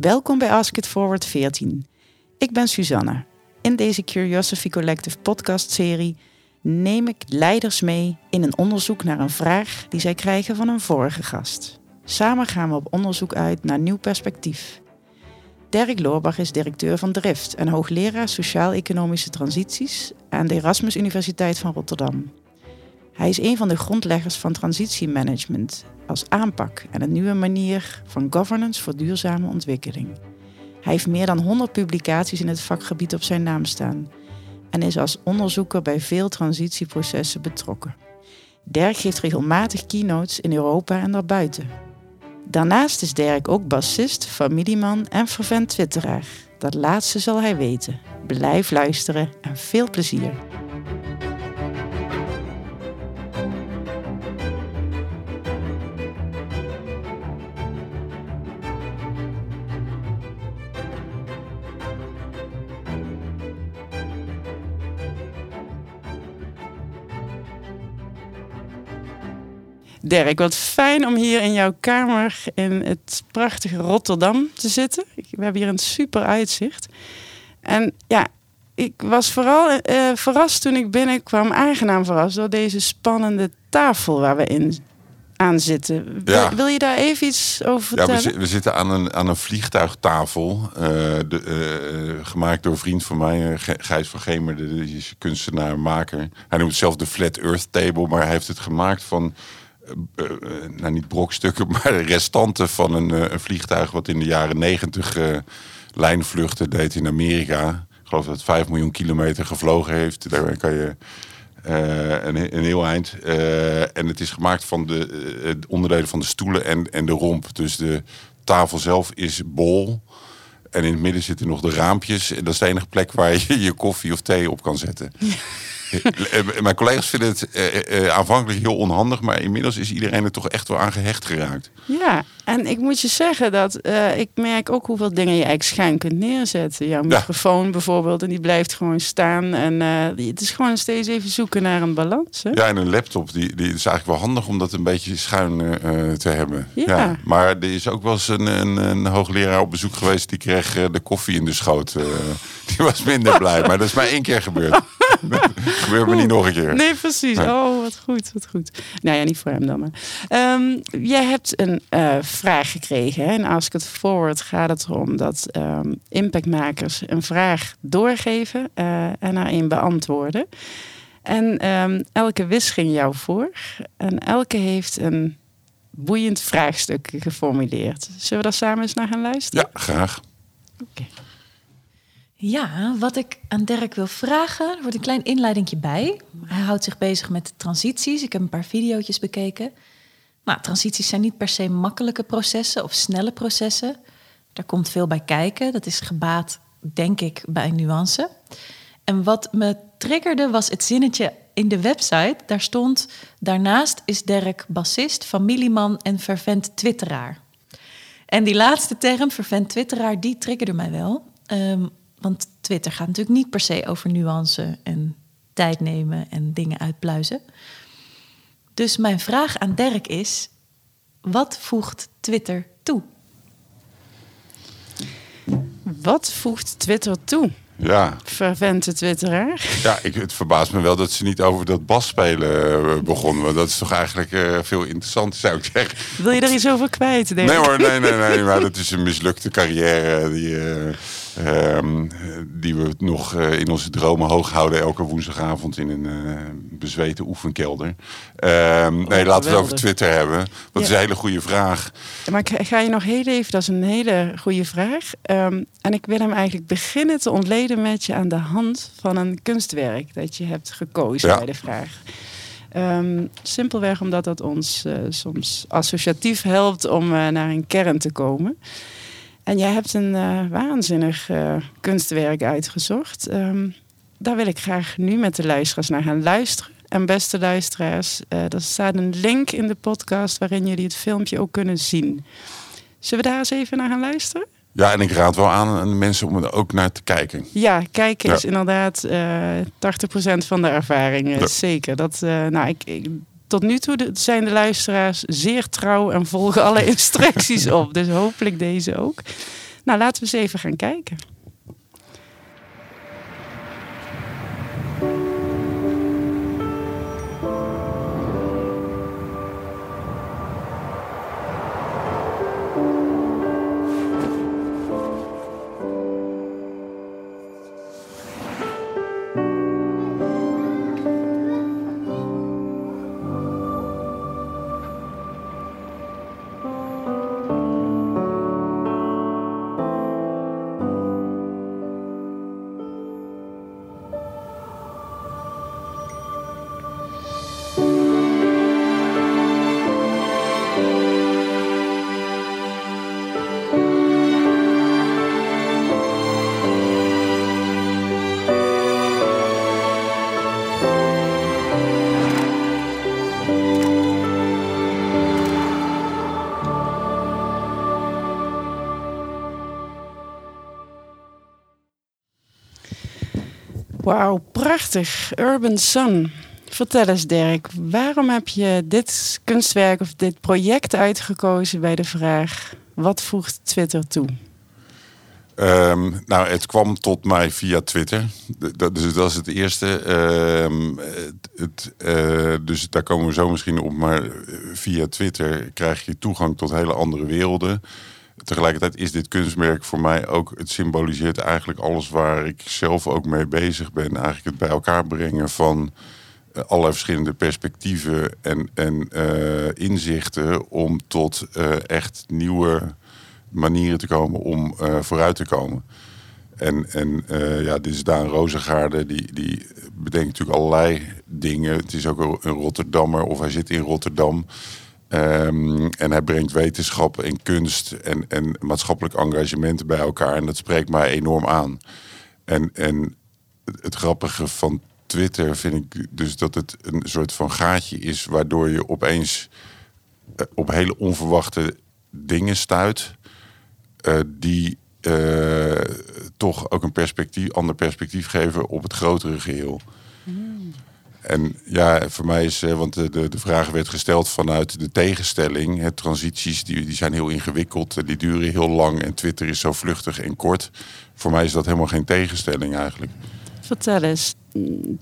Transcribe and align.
Welkom 0.00 0.38
bij 0.38 0.50
Ask 0.50 0.76
It 0.76 0.86
Forward 0.86 1.24
14. 1.24 1.86
Ik 2.38 2.52
ben 2.52 2.68
Suzanne. 2.68 3.24
In 3.60 3.76
deze 3.76 4.04
Curiosity 4.04 4.68
Collective 4.68 5.18
podcast-serie 5.18 6.16
neem 6.60 7.08
ik 7.08 7.16
leiders 7.26 7.80
mee 7.80 8.16
in 8.30 8.42
een 8.42 8.58
onderzoek 8.58 9.04
naar 9.04 9.20
een 9.20 9.30
vraag 9.30 9.86
die 9.88 10.00
zij 10.00 10.14
krijgen 10.14 10.56
van 10.56 10.68
een 10.68 10.80
vorige 10.80 11.22
gast. 11.22 11.80
Samen 12.04 12.46
gaan 12.46 12.68
we 12.68 12.74
op 12.74 12.86
onderzoek 12.90 13.34
uit 13.34 13.64
naar 13.64 13.78
nieuw 13.78 13.98
perspectief. 13.98 14.80
Dirk 15.68 16.00
Loorbach 16.00 16.38
is 16.38 16.52
directeur 16.52 16.98
van 16.98 17.12
Drift 17.12 17.54
en 17.54 17.68
hoogleraar 17.68 18.28
Sociaal-Economische 18.28 19.30
Transities 19.30 20.12
aan 20.28 20.46
de 20.46 20.54
Erasmus 20.54 20.96
Universiteit 20.96 21.58
van 21.58 21.72
Rotterdam. 21.72 22.32
Hij 23.14 23.28
is 23.28 23.40
een 23.40 23.56
van 23.56 23.68
de 23.68 23.76
grondleggers 23.76 24.36
van 24.36 24.52
transitiemanagement 24.52 25.84
als 26.06 26.24
aanpak 26.28 26.84
en 26.90 27.02
een 27.02 27.12
nieuwe 27.12 27.32
manier 27.32 28.02
van 28.06 28.26
governance 28.30 28.82
voor 28.82 28.96
duurzame 28.96 29.48
ontwikkeling. 29.48 30.08
Hij 30.80 30.92
heeft 30.92 31.06
meer 31.06 31.26
dan 31.26 31.38
100 31.40 31.72
publicaties 31.72 32.40
in 32.40 32.48
het 32.48 32.60
vakgebied 32.60 33.14
op 33.14 33.22
zijn 33.22 33.42
naam 33.42 33.64
staan 33.64 34.10
en 34.70 34.82
is 34.82 34.98
als 34.98 35.18
onderzoeker 35.24 35.82
bij 35.82 36.00
veel 36.00 36.28
transitieprocessen 36.28 37.42
betrokken. 37.42 37.94
Dirk 38.64 38.96
geeft 38.96 39.20
regelmatig 39.20 39.86
keynotes 39.86 40.40
in 40.40 40.52
Europa 40.52 41.00
en 41.00 41.12
daarbuiten. 41.12 41.68
Daarnaast 42.44 43.02
is 43.02 43.12
Dirk 43.12 43.48
ook 43.48 43.68
bassist, 43.68 44.26
familieman 44.26 45.06
en 45.06 45.26
fervent 45.26 45.68
twitteraar. 45.68 46.26
Dat 46.58 46.74
laatste 46.74 47.18
zal 47.18 47.40
hij 47.40 47.56
weten. 47.56 48.00
Blijf 48.26 48.70
luisteren 48.70 49.28
en 49.40 49.56
veel 49.56 49.90
plezier. 49.90 50.32
Dirk, 70.14 70.38
wat 70.38 70.54
fijn 70.54 71.06
om 71.06 71.14
hier 71.16 71.42
in 71.42 71.52
jouw 71.52 71.74
kamer 71.80 72.42
in 72.54 72.72
het 72.72 73.22
prachtige 73.30 73.76
Rotterdam 73.76 74.48
te 74.54 74.68
zitten. 74.68 75.04
We 75.14 75.44
hebben 75.44 75.62
hier 75.62 75.70
een 75.70 75.78
super 75.78 76.22
uitzicht. 76.22 76.86
En 77.60 77.92
ja, 78.08 78.26
ik 78.74 78.92
was 78.96 79.32
vooral 79.32 79.70
uh, 79.70 79.80
verrast 80.14 80.62
toen 80.62 80.76
ik 80.76 80.90
binnenkwam, 80.90 81.52
aangenaam 81.52 82.04
verrast 82.04 82.36
door 82.36 82.50
deze 82.50 82.80
spannende 82.80 83.50
tafel 83.68 84.20
waar 84.20 84.36
we 84.36 84.46
in 84.46 84.78
aan 85.36 85.60
zitten. 85.60 86.22
Ja. 86.24 86.54
Wil, 86.54 86.66
je 86.66 86.78
daar 86.78 86.96
even 86.96 87.26
iets 87.26 87.64
over 87.64 87.86
vertellen? 87.86 88.22
Ja, 88.22 88.30
we, 88.30 88.38
we 88.38 88.46
zitten 88.46 88.74
aan 88.74 88.90
een, 88.90 89.12
aan 89.12 89.28
een 89.28 89.36
vliegtuigtafel. 89.36 90.70
Uh, 90.76 90.82
de, 91.28 91.42
uh, 92.18 92.26
gemaakt 92.26 92.62
door 92.62 92.72
een 92.72 92.78
vriend 92.78 93.04
van 93.04 93.16
mij, 93.16 93.58
Gijs 93.58 94.08
van 94.08 94.20
Gemer, 94.20 94.56
de, 94.56 94.84
de 94.84 95.02
kunstenaar, 95.18 95.78
maker. 95.78 96.28
Hij 96.48 96.58
noemt 96.58 96.70
het 96.70 96.80
zelf 96.80 96.96
de 96.96 97.06
Flat 97.06 97.36
Earth 97.36 97.66
Table, 97.70 98.08
maar 98.08 98.22
hij 98.22 98.30
heeft 98.30 98.48
het 98.48 98.58
gemaakt 98.58 99.02
van 99.02 99.34
uh, 100.16 100.30
nou 100.76 100.92
niet 100.92 101.08
brokstukken, 101.08 101.66
maar 101.72 102.00
restanten 102.00 102.68
van 102.68 102.94
een, 102.94 103.08
uh, 103.08 103.20
een, 103.30 103.40
vliegtuig 103.40 103.90
wat 103.90 104.08
in 104.08 104.18
de 104.18 104.24
jaren 104.24 104.58
negentig 104.58 105.16
lijnvluchten 105.94 106.70
deed 106.70 106.94
in 106.94 107.06
Amerika. 107.06 107.86
Ik 108.02 108.08
geloof 108.08 108.24
dat 108.24 108.34
het 108.34 108.44
5 108.44 108.68
miljoen 108.68 108.90
kilometer 108.90 109.46
gevlogen 109.46 109.94
heeft. 109.94 110.30
Daar 110.30 110.56
kan 110.56 110.72
je 110.72 110.96
een, 111.62 112.56
een, 112.56 112.64
heel 112.64 112.86
eind. 112.86 113.18
en 113.92 114.06
het 114.06 114.20
is 114.20 114.30
gemaakt 114.30 114.64
van 114.64 114.86
de 114.86 115.58
onderdelen 115.68 116.08
van 116.08 116.20
de 116.20 116.26
stoelen 116.26 116.64
en, 116.64 116.90
en 116.90 117.06
de 117.06 117.12
romp. 117.12 117.54
Dus 117.54 117.76
de 117.76 118.02
tafel 118.44 118.78
zelf 118.78 119.10
is 119.12 119.42
bol. 119.44 120.02
En 120.70 120.84
in 120.84 120.92
het 120.92 121.00
midden 121.00 121.22
zitten 121.22 121.46
nog 121.46 121.60
de 121.60 121.70
raampjes. 121.70 122.30
En 122.30 122.44
dat 122.44 122.52
is 122.52 122.58
de 122.58 122.66
enige 122.66 122.86
plek 122.86 123.12
waar 123.12 123.32
je 123.32 123.60
je 123.60 123.72
koffie 123.72 124.12
of 124.12 124.20
thee 124.20 124.50
op 124.50 124.62
kan 124.62 124.78
zetten. 124.78 125.12
Ja. 125.18 125.34
Mijn 126.62 126.74
collega's 126.74 127.08
vinden 127.08 127.28
het 127.28 127.48
uh, 127.52 128.08
aanvankelijk 128.08 128.60
heel 128.60 128.76
onhandig, 128.76 129.20
maar 129.20 129.42
inmiddels 129.42 129.76
is 129.76 129.92
iedereen 129.92 130.24
er 130.24 130.30
toch 130.30 130.48
echt 130.48 130.68
wel 130.68 130.78
aan 130.78 130.92
gehecht 130.92 131.24
geraakt. 131.24 131.70
Ja, 131.84 132.24
en 132.44 132.66
ik 132.66 132.78
moet 132.78 133.00
je 133.00 133.08
zeggen 133.08 133.52
dat 133.52 133.78
uh, 133.82 134.18
ik 134.18 134.28
merk 134.34 134.70
ook 134.70 134.86
hoeveel 134.86 135.14
dingen 135.14 135.34
je 135.34 135.44
eigenlijk 135.44 135.62
schuin 135.62 135.98
kunt 135.98 136.12
neerzetten. 136.12 136.88
Jouw 136.88 137.02
microfoon 137.02 137.64
ja. 137.64 137.70
bijvoorbeeld, 137.70 138.22
en 138.22 138.28
die 138.28 138.40
blijft 138.40 138.74
gewoon 138.74 139.00
staan. 139.00 139.54
En 139.54 139.80
uh, 139.80 140.26
het 140.28 140.40
is 140.40 140.50
gewoon 140.50 140.76
steeds 140.76 141.08
even 141.08 141.30
zoeken 141.30 141.62
naar 141.62 141.82
een 141.82 141.94
balans. 141.94 142.42
Hè? 142.42 142.50
Ja, 142.50 142.66
en 142.66 142.76
een 142.76 142.90
laptop, 142.90 143.32
die, 143.32 143.54
die 143.56 143.66
is 143.66 143.86
eigenlijk 143.86 144.06
wel 144.06 144.16
handig 144.16 144.48
om 144.48 144.58
dat 144.58 144.72
een 144.72 144.82
beetje 144.82 145.16
schuin 145.16 145.78
te 146.18 146.28
hebben. 146.28 146.68
Ja. 146.74 146.84
ja. 146.86 147.16
Maar 147.24 147.48
er 147.48 147.74
is 147.74 147.88
ook 147.88 148.02
wel 148.02 148.12
eens 148.12 148.28
een, 148.28 148.46
een, 148.46 148.76
een, 148.76 149.06
hoogleraar 149.06 149.60
op 149.60 149.70
bezoek 149.70 149.94
geweest, 149.94 150.28
die 150.28 150.38
kreeg 150.38 150.72
de 150.90 151.00
koffie 151.00 151.36
in 151.36 151.44
de 151.44 151.52
schoot. 151.52 151.92
die 152.68 152.76
was 152.76 153.02
minder 153.02 153.38
blij, 153.38 153.60
maar 153.60 153.78
dat 153.78 153.86
is 153.86 153.94
maar 153.94 154.06
één 154.06 154.22
keer 154.22 154.42
gebeurd. 154.42 154.80
gebeurt 155.84 156.08
me 156.08 156.14
niet 156.14 156.28
nog 156.28 156.46
een 156.46 156.52
keer. 156.52 156.74
Nee, 156.74 156.94
precies. 156.94 157.38
Oh, 157.38 157.82
wat 157.82 157.98
goed, 158.04 158.30
wat 158.32 158.46
goed. 158.50 158.70
Nou 159.02 159.18
ja, 159.18 159.24
niet 159.24 159.38
voor 159.38 159.52
hem 159.52 159.66
dan 159.66 159.80
maar. 159.80 160.54
Um, 160.54 160.80
jij 161.02 161.24
hebt 161.24 161.60
een 161.60 161.82
vraag 162.36 162.72
gekregen. 162.72 163.26
En 163.26 163.44
als 163.44 163.66
ik 163.66 163.72
het 163.72 163.86
forward 163.86 164.40
gaat 164.40 164.68
het 164.68 164.86
erom 164.88 165.16
dat 165.16 165.56
um, 165.56 166.00
impactmakers 166.08 167.02
een 167.06 167.22
vraag 167.22 167.74
doorgeven 167.80 168.70
uh, 168.74 169.06
en 169.06 169.34
daarin 169.34 169.68
beantwoorden. 169.68 170.46
En 171.22 171.68
um, 171.68 172.04
elke 172.12 172.46
wis 172.46 172.70
ging 172.70 172.92
jou 172.92 173.14
voor. 173.14 173.50
En 173.96 174.18
elke 174.18 174.56
heeft 174.56 175.00
een 175.00 175.36
boeiend 175.90 176.40
vraagstuk 176.40 177.12
geformuleerd. 177.18 178.08
Zullen 178.16 178.44
we 178.44 178.50
daar 178.50 178.52
samen 178.52 178.82
eens 178.82 178.94
naar 178.94 179.08
gaan 179.08 179.20
luisteren? 179.20 179.68
Ja, 179.72 179.80
graag. 179.80 180.20
Oké. 180.74 180.90
Okay. 180.90 181.08
Ja, 182.46 182.94
wat 182.98 183.16
ik 183.16 183.38
aan 183.48 183.64
Dirk 183.64 183.94
wil 183.94 184.06
vragen, 184.06 184.68
er 184.68 184.78
wordt 184.80 184.94
een 184.94 185.00
klein 185.00 185.24
inleidingje 185.24 185.76
bij. 185.76 186.20
Hij 186.44 186.62
houdt 186.62 186.84
zich 186.84 186.98
bezig 186.98 187.30
met 187.30 187.52
transities. 187.56 188.22
Ik 188.22 188.32
heb 188.32 188.42
een 188.42 188.48
paar 188.48 188.64
video's 188.64 189.18
bekeken. 189.18 189.72
Nou, 190.44 190.60
transities 190.60 191.08
zijn 191.08 191.20
niet 191.20 191.36
per 191.36 191.48
se 191.48 191.68
makkelijke 191.68 192.22
processen 192.22 192.84
of 192.84 192.92
snelle 192.92 193.32
processen. 193.32 193.96
Daar 194.52 194.64
komt 194.64 194.88
veel 194.88 195.06
bij 195.06 195.20
kijken. 195.20 195.72
Dat 195.72 195.86
is 195.86 196.00
gebaat, 196.00 196.58
denk 196.80 197.20
ik, 197.20 197.42
bij 197.46 197.70
nuance. 197.70 198.30
En 199.04 199.22
wat 199.22 199.52
me 199.52 199.76
triggerde 199.98 200.48
was 200.50 200.68
het 200.68 200.84
zinnetje 200.84 201.32
in 201.54 201.68
de 201.68 201.80
website. 201.80 202.36
Daar 202.46 202.60
stond: 202.60 203.08
Daarnaast 203.40 204.02
is 204.04 204.22
Dirk 204.22 204.64
bassist, 204.68 205.24
familieman 205.24 205.98
en 205.98 206.18
vervent 206.18 206.76
twitteraar. 206.76 207.42
En 208.26 208.44
die 208.44 208.54
laatste 208.54 208.96
term, 208.96 209.30
vervent 209.30 209.68
twitteraar, 209.68 210.20
die 210.20 210.38
triggerde 210.38 210.72
mij 210.72 210.90
wel. 210.90 211.24
Um, 211.52 211.90
want 212.20 212.46
Twitter 212.60 212.92
gaat 212.92 213.06
natuurlijk 213.06 213.36
niet 213.36 213.50
per 213.50 213.60
se 213.60 213.86
over 213.86 214.10
nuance 214.10 214.78
en 214.82 215.16
tijd 215.52 215.80
nemen 215.80 216.30
en 216.30 216.52
dingen 216.52 216.78
uitpluizen. 216.78 217.40
Dus 218.74 218.96
mijn 218.96 219.20
vraag 219.20 219.58
aan 219.58 219.74
Dirk 219.74 220.06
is: 220.06 220.48
wat 221.20 221.58
voegt 221.60 222.08
Twitter 222.20 222.66
toe? 222.82 223.02
Wat 225.82 226.32
voegt 226.32 226.78
Twitter 226.78 227.16
toe? 227.24 227.50
Ja. 227.76 228.16
Vervente 228.24 228.92
twitteraar. 228.92 229.66
Ja, 229.82 229.98
ik, 230.02 230.14
het 230.14 230.32
verbaast 230.32 230.72
me 230.72 230.80
wel 230.80 230.96
dat 230.96 231.10
ze 231.10 231.24
niet 231.24 231.40
over 231.40 231.64
dat 231.64 231.86
basspelen 231.86 233.04
begonnen. 233.04 233.44
Want 233.44 233.56
dat 233.56 233.68
is 233.68 233.78
toch 233.78 233.92
eigenlijk 233.92 234.32
uh, 234.32 234.58
veel 234.62 234.82
interessanter, 234.82 235.40
zou 235.40 235.56
ik 235.56 235.70
zeggen. 235.72 235.98
Wil 236.22 236.32
je 236.32 236.40
er 236.40 236.52
iets 236.52 236.68
over 236.68 236.90
kwijt, 236.90 237.34
denk 237.34 237.48
Nee 237.48 237.56
hoor, 237.56 237.78
nee, 237.78 238.00
nee, 238.00 238.12
nee. 238.12 238.42
maar 238.42 238.60
dat 238.60 238.76
is 238.76 238.90
een 238.90 239.02
mislukte 239.02 239.50
carrière 239.50 240.32
die... 240.32 240.48
Uh, 240.48 240.94
Um, 241.38 242.10
die 242.46 242.74
we 242.74 242.94
nog 242.98 243.34
uh, 243.34 243.58
in 243.58 243.70
onze 243.70 243.90
dromen 243.90 244.28
hoog 244.28 244.50
houden 244.50 244.80
elke 244.80 245.02
woensdagavond 245.02 245.78
in 245.78 245.88
een 245.88 246.04
uh, 246.04 246.40
bezweten 246.54 247.26
oefenkelder. 247.26 247.86
Um, 247.86 249.02
oh, 249.02 249.08
nee, 249.08 249.24
laten 249.24 249.50
we 249.50 249.56
het 249.56 249.64
over 249.64 249.76
Twitter 249.76 250.12
hebben. 250.12 250.38
Dat 250.38 250.48
ja. 250.72 250.80
is 250.80 250.88
een 250.88 250.96
hele 250.96 251.14
goede 251.14 251.40
vraag. 251.40 251.90
Maar 252.30 252.40
ik 252.40 252.66
ga 252.66 252.80
je 252.80 252.88
nog 252.88 253.04
heel 253.04 253.24
even, 253.24 253.52
dat 253.52 253.60
is 253.60 253.68
een 253.68 253.82
hele 253.82 254.32
goede 254.40 254.64
vraag. 254.64 255.10
Um, 255.30 255.66
en 255.80 255.92
ik 255.92 256.06
wil 256.06 256.18
hem 256.18 256.32
eigenlijk 256.32 256.66
beginnen 256.66 257.20
te 257.20 257.30
ontleden 257.30 257.82
met 257.82 258.04
je 258.04 258.14
aan 258.14 258.28
de 258.28 258.36
hand 258.36 258.90
van 259.00 259.16
een 259.16 259.42
kunstwerk 259.42 260.14
dat 260.14 260.36
je 260.36 260.44
hebt 260.44 260.72
gekozen 260.72 261.28
ja. 261.28 261.36
bij 261.36 261.46
de 261.46 261.54
vraag. 261.54 261.98
Um, 262.76 263.30
simpelweg 263.42 264.00
omdat 264.00 264.24
dat 264.24 264.40
ons 264.40 264.84
uh, 264.86 264.94
soms 265.08 265.64
associatief 265.68 266.42
helpt 266.42 266.88
om 266.88 267.08
naar 267.08 267.48
een 267.48 267.66
kern 267.66 267.98
te 267.98 268.12
komen. 268.12 268.58
En 269.44 269.58
jij 269.58 269.72
hebt 269.72 269.94
een 269.94 270.14
uh, 270.14 270.40
waanzinnig 270.50 271.28
uh, 271.28 271.56
kunstwerk 271.80 272.42
uitgezocht. 272.42 273.32
Um, 273.32 273.74
daar 274.18 274.36
wil 274.36 274.46
ik 274.46 274.58
graag 274.58 274.96
nu 274.96 275.16
met 275.16 275.36
de 275.36 275.46
luisteraars 275.46 275.88
naar 275.88 276.02
gaan 276.02 276.22
luisteren. 276.22 276.72
En 276.88 277.06
beste 277.06 277.38
luisteraars, 277.38 278.20
uh, 278.28 278.52
er 278.52 278.60
staat 278.60 278.96
een 278.96 279.14
link 279.16 279.50
in 279.50 279.66
de 279.66 279.74
podcast 279.74 280.38
waarin 280.38 280.66
jullie 280.66 280.84
het 280.84 280.94
filmpje 280.94 281.40
ook 281.40 281.52
kunnen 281.52 281.78
zien. 281.78 282.24
Zullen 282.98 283.24
we 283.24 283.30
daar 283.30 283.38
eens 283.38 283.50
even 283.50 283.76
naar 283.76 283.88
gaan 283.88 284.00
luisteren? 284.00 284.46
Ja, 284.72 284.92
en 284.92 285.00
ik 285.00 285.10
raad 285.10 285.36
wel 285.36 285.48
aan 285.48 285.68
aan 285.68 285.88
de 285.88 285.94
mensen 285.94 286.28
om 286.28 286.44
er 286.44 286.52
ook 286.52 286.72
naar 286.72 286.92
te 286.92 287.02
kijken. 287.02 287.46
Ja, 287.52 287.82
kijken 287.90 288.28
ja. 288.28 288.34
is 288.34 288.44
inderdaad 288.44 289.06
80% 289.06 289.08
van 290.46 290.62
de 290.62 290.68
ervaring. 290.68 291.38
Ja. 291.38 291.46
Zeker. 291.46 291.96
Dat, 291.96 292.18
nou, 292.20 292.68
ik, 292.68 292.84
ik 292.84 293.08
tot 293.46 293.62
nu 293.62 293.78
toe 293.78 294.10
zijn 294.12 294.44
de 294.44 294.50
luisteraars 294.50 295.20
zeer 295.20 295.68
trouw 295.68 296.10
en 296.10 296.26
volgen 296.26 296.62
alle 296.64 296.86
instructies 296.94 297.70
op. 297.70 297.94
Dus 297.94 298.08
hopelijk 298.08 298.58
deze 298.58 298.96
ook. 298.96 299.22
Nou, 299.84 299.98
laten 299.98 300.24
we 300.24 300.32
eens 300.32 300.44
even 300.44 300.58
gaan 300.58 300.76
kijken. 300.76 301.16
Wauw, 364.04 364.38
prachtig. 364.52 365.32
Urban 365.38 365.78
Sun. 365.78 366.32
Vertel 366.64 367.08
eens 367.08 367.26
Dirk, 367.26 367.68
waarom 367.80 368.28
heb 368.28 368.48
je 368.48 368.82
dit 368.84 369.40
kunstwerk 369.44 370.00
of 370.00 370.14
dit 370.14 370.40
project 370.40 370.94
uitgekozen 370.94 371.80
bij 371.80 371.94
de 371.94 372.04
vraag... 372.04 372.74
wat 372.94 373.22
voegt 373.22 373.60
Twitter 373.62 374.06
toe? 374.06 374.26
Ehm, 375.54 376.12
nou, 376.26 376.48
het 376.48 376.66
kwam 376.66 376.98
tot 376.98 377.24
mij 377.24 377.50
via 377.50 377.80
Twitter. 377.80 378.24
Dat, 378.76 378.94
dus 378.94 379.12
dat 379.12 379.30
is 379.30 379.36
het 379.36 379.48
eerste. 379.48 379.98
Ehm, 379.98 380.96
het, 381.56 381.94
eh, 381.98 382.54
dus 382.62 382.90
daar 382.90 383.02
komen 383.02 383.26
we 383.26 383.32
zo 383.32 383.50
misschien 383.50 383.78
op. 383.78 383.92
Maar 383.92 384.22
eh, 384.22 384.30
via 384.72 385.06
Twitter 385.06 385.70
krijg 385.72 386.04
je 386.04 386.18
toegang 386.18 386.56
tot 386.56 386.70
hele 386.70 386.94
andere 386.94 387.24
werelden. 387.24 387.82
Tegelijkertijd 388.44 388.96
is 388.96 389.12
dit 389.12 389.28
kunstwerk 389.28 389.84
voor 389.84 390.00
mij 390.00 390.26
ook... 390.26 390.52
het 390.56 390.70
symboliseert 390.70 391.38
eigenlijk 391.38 391.78
alles 391.78 392.08
waar 392.08 392.46
ik 392.46 392.62
zelf 392.64 393.06
ook 393.06 393.26
mee 393.26 393.46
bezig 393.46 393.92
ben. 393.92 394.16
Eigenlijk 394.16 394.44
het 394.44 394.58
bij 394.58 394.68
elkaar 394.68 395.06
brengen 395.06 395.48
van 395.48 395.90
uh, 396.52 396.62
allerlei 396.62 396.92
verschillende 396.92 397.32
perspectieven 397.32 398.30
en, 398.40 398.70
en 398.74 399.08
inzichten... 399.74 400.70
om 400.70 401.00
tot 401.06 401.46
echt 401.86 402.24
nieuwe 402.26 402.94
manieren 403.48 403.98
te 403.98 404.06
komen 404.06 404.40
om 404.40 404.74
vooruit 405.00 405.36
te 405.36 405.46
komen. 405.46 405.84
En, 406.56 406.90
en 406.90 407.24
ja, 407.64 407.78
dit 407.78 407.94
is 407.94 408.04
Daan 408.04 408.26
Rozengaarde, 408.26 409.06
die, 409.06 409.32
die 409.32 409.66
bedenkt 409.92 410.26
natuurlijk 410.26 410.58
allerlei 410.58 411.02
dingen. 411.24 411.76
Het 411.76 411.92
is 411.92 412.06
ook 412.06 412.44
een 412.44 412.52
Rotterdammer, 412.52 413.22
of 413.22 413.38
hij 413.38 413.50
zit 413.50 413.70
in 413.70 413.80
Rotterdam. 413.80 414.46
Um, 415.08 415.90
en 415.90 416.10
hij 416.10 416.22
brengt 416.22 416.52
wetenschap 416.52 417.22
en 417.22 417.42
kunst 417.42 417.92
en, 417.92 418.28
en 418.28 418.56
maatschappelijk 418.60 419.14
engagement 419.14 419.86
bij 419.86 419.98
elkaar. 419.98 420.34
En 420.34 420.46
dat 420.46 420.56
spreekt 420.56 420.88
mij 420.88 421.08
enorm 421.08 421.46
aan. 421.46 421.78
En, 422.44 422.70
en 422.72 423.16
het 423.80 423.94
grappige 423.94 424.46
van 424.46 424.82
Twitter 425.06 425.56
vind 425.56 425.74
ik 425.94 426.06
dus 426.10 426.36
dat 426.36 426.54
het 426.54 426.76
een 426.80 427.02
soort 427.04 427.32
van 427.32 427.50
gaatje 427.50 427.98
is... 427.98 428.24
waardoor 428.24 428.70
je 428.70 428.88
opeens 428.88 429.48
uh, 430.36 430.46
op 430.54 430.70
hele 430.70 430.98
onverwachte 430.98 431.76
dingen 432.10 432.56
stuit... 432.56 433.14
Uh, 434.08 434.20
die 434.26 434.78
uh, 435.00 435.80
toch 436.36 436.70
ook 436.70 436.82
een 436.82 436.92
perspectief, 436.92 437.52
ander 437.52 437.74
perspectief 437.74 438.26
geven 438.26 438.68
op 438.68 438.82
het 438.82 438.92
grotere 438.92 439.40
geheel. 439.40 439.80
En 441.26 441.56
ja, 441.64 442.08
voor 442.08 442.26
mij 442.26 442.44
is, 442.44 442.62
uh, 442.62 442.72
want 442.72 442.94
de, 442.94 443.28
de, 443.28 443.38
vraag 443.38 443.70
werd 443.70 443.88
gesteld 443.88 444.28
vanuit 444.28 444.78
de 444.78 444.92
tegenstelling. 444.92 445.80
Het 445.80 445.96
transities 445.96 446.64
die, 446.64 446.84
die 446.84 446.94
zijn 446.94 447.12
heel 447.12 447.28
ingewikkeld, 447.28 448.06
die 448.06 448.16
duren 448.16 448.50
heel 448.50 448.68
lang 448.68 449.02
en 449.02 449.14
Twitter 449.14 449.48
is 449.48 449.60
zo 449.60 449.72
vluchtig 449.72 450.20
en 450.20 450.36
kort. 450.36 450.70
Voor 451.14 451.30
mij 451.30 451.44
is 451.44 451.52
dat 451.52 451.64
helemaal 451.64 451.86
geen 451.86 452.04
tegenstelling 452.04 452.76
eigenlijk. 452.76 453.12
Vertel 453.60 454.02
eens, 454.02 454.34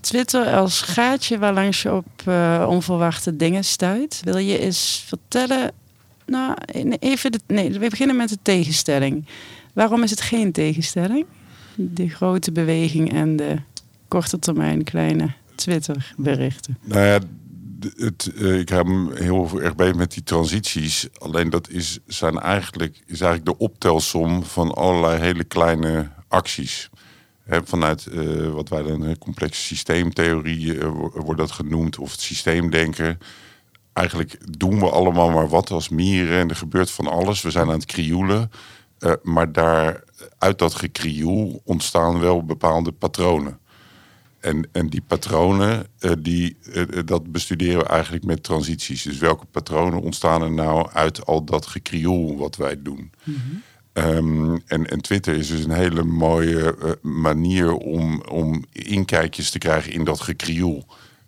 Twitter 0.01 0.45
als 0.45 0.81
gaatje 0.81 1.37
waarlangs 1.37 1.81
je 1.81 1.93
op 1.93 2.27
onverwachte 2.67 3.35
dingen 3.35 3.63
stuit. 3.63 4.21
Wil 4.23 4.37
je 4.37 4.59
eens 4.59 5.03
vertellen 5.07 5.71
nou, 6.25 6.55
even 6.99 7.31
de, 7.31 7.39
nee, 7.47 7.71
we 7.71 7.89
beginnen 7.89 8.15
met 8.15 8.29
de 8.29 8.37
tegenstelling. 8.41 9.25
Waarom 9.73 10.03
is 10.03 10.09
het 10.09 10.21
geen 10.21 10.51
tegenstelling? 10.51 11.25
De 11.75 12.09
grote 12.09 12.51
beweging 12.51 13.13
en 13.13 13.35
de 13.35 13.57
korte 14.07 14.39
termijn 14.39 14.83
kleine 14.83 15.33
Twitter-berichten. 15.55 16.77
Nou 16.81 17.05
ja, 17.05 17.19
het, 17.97 18.31
uh, 18.35 18.59
ik 18.59 18.69
heb 18.69 18.85
hem 18.85 19.11
heel 19.15 19.61
erg 19.61 19.75
bij 19.75 19.93
met 19.93 20.11
die 20.11 20.23
transities. 20.23 21.07
Alleen 21.17 21.49
dat 21.49 21.69
is, 21.69 21.99
zijn 22.07 22.39
eigenlijk, 22.39 23.03
is 23.05 23.21
eigenlijk 23.21 23.45
de 23.45 23.65
optelsom 23.65 24.43
van 24.43 24.73
allerlei 24.73 25.19
hele 25.19 25.43
kleine 25.43 26.09
acties. 26.27 26.89
Vanuit 27.47 28.07
uh, 28.11 28.49
wat 28.49 28.69
wij 28.69 28.83
dan 28.83 29.17
complexe 29.17 29.61
systeemtheorie 29.61 30.75
uh, 30.75 30.87
wordt 31.13 31.39
dat 31.39 31.51
genoemd, 31.51 31.97
of 31.97 32.11
het 32.11 32.21
systeemdenken 32.21 33.17
eigenlijk 33.93 34.57
doen 34.57 34.79
we 34.79 34.89
allemaal 34.89 35.29
maar 35.29 35.49
wat 35.49 35.71
als 35.71 35.89
mieren 35.89 36.39
en 36.39 36.49
er 36.49 36.55
gebeurt 36.55 36.91
van 36.91 37.07
alles. 37.07 37.41
We 37.41 37.51
zijn 37.51 37.67
aan 37.67 37.73
het 37.73 37.85
krioelen. 37.85 38.51
Maar 39.23 39.51
daar, 39.51 40.03
uit 40.37 40.59
dat 40.59 40.75
gekrioel 40.75 41.61
ontstaan 41.65 42.19
wel 42.19 42.45
bepaalde 42.45 42.91
patronen. 42.91 43.59
En, 44.43 44.67
en 44.71 44.87
die 44.87 45.01
patronen, 45.01 45.87
uh, 45.99 46.11
die, 46.19 46.57
uh, 46.73 46.83
dat 47.05 47.31
bestuderen 47.31 47.77
we 47.77 47.85
eigenlijk 47.85 48.23
met 48.23 48.43
transities. 48.43 49.03
Dus 49.03 49.17
welke 49.17 49.45
patronen 49.45 50.01
ontstaan 50.01 50.41
er 50.41 50.51
nou 50.51 50.89
uit 50.91 51.25
al 51.25 51.43
dat 51.43 51.65
gekrioel 51.65 52.37
wat 52.37 52.55
wij 52.55 52.81
doen? 52.81 53.11
Mm 53.23 53.35
-hmm. 53.35 54.03
um, 54.03 54.61
en, 54.65 54.89
en 54.89 55.01
Twitter 55.01 55.33
is 55.33 55.47
dus 55.47 55.63
een 55.63 55.71
hele 55.71 56.03
mooie 56.03 56.97
manier 57.01 57.73
om, 57.73 58.21
om 58.21 58.63
inkijkjes 58.71 59.49
te 59.49 59.57
krijgen 59.57 59.91
in 59.91 60.03
dat 60.03 60.19
gekrioel. 60.19 60.85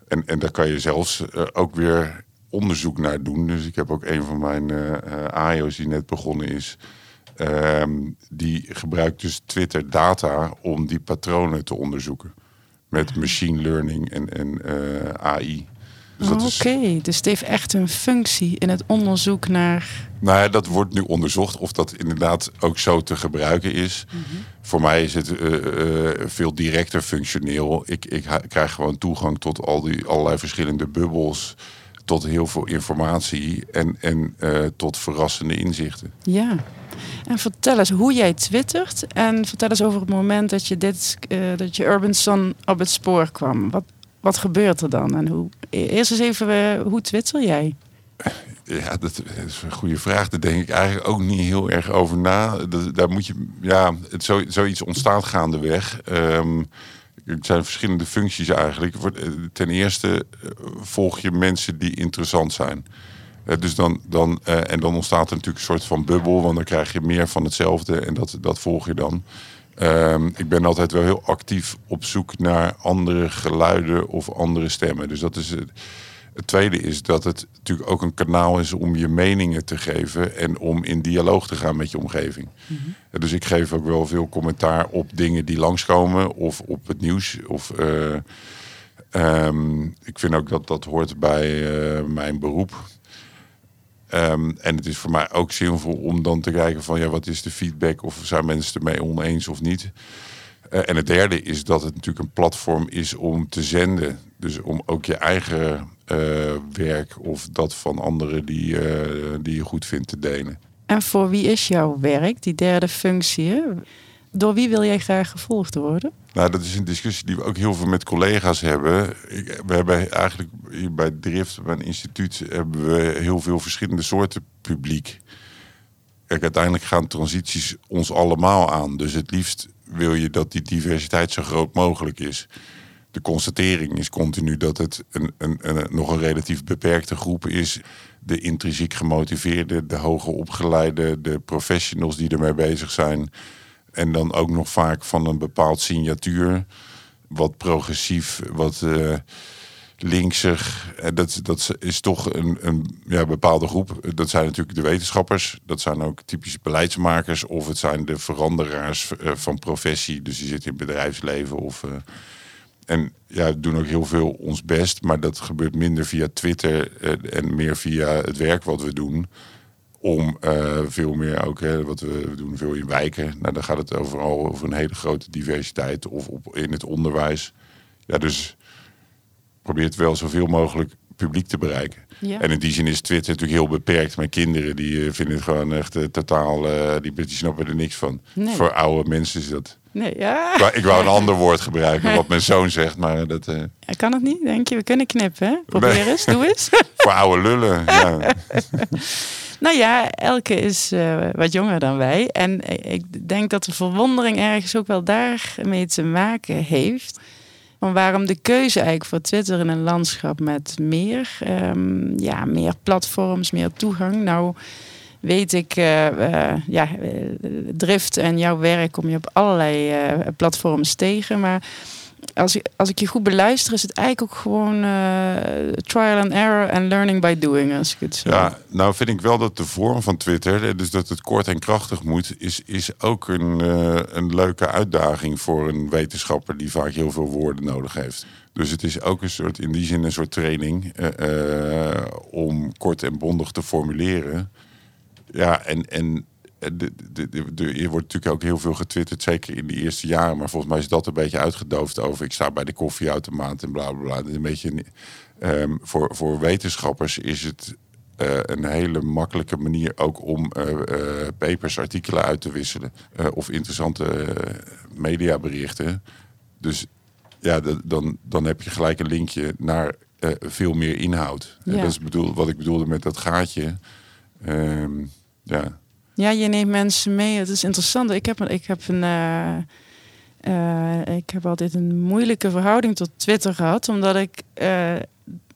En, 0.08 0.26
en 0.26 0.40
daar 0.40 0.52
kan 0.52 0.68
je 0.68 0.80
zelfs 0.80 1.24
ook 1.54 1.76
weer 1.76 2.24
onderzoek 2.50 2.98
naar 2.98 3.24
doen. 3.24 3.48
Dus 3.48 3.66
ik 3.66 3.76
heb 3.76 3.92
ook 3.92 4.06
een 4.06 4.24
van 4.24 4.40
mijn 4.40 4.72
uh, 4.72 4.92
uh, 4.92 5.26
AIO's 5.26 5.76
die 5.76 5.88
net 5.88 6.06
begonnen 6.06 6.48
is. 6.48 6.78
Um, 7.38 8.18
die 8.30 8.66
gebruikt 8.70 9.22
dus 9.22 9.42
Twitter 9.46 9.90
data 9.90 10.54
om 10.62 10.88
die 10.88 11.00
patronen 11.00 11.66
te 11.66 11.76
onderzoeken. 11.76 12.34
Met 12.96 13.16
machine 13.16 13.62
learning 13.62 14.12
en, 14.12 14.30
en 14.30 14.62
uh, 14.66 15.10
AI. 15.10 15.68
Dus 16.18 16.30
Oké, 16.30 16.70
okay. 16.70 17.00
dus 17.02 17.16
het 17.16 17.26
heeft 17.26 17.44
echt 17.44 17.74
een 17.74 17.90
functie 17.90 18.60
in 18.60 18.70
het 18.70 18.84
onderzoek 18.86 19.48
naar. 19.48 19.90
Nou 20.20 20.40
ja, 20.40 20.48
dat 20.48 20.66
wordt 20.68 20.94
nu 20.94 21.02
onderzocht 21.02 21.58
of 21.58 21.72
dat 21.72 21.94
inderdaad 21.94 22.52
ook 22.60 22.80
zo 22.80 23.02
te 23.02 23.16
gebruiken 23.16 23.74
is. 23.74 24.06
Mm 24.12 24.24
-hmm. 24.30 24.44
Voor 24.62 24.82
mij 24.82 25.04
is 25.04 25.14
het 25.14 25.30
uh, 25.30 25.52
uh, 25.52 26.10
veel 26.26 26.56
directer 26.56 27.02
functioneel. 27.02 27.84
Ik, 27.86 28.06
ik 28.06 28.26
krijg 28.48 28.72
gewoon 28.74 28.98
toegang 28.98 29.40
tot 29.40 29.66
al 29.66 29.82
die 29.82 30.06
allerlei 30.06 30.38
verschillende 30.38 30.88
bubbels 30.88 31.56
tot 32.06 32.26
heel 32.26 32.48
veel 32.48 32.66
informatie 32.66 33.66
en, 33.72 33.98
en 34.00 34.36
uh, 34.40 34.60
tot 34.76 34.98
verrassende 34.98 35.56
inzichten. 35.56 36.12
Ja, 36.22 36.56
en 37.28 37.38
vertel 37.38 37.80
eens 37.80 37.90
hoe 37.90 38.14
jij 38.14 38.34
twittert 38.34 39.08
en 39.08 39.46
vertel 39.46 39.70
eens 39.70 39.84
over 39.84 40.00
het 40.00 40.10
moment 40.10 40.50
dat 40.50 40.68
je, 40.68 40.78
dit, 40.78 41.18
uh, 41.28 41.40
dat 41.56 41.76
je 41.76 41.86
Urban 41.86 42.14
Sun 42.14 42.56
op 42.66 42.80
het 42.80 42.90
spoor 42.90 43.32
kwam. 43.32 43.70
Wat, 43.70 43.84
wat 44.20 44.38
gebeurt 44.38 44.82
er 44.82 44.90
dan? 44.90 45.16
En 45.16 45.28
hoe, 45.28 45.50
eerst 45.70 46.12
eens 46.12 46.20
even, 46.20 46.50
uh, 46.50 46.82
hoe 46.82 47.02
twitter 47.02 47.44
jij? 47.44 47.76
Ja, 48.64 48.98
dat 48.98 49.22
is 49.46 49.62
een 49.62 49.72
goede 49.72 49.98
vraag. 49.98 50.30
Daar 50.30 50.40
denk 50.40 50.62
ik 50.62 50.70
eigenlijk 50.70 51.08
ook 51.08 51.22
niet 51.22 51.40
heel 51.40 51.70
erg 51.70 51.92
over 51.92 52.18
na. 52.18 52.58
Dat, 52.58 52.96
daar 52.96 53.10
moet 53.10 53.26
je, 53.26 53.48
ja, 53.62 53.96
het, 54.10 54.24
zo, 54.24 54.42
zoiets 54.48 54.82
ontstaat 54.84 55.26
gaandeweg. 55.26 56.00
Um, 56.12 56.68
het 57.26 57.46
zijn 57.46 57.64
verschillende 57.64 58.06
functies 58.06 58.50
eigenlijk. 58.50 58.96
Eh, 58.96 59.30
ten 59.54 59.70
eerste 59.70 60.26
eh, 60.44 60.50
volg 60.80 61.20
je 61.20 61.32
mensen 61.32 61.78
die 61.78 61.96
interessant 61.96 62.54
zijn. 62.54 62.86
Uh, 63.46 63.56
dus 63.60 63.76
dan, 63.76 64.02
dan, 64.08 64.40
en 64.44 64.80
dan 64.80 64.96
ontstaat 64.96 65.30
er 65.30 65.36
natuurlijk 65.36 65.58
een 65.58 65.72
soort 65.74 65.84
van 65.84 66.06
bubbel, 66.06 66.42
want 66.42 66.56
dan 66.56 66.64
krijg 66.64 66.94
je 66.94 67.02
meer 67.02 67.28
van 67.28 67.44
hetzelfde 67.44 68.00
en 68.00 68.14
dat, 68.14 68.38
dat 68.42 68.60
volg 68.60 68.86
je 68.86 68.94
dan. 68.94 69.24
Uh, 69.78 70.16
ik 70.36 70.50
ben 70.50 70.66
altijd 70.66 70.92
wel 70.92 71.02
heel 71.02 71.24
actief 71.26 71.78
op 71.88 72.04
zoek 72.04 72.38
naar 72.38 72.76
andere 72.82 73.30
geluiden 73.30 74.08
of 74.08 74.32
andere 74.32 74.70
stemmen. 74.70 75.08
Dus 75.08 75.20
dat 75.20 75.36
is 75.36 75.56
Het 76.36 76.48
tweede 76.48 76.78
is 76.78 77.02
dat 77.02 77.24
het 77.24 77.48
natuurlijk 77.54 77.90
ook 77.90 78.02
een 78.02 78.14
kanaal 78.14 78.60
is 78.60 78.74
om 78.74 78.96
je 78.96 79.08
meningen 79.08 79.66
te 79.66 79.78
geven 79.78 80.38
en 80.38 80.58
om 80.58 80.84
in 80.84 81.02
dialoog 81.02 81.48
te 81.48 81.56
gaan 81.56 81.76
met 81.76 81.92
je 81.92 81.98
omgeving. 81.98 82.48
Dus 83.12 83.32
ik 83.32 83.46
geef 83.46 83.74
ook 83.74 83.86
wel 83.86 84.08
veel 84.08 84.30
commentaar 84.30 84.88
op 84.90 85.10
dingen 85.14 85.46
die 85.46 85.58
langskomen 85.58 86.36
of 86.36 86.60
op 86.60 86.88
het 86.88 87.02
nieuws. 87.02 87.40
Of, 87.48 87.72
eh, 87.72 88.16
ehm, 89.10 89.84
ik 89.84 90.20
vind 90.20 90.36
ook 90.36 90.50
dat 90.50 90.68
dat 90.68 90.84
hoort 90.84 91.20
bij 91.20 91.68
eh, 91.98 92.04
mijn 92.04 92.40
beroep. 92.40 92.74
Ehm, 94.08 94.52
en 94.58 94.76
het 94.76 94.86
is 94.86 94.98
voor 94.98 95.12
mij 95.12 95.32
ook 95.32 95.52
zinvol 95.52 95.96
om 95.96 96.24
dan 96.24 96.42
te 96.42 96.52
kijken 96.52 96.84
van 96.84 97.00
ja, 97.00 97.08
wat 97.08 97.28
is 97.28 97.42
de 97.42 97.52
feedback 97.52 98.04
of 98.04 98.20
zijn 98.24 98.46
mensen 98.46 98.76
ermee 98.76 99.04
oneens 99.04 99.48
of 99.48 99.62
niet. 99.62 99.92
Eh, 100.70 100.90
en 100.90 100.96
het 100.96 101.08
derde 101.08 101.42
is 101.42 101.64
dat 101.64 101.84
het 101.84 101.96
natuurlijk 101.96 102.26
een 102.26 102.34
platform 102.34 102.88
is 102.90 103.14
om 103.14 103.50
te 103.50 103.64
zenden. 103.64 104.20
Dus 104.38 104.62
om 104.62 104.82
ook 104.86 105.06
je 105.06 105.16
eigen 105.16 105.88
eh, 106.06 106.18
werk 106.72 107.16
of 107.20 107.48
dat 107.52 107.76
van 107.76 108.00
anderen 108.00 108.46
die, 108.46 108.80
eh, 108.80 109.36
die 109.42 109.56
je 109.56 109.64
goed 109.64 109.86
vindt 109.86 110.08
te 110.08 110.20
delen. 110.20 110.60
En 110.86 111.02
voor 111.02 111.30
wie 111.30 111.44
is 111.44 111.68
jouw 111.68 112.00
werk, 112.00 112.42
die 112.42 112.56
derde 112.56 112.88
functie? 112.88 113.62
Door 114.32 114.54
wie 114.54 114.70
wil 114.70 114.84
jij 114.84 115.00
graag 115.00 115.30
gevolgd 115.32 115.76
worden? 115.76 116.12
Nou, 116.34 116.50
dat 116.50 116.62
is 116.62 116.76
een 116.76 116.86
discussie 116.86 117.26
die 117.26 117.36
we 117.36 117.44
ook 117.44 117.58
heel 117.58 117.74
veel 117.74 117.88
met 117.88 118.04
collega's 118.04 118.62
hebben. 118.62 119.10
Ik, 119.28 119.62
we 119.66 119.74
hebben 119.74 120.12
eigenlijk 120.12 120.50
hier 120.72 120.94
bij 120.94 121.12
Drift, 121.20 121.62
mijn 121.62 121.82
instituut, 121.82 122.44
hebben 122.50 122.86
we 122.86 123.18
heel 123.20 123.40
veel 123.40 123.60
verschillende 123.60 124.02
soorten 124.02 124.46
publiek. 124.62 125.20
Kijk, 126.28 126.42
uiteindelijk 126.42 126.84
gaan 126.84 127.08
transities 127.08 127.76
ons 127.88 128.12
allemaal 128.12 128.72
aan. 128.72 128.98
Dus 128.98 129.14
het 129.14 129.32
liefst 129.32 129.68
wil 129.84 130.14
je 130.14 130.30
dat 130.30 130.52
die 130.52 130.62
diversiteit 130.62 131.32
zo 131.32 131.42
groot 131.42 131.74
mogelijk 131.74 132.20
is. 132.20 132.48
De 133.16 133.22
constatering 133.22 133.98
is 133.98 134.10
continu 134.10 134.58
dat 134.58 134.78
het 134.78 135.04
een, 135.12 135.34
een, 135.38 135.58
een, 135.62 135.88
nog 135.90 136.10
een 136.10 136.20
relatief 136.20 136.64
beperkte 136.64 137.16
groep 137.16 137.48
is. 137.48 137.80
De 138.20 138.40
intrinsiek 138.40 138.94
gemotiveerde, 138.94 139.86
de 139.86 139.96
hoger 139.96 140.34
opgeleide, 140.34 141.22
de 141.22 141.40
professionals 141.40 142.16
die 142.16 142.30
ermee 142.30 142.54
bezig 142.54 142.92
zijn. 142.92 143.32
En 143.92 144.12
dan 144.12 144.34
ook 144.34 144.50
nog 144.50 144.70
vaak 144.70 145.04
van 145.04 145.28
een 145.28 145.38
bepaald 145.38 145.80
signatuur. 145.80 146.66
Wat 147.28 147.58
progressief, 147.58 148.42
wat 148.52 148.82
uh, 148.84 149.16
linksig. 149.98 150.94
Dat, 151.14 151.40
dat 151.42 151.76
is 151.80 152.00
toch 152.00 152.34
een, 152.34 152.58
een 152.62 153.02
ja, 153.08 153.26
bepaalde 153.26 153.68
groep. 153.68 154.16
Dat 154.16 154.30
zijn 154.30 154.46
natuurlijk 154.46 154.76
de 154.76 154.82
wetenschappers. 154.82 155.60
Dat 155.66 155.82
zijn 155.82 156.02
ook 156.02 156.22
typische 156.22 156.60
beleidsmakers. 156.64 157.46
Of 157.46 157.68
het 157.68 157.78
zijn 157.78 158.06
de 158.06 158.18
veranderaars 158.18 159.12
uh, 159.22 159.32
van 159.36 159.60
professie. 159.60 160.22
Dus 160.22 160.38
die 160.38 160.48
zitten 160.48 160.72
in 160.72 160.78
bedrijfsleven. 160.78 161.58
Of, 161.58 161.84
uh, 161.84 161.92
en 162.86 163.14
ja, 163.28 163.48
we 163.48 163.60
doen 163.60 163.78
ook 163.78 163.86
heel 163.86 164.06
veel 164.06 164.30
ons 164.30 164.64
best. 164.64 165.02
Maar 165.02 165.20
dat 165.20 165.40
gebeurt 165.40 165.76
minder 165.76 166.06
via 166.06 166.28
Twitter. 166.34 166.92
en 167.30 167.56
meer 167.56 167.78
via 167.78 168.08
het 168.08 168.38
werk 168.38 168.64
wat 168.64 168.82
we 168.82 168.94
doen 168.94 169.26
om 170.06 170.38
uh, 170.42 170.80
veel 170.88 171.14
meer 171.14 171.46
ook, 171.46 171.60
hè, 171.60 171.84
wat 171.84 172.00
we, 172.00 172.30
we, 172.30 172.36
doen 172.36 172.58
veel 172.58 172.74
in 172.74 172.88
wijken. 172.88 173.34
Nou, 173.42 173.54
dan 173.54 173.64
gaat 173.64 173.78
het 173.78 173.96
overal 173.96 174.48
over 174.48 174.66
een 174.66 174.74
hele 174.74 174.96
grote 174.96 175.32
diversiteit 175.32 176.08
of 176.08 176.28
op, 176.28 176.56
in 176.56 176.72
het 176.72 176.84
onderwijs. 176.84 177.54
Ja, 178.06 178.18
dus 178.18 178.56
probeert 179.62 179.96
wel 179.96 180.16
zoveel 180.16 180.46
mogelijk 180.46 180.92
publiek 181.16 181.48
te 181.48 181.58
bereiken. 181.58 182.02
Ja. 182.20 182.42
En 182.42 182.52
in 182.52 182.60
die 182.60 182.72
zin 182.72 182.88
is 182.88 183.02
Twitter 183.02 183.32
natuurlijk 183.32 183.60
heel 183.60 183.70
beperkt. 183.70 184.18
Mijn 184.18 184.30
kinderen 184.30 184.76
die 184.76 184.92
uh, 184.92 185.12
vinden 185.12 185.36
het 185.36 185.44
gewoon 185.44 185.74
echt 185.74 185.96
uh, 185.96 186.04
totaal, 186.04 186.62
die, 187.02 187.14
die 187.14 187.30
snappen 187.30 187.68
er 187.68 187.76
niks 187.76 187.96
van. 187.96 188.22
Nee. 188.34 188.56
Voor 188.56 188.74
oude 188.74 189.10
mensen 189.10 189.42
is 189.42 189.50
dat. 189.50 189.78
Nee, 189.96 190.14
ja. 190.18 190.54
Ik 190.54 190.60
wou, 190.60 190.74
ik 190.74 190.86
wou 190.86 191.02
een 191.02 191.08
ander 191.08 191.36
woord 191.36 191.62
gebruiken, 191.62 192.16
wat 192.16 192.28
mijn 192.28 192.42
zoon 192.42 192.70
zegt, 192.70 192.98
maar 192.98 193.28
dat. 193.28 193.46
Ja, 193.80 193.94
kan 193.98 194.14
het 194.14 194.22
niet, 194.22 194.44
denk 194.44 194.68
je? 194.68 194.76
We 194.76 194.84
kunnen 194.84 195.06
knippen, 195.06 195.48
hè? 195.48 195.56
Probeer 195.66 196.08
eens, 196.08 196.26
doe 196.26 196.48
eens. 196.48 196.70
Voor 196.98 197.12
oude 197.12 197.42
lullen, 197.42 197.84
ja. 197.86 198.18
Nou 199.60 199.78
ja, 199.78 200.10
Elke 200.10 200.56
is 200.56 200.92
uh, 200.94 201.28
wat 201.32 201.52
jonger 201.52 201.80
dan 201.80 201.98
wij. 201.98 202.28
En 202.28 202.60
ik 202.92 203.28
denk 203.28 203.50
dat 203.50 203.64
de 203.64 203.74
verwondering 203.74 204.38
ergens 204.38 204.76
ook 204.76 204.88
wel 204.88 205.04
daarmee 205.04 205.86
te 205.86 206.04
maken 206.04 206.56
heeft. 206.56 207.20
Van 207.80 207.94
waarom 207.94 208.26
de 208.26 208.40
keuze 208.42 208.80
eigenlijk 208.80 209.10
voor 209.10 209.22
Twitter 209.22 209.60
in 209.60 209.68
een 209.68 209.84
landschap 209.84 210.40
met 210.40 210.80
meer, 210.80 211.38
um, 211.48 212.20
ja, 212.20 212.46
meer 212.46 212.74
platforms, 212.84 213.52
meer 213.52 213.70
toegang. 213.74 214.16
Nou 214.16 214.56
weet 215.26 215.54
ik, 215.54 215.78
uh, 215.78 216.12
uh, 216.12 216.54
ja, 216.68 216.88
Drift 217.72 218.18
en 218.18 218.38
jouw 218.38 218.58
werk 218.58 218.92
kom 218.92 219.10
je 219.10 219.16
op 219.16 219.30
allerlei 219.34 219.94
platforms 220.38 220.94
tegen. 220.94 221.40
Maar 221.40 221.64
als 222.34 222.56
ik, 222.56 222.68
als 222.76 222.90
ik 222.90 223.00
je 223.00 223.08
goed 223.08 223.24
beluister, 223.24 223.74
is 223.74 223.82
het 223.82 223.92
eigenlijk 223.92 224.32
ook 224.32 224.40
gewoon 224.40 224.80
trial 225.76 226.18
and 226.18 226.32
error 226.32 226.68
en 226.68 226.88
learning 226.88 227.22
by 227.22 227.36
doing. 227.40 227.78
Als 227.78 227.94
ik 227.94 228.00
het 228.00 228.16
zo. 228.16 228.30
Ja, 228.30 228.58
nou 228.68 228.94
vind 228.96 229.10
ik 229.10 229.22
wel 229.22 229.38
dat 229.38 229.58
de 229.58 229.66
vorm 229.66 230.02
van 230.02 230.18
Twitter, 230.18 230.78
dus 230.78 230.90
dat 230.92 231.10
het 231.10 231.22
kort 231.22 231.48
en 231.48 231.60
krachtig 231.60 232.04
moet, 232.04 232.36
is, 232.38 232.62
is 232.66 232.90
ook 233.00 233.28
een, 233.28 233.60
een 234.18 234.36
leuke 234.36 234.68
uitdaging 234.68 235.42
voor 235.42 235.68
een 235.68 235.90
wetenschapper 235.90 236.58
die 236.58 236.72
vaak 236.72 236.92
heel 236.92 237.12
veel 237.12 237.28
woorden 237.28 237.64
nodig 237.64 237.94
heeft. 237.94 238.26
Dus 238.54 238.70
het 238.70 238.84
is 238.84 239.02
ook 239.02 239.22
een 239.22 239.30
soort, 239.30 239.60
in 239.60 239.72
die 239.72 239.86
zin 239.86 240.04
een 240.04 240.12
soort 240.12 240.32
training 240.32 240.94
om 242.32 242.78
kort 242.78 243.04
en 243.04 243.18
bondig 243.18 243.52
te 243.52 243.64
formuleren. 243.64 244.52
Ja, 245.36 245.66
en, 245.66 245.86
en 245.86 246.26
de, 246.60 246.92
de, 247.12 247.30
de, 247.30 247.54
de, 247.54 247.74
er 247.74 247.90
wordt 247.90 248.14
natuurlijk 248.14 248.34
ook 248.34 248.42
heel 248.42 248.58
veel 248.58 248.74
getwitterd, 248.74 249.24
zeker 249.24 249.58
in 249.58 249.68
de 249.68 249.74
eerste 249.74 250.08
jaren. 250.08 250.38
Maar 250.38 250.50
volgens 250.50 250.72
mij 250.72 250.82
is 250.82 250.88
dat 250.88 251.08
een 251.08 251.14
beetje 251.14 251.40
uitgedoofd 251.40 252.00
over. 252.00 252.26
Ik 252.26 252.34
sta 252.34 252.52
bij 252.52 252.64
de 252.64 252.74
koffieautomaat 252.74 253.64
en 253.64 253.72
bla 253.72 253.92
bla 253.92 254.22
bla. 254.22 254.34
Een 254.34 254.42
beetje, 254.42 254.86
um, 255.40 255.80
voor, 255.82 256.16
voor 256.16 256.40
wetenschappers 256.40 257.18
is 257.18 257.44
het 257.44 257.76
uh, 258.22 258.40
een 258.42 258.66
hele 258.66 259.02
makkelijke 259.02 259.58
manier 259.58 259.92
ook 259.96 260.24
om 260.24 260.52
uh, 260.58 260.70
uh, 260.70 261.28
papers, 261.38 261.80
artikelen 261.80 262.24
uit 262.24 262.42
te 262.42 262.52
wisselen. 262.52 262.94
of 263.34 263.50
interessante 263.50 264.36
mediaberichten. 264.94 266.04
Dus 266.58 266.86
ja, 267.40 267.60
dan, 267.84 268.18
dan 268.22 268.46
heb 268.46 268.62
je 268.62 268.70
gelijk 268.70 269.00
een 269.00 269.08
linkje 269.08 269.54
naar 269.58 269.96
veel 270.40 270.74
meer 270.74 270.98
inhoud. 271.00 271.58
Ja. 271.64 271.74
En 271.74 271.80
dat 271.80 271.90
is 271.90 272.00
bedoel, 272.00 272.34
wat 272.34 272.48
ik 272.48 272.58
bedoelde 272.58 272.86
met 272.86 273.02
dat 273.02 273.18
gaatje. 273.18 273.78
Um, 274.48 275.12
ja. 275.46 275.80
Ja, 276.16 276.30
je 276.30 276.48
neemt 276.48 276.70
mensen 276.70 277.16
mee. 277.16 277.38
Het 277.38 277.50
is 277.50 277.64
interessant. 277.64 278.12
Ik 278.12 278.26
heb, 278.26 278.42
ik 278.42 278.66
heb 278.66 278.82
een. 278.88 279.04
Uh, 279.04 279.58
uh, 280.48 281.16
ik 281.16 281.30
heb 281.30 281.46
altijd 281.46 281.74
een 281.74 282.00
moeilijke 282.00 282.50
verhouding 282.50 282.96
tot 282.96 283.10
Twitter 283.16 283.54
gehad, 283.54 283.90
omdat 283.90 284.16
ik 284.16 284.42
uh, 284.62 284.94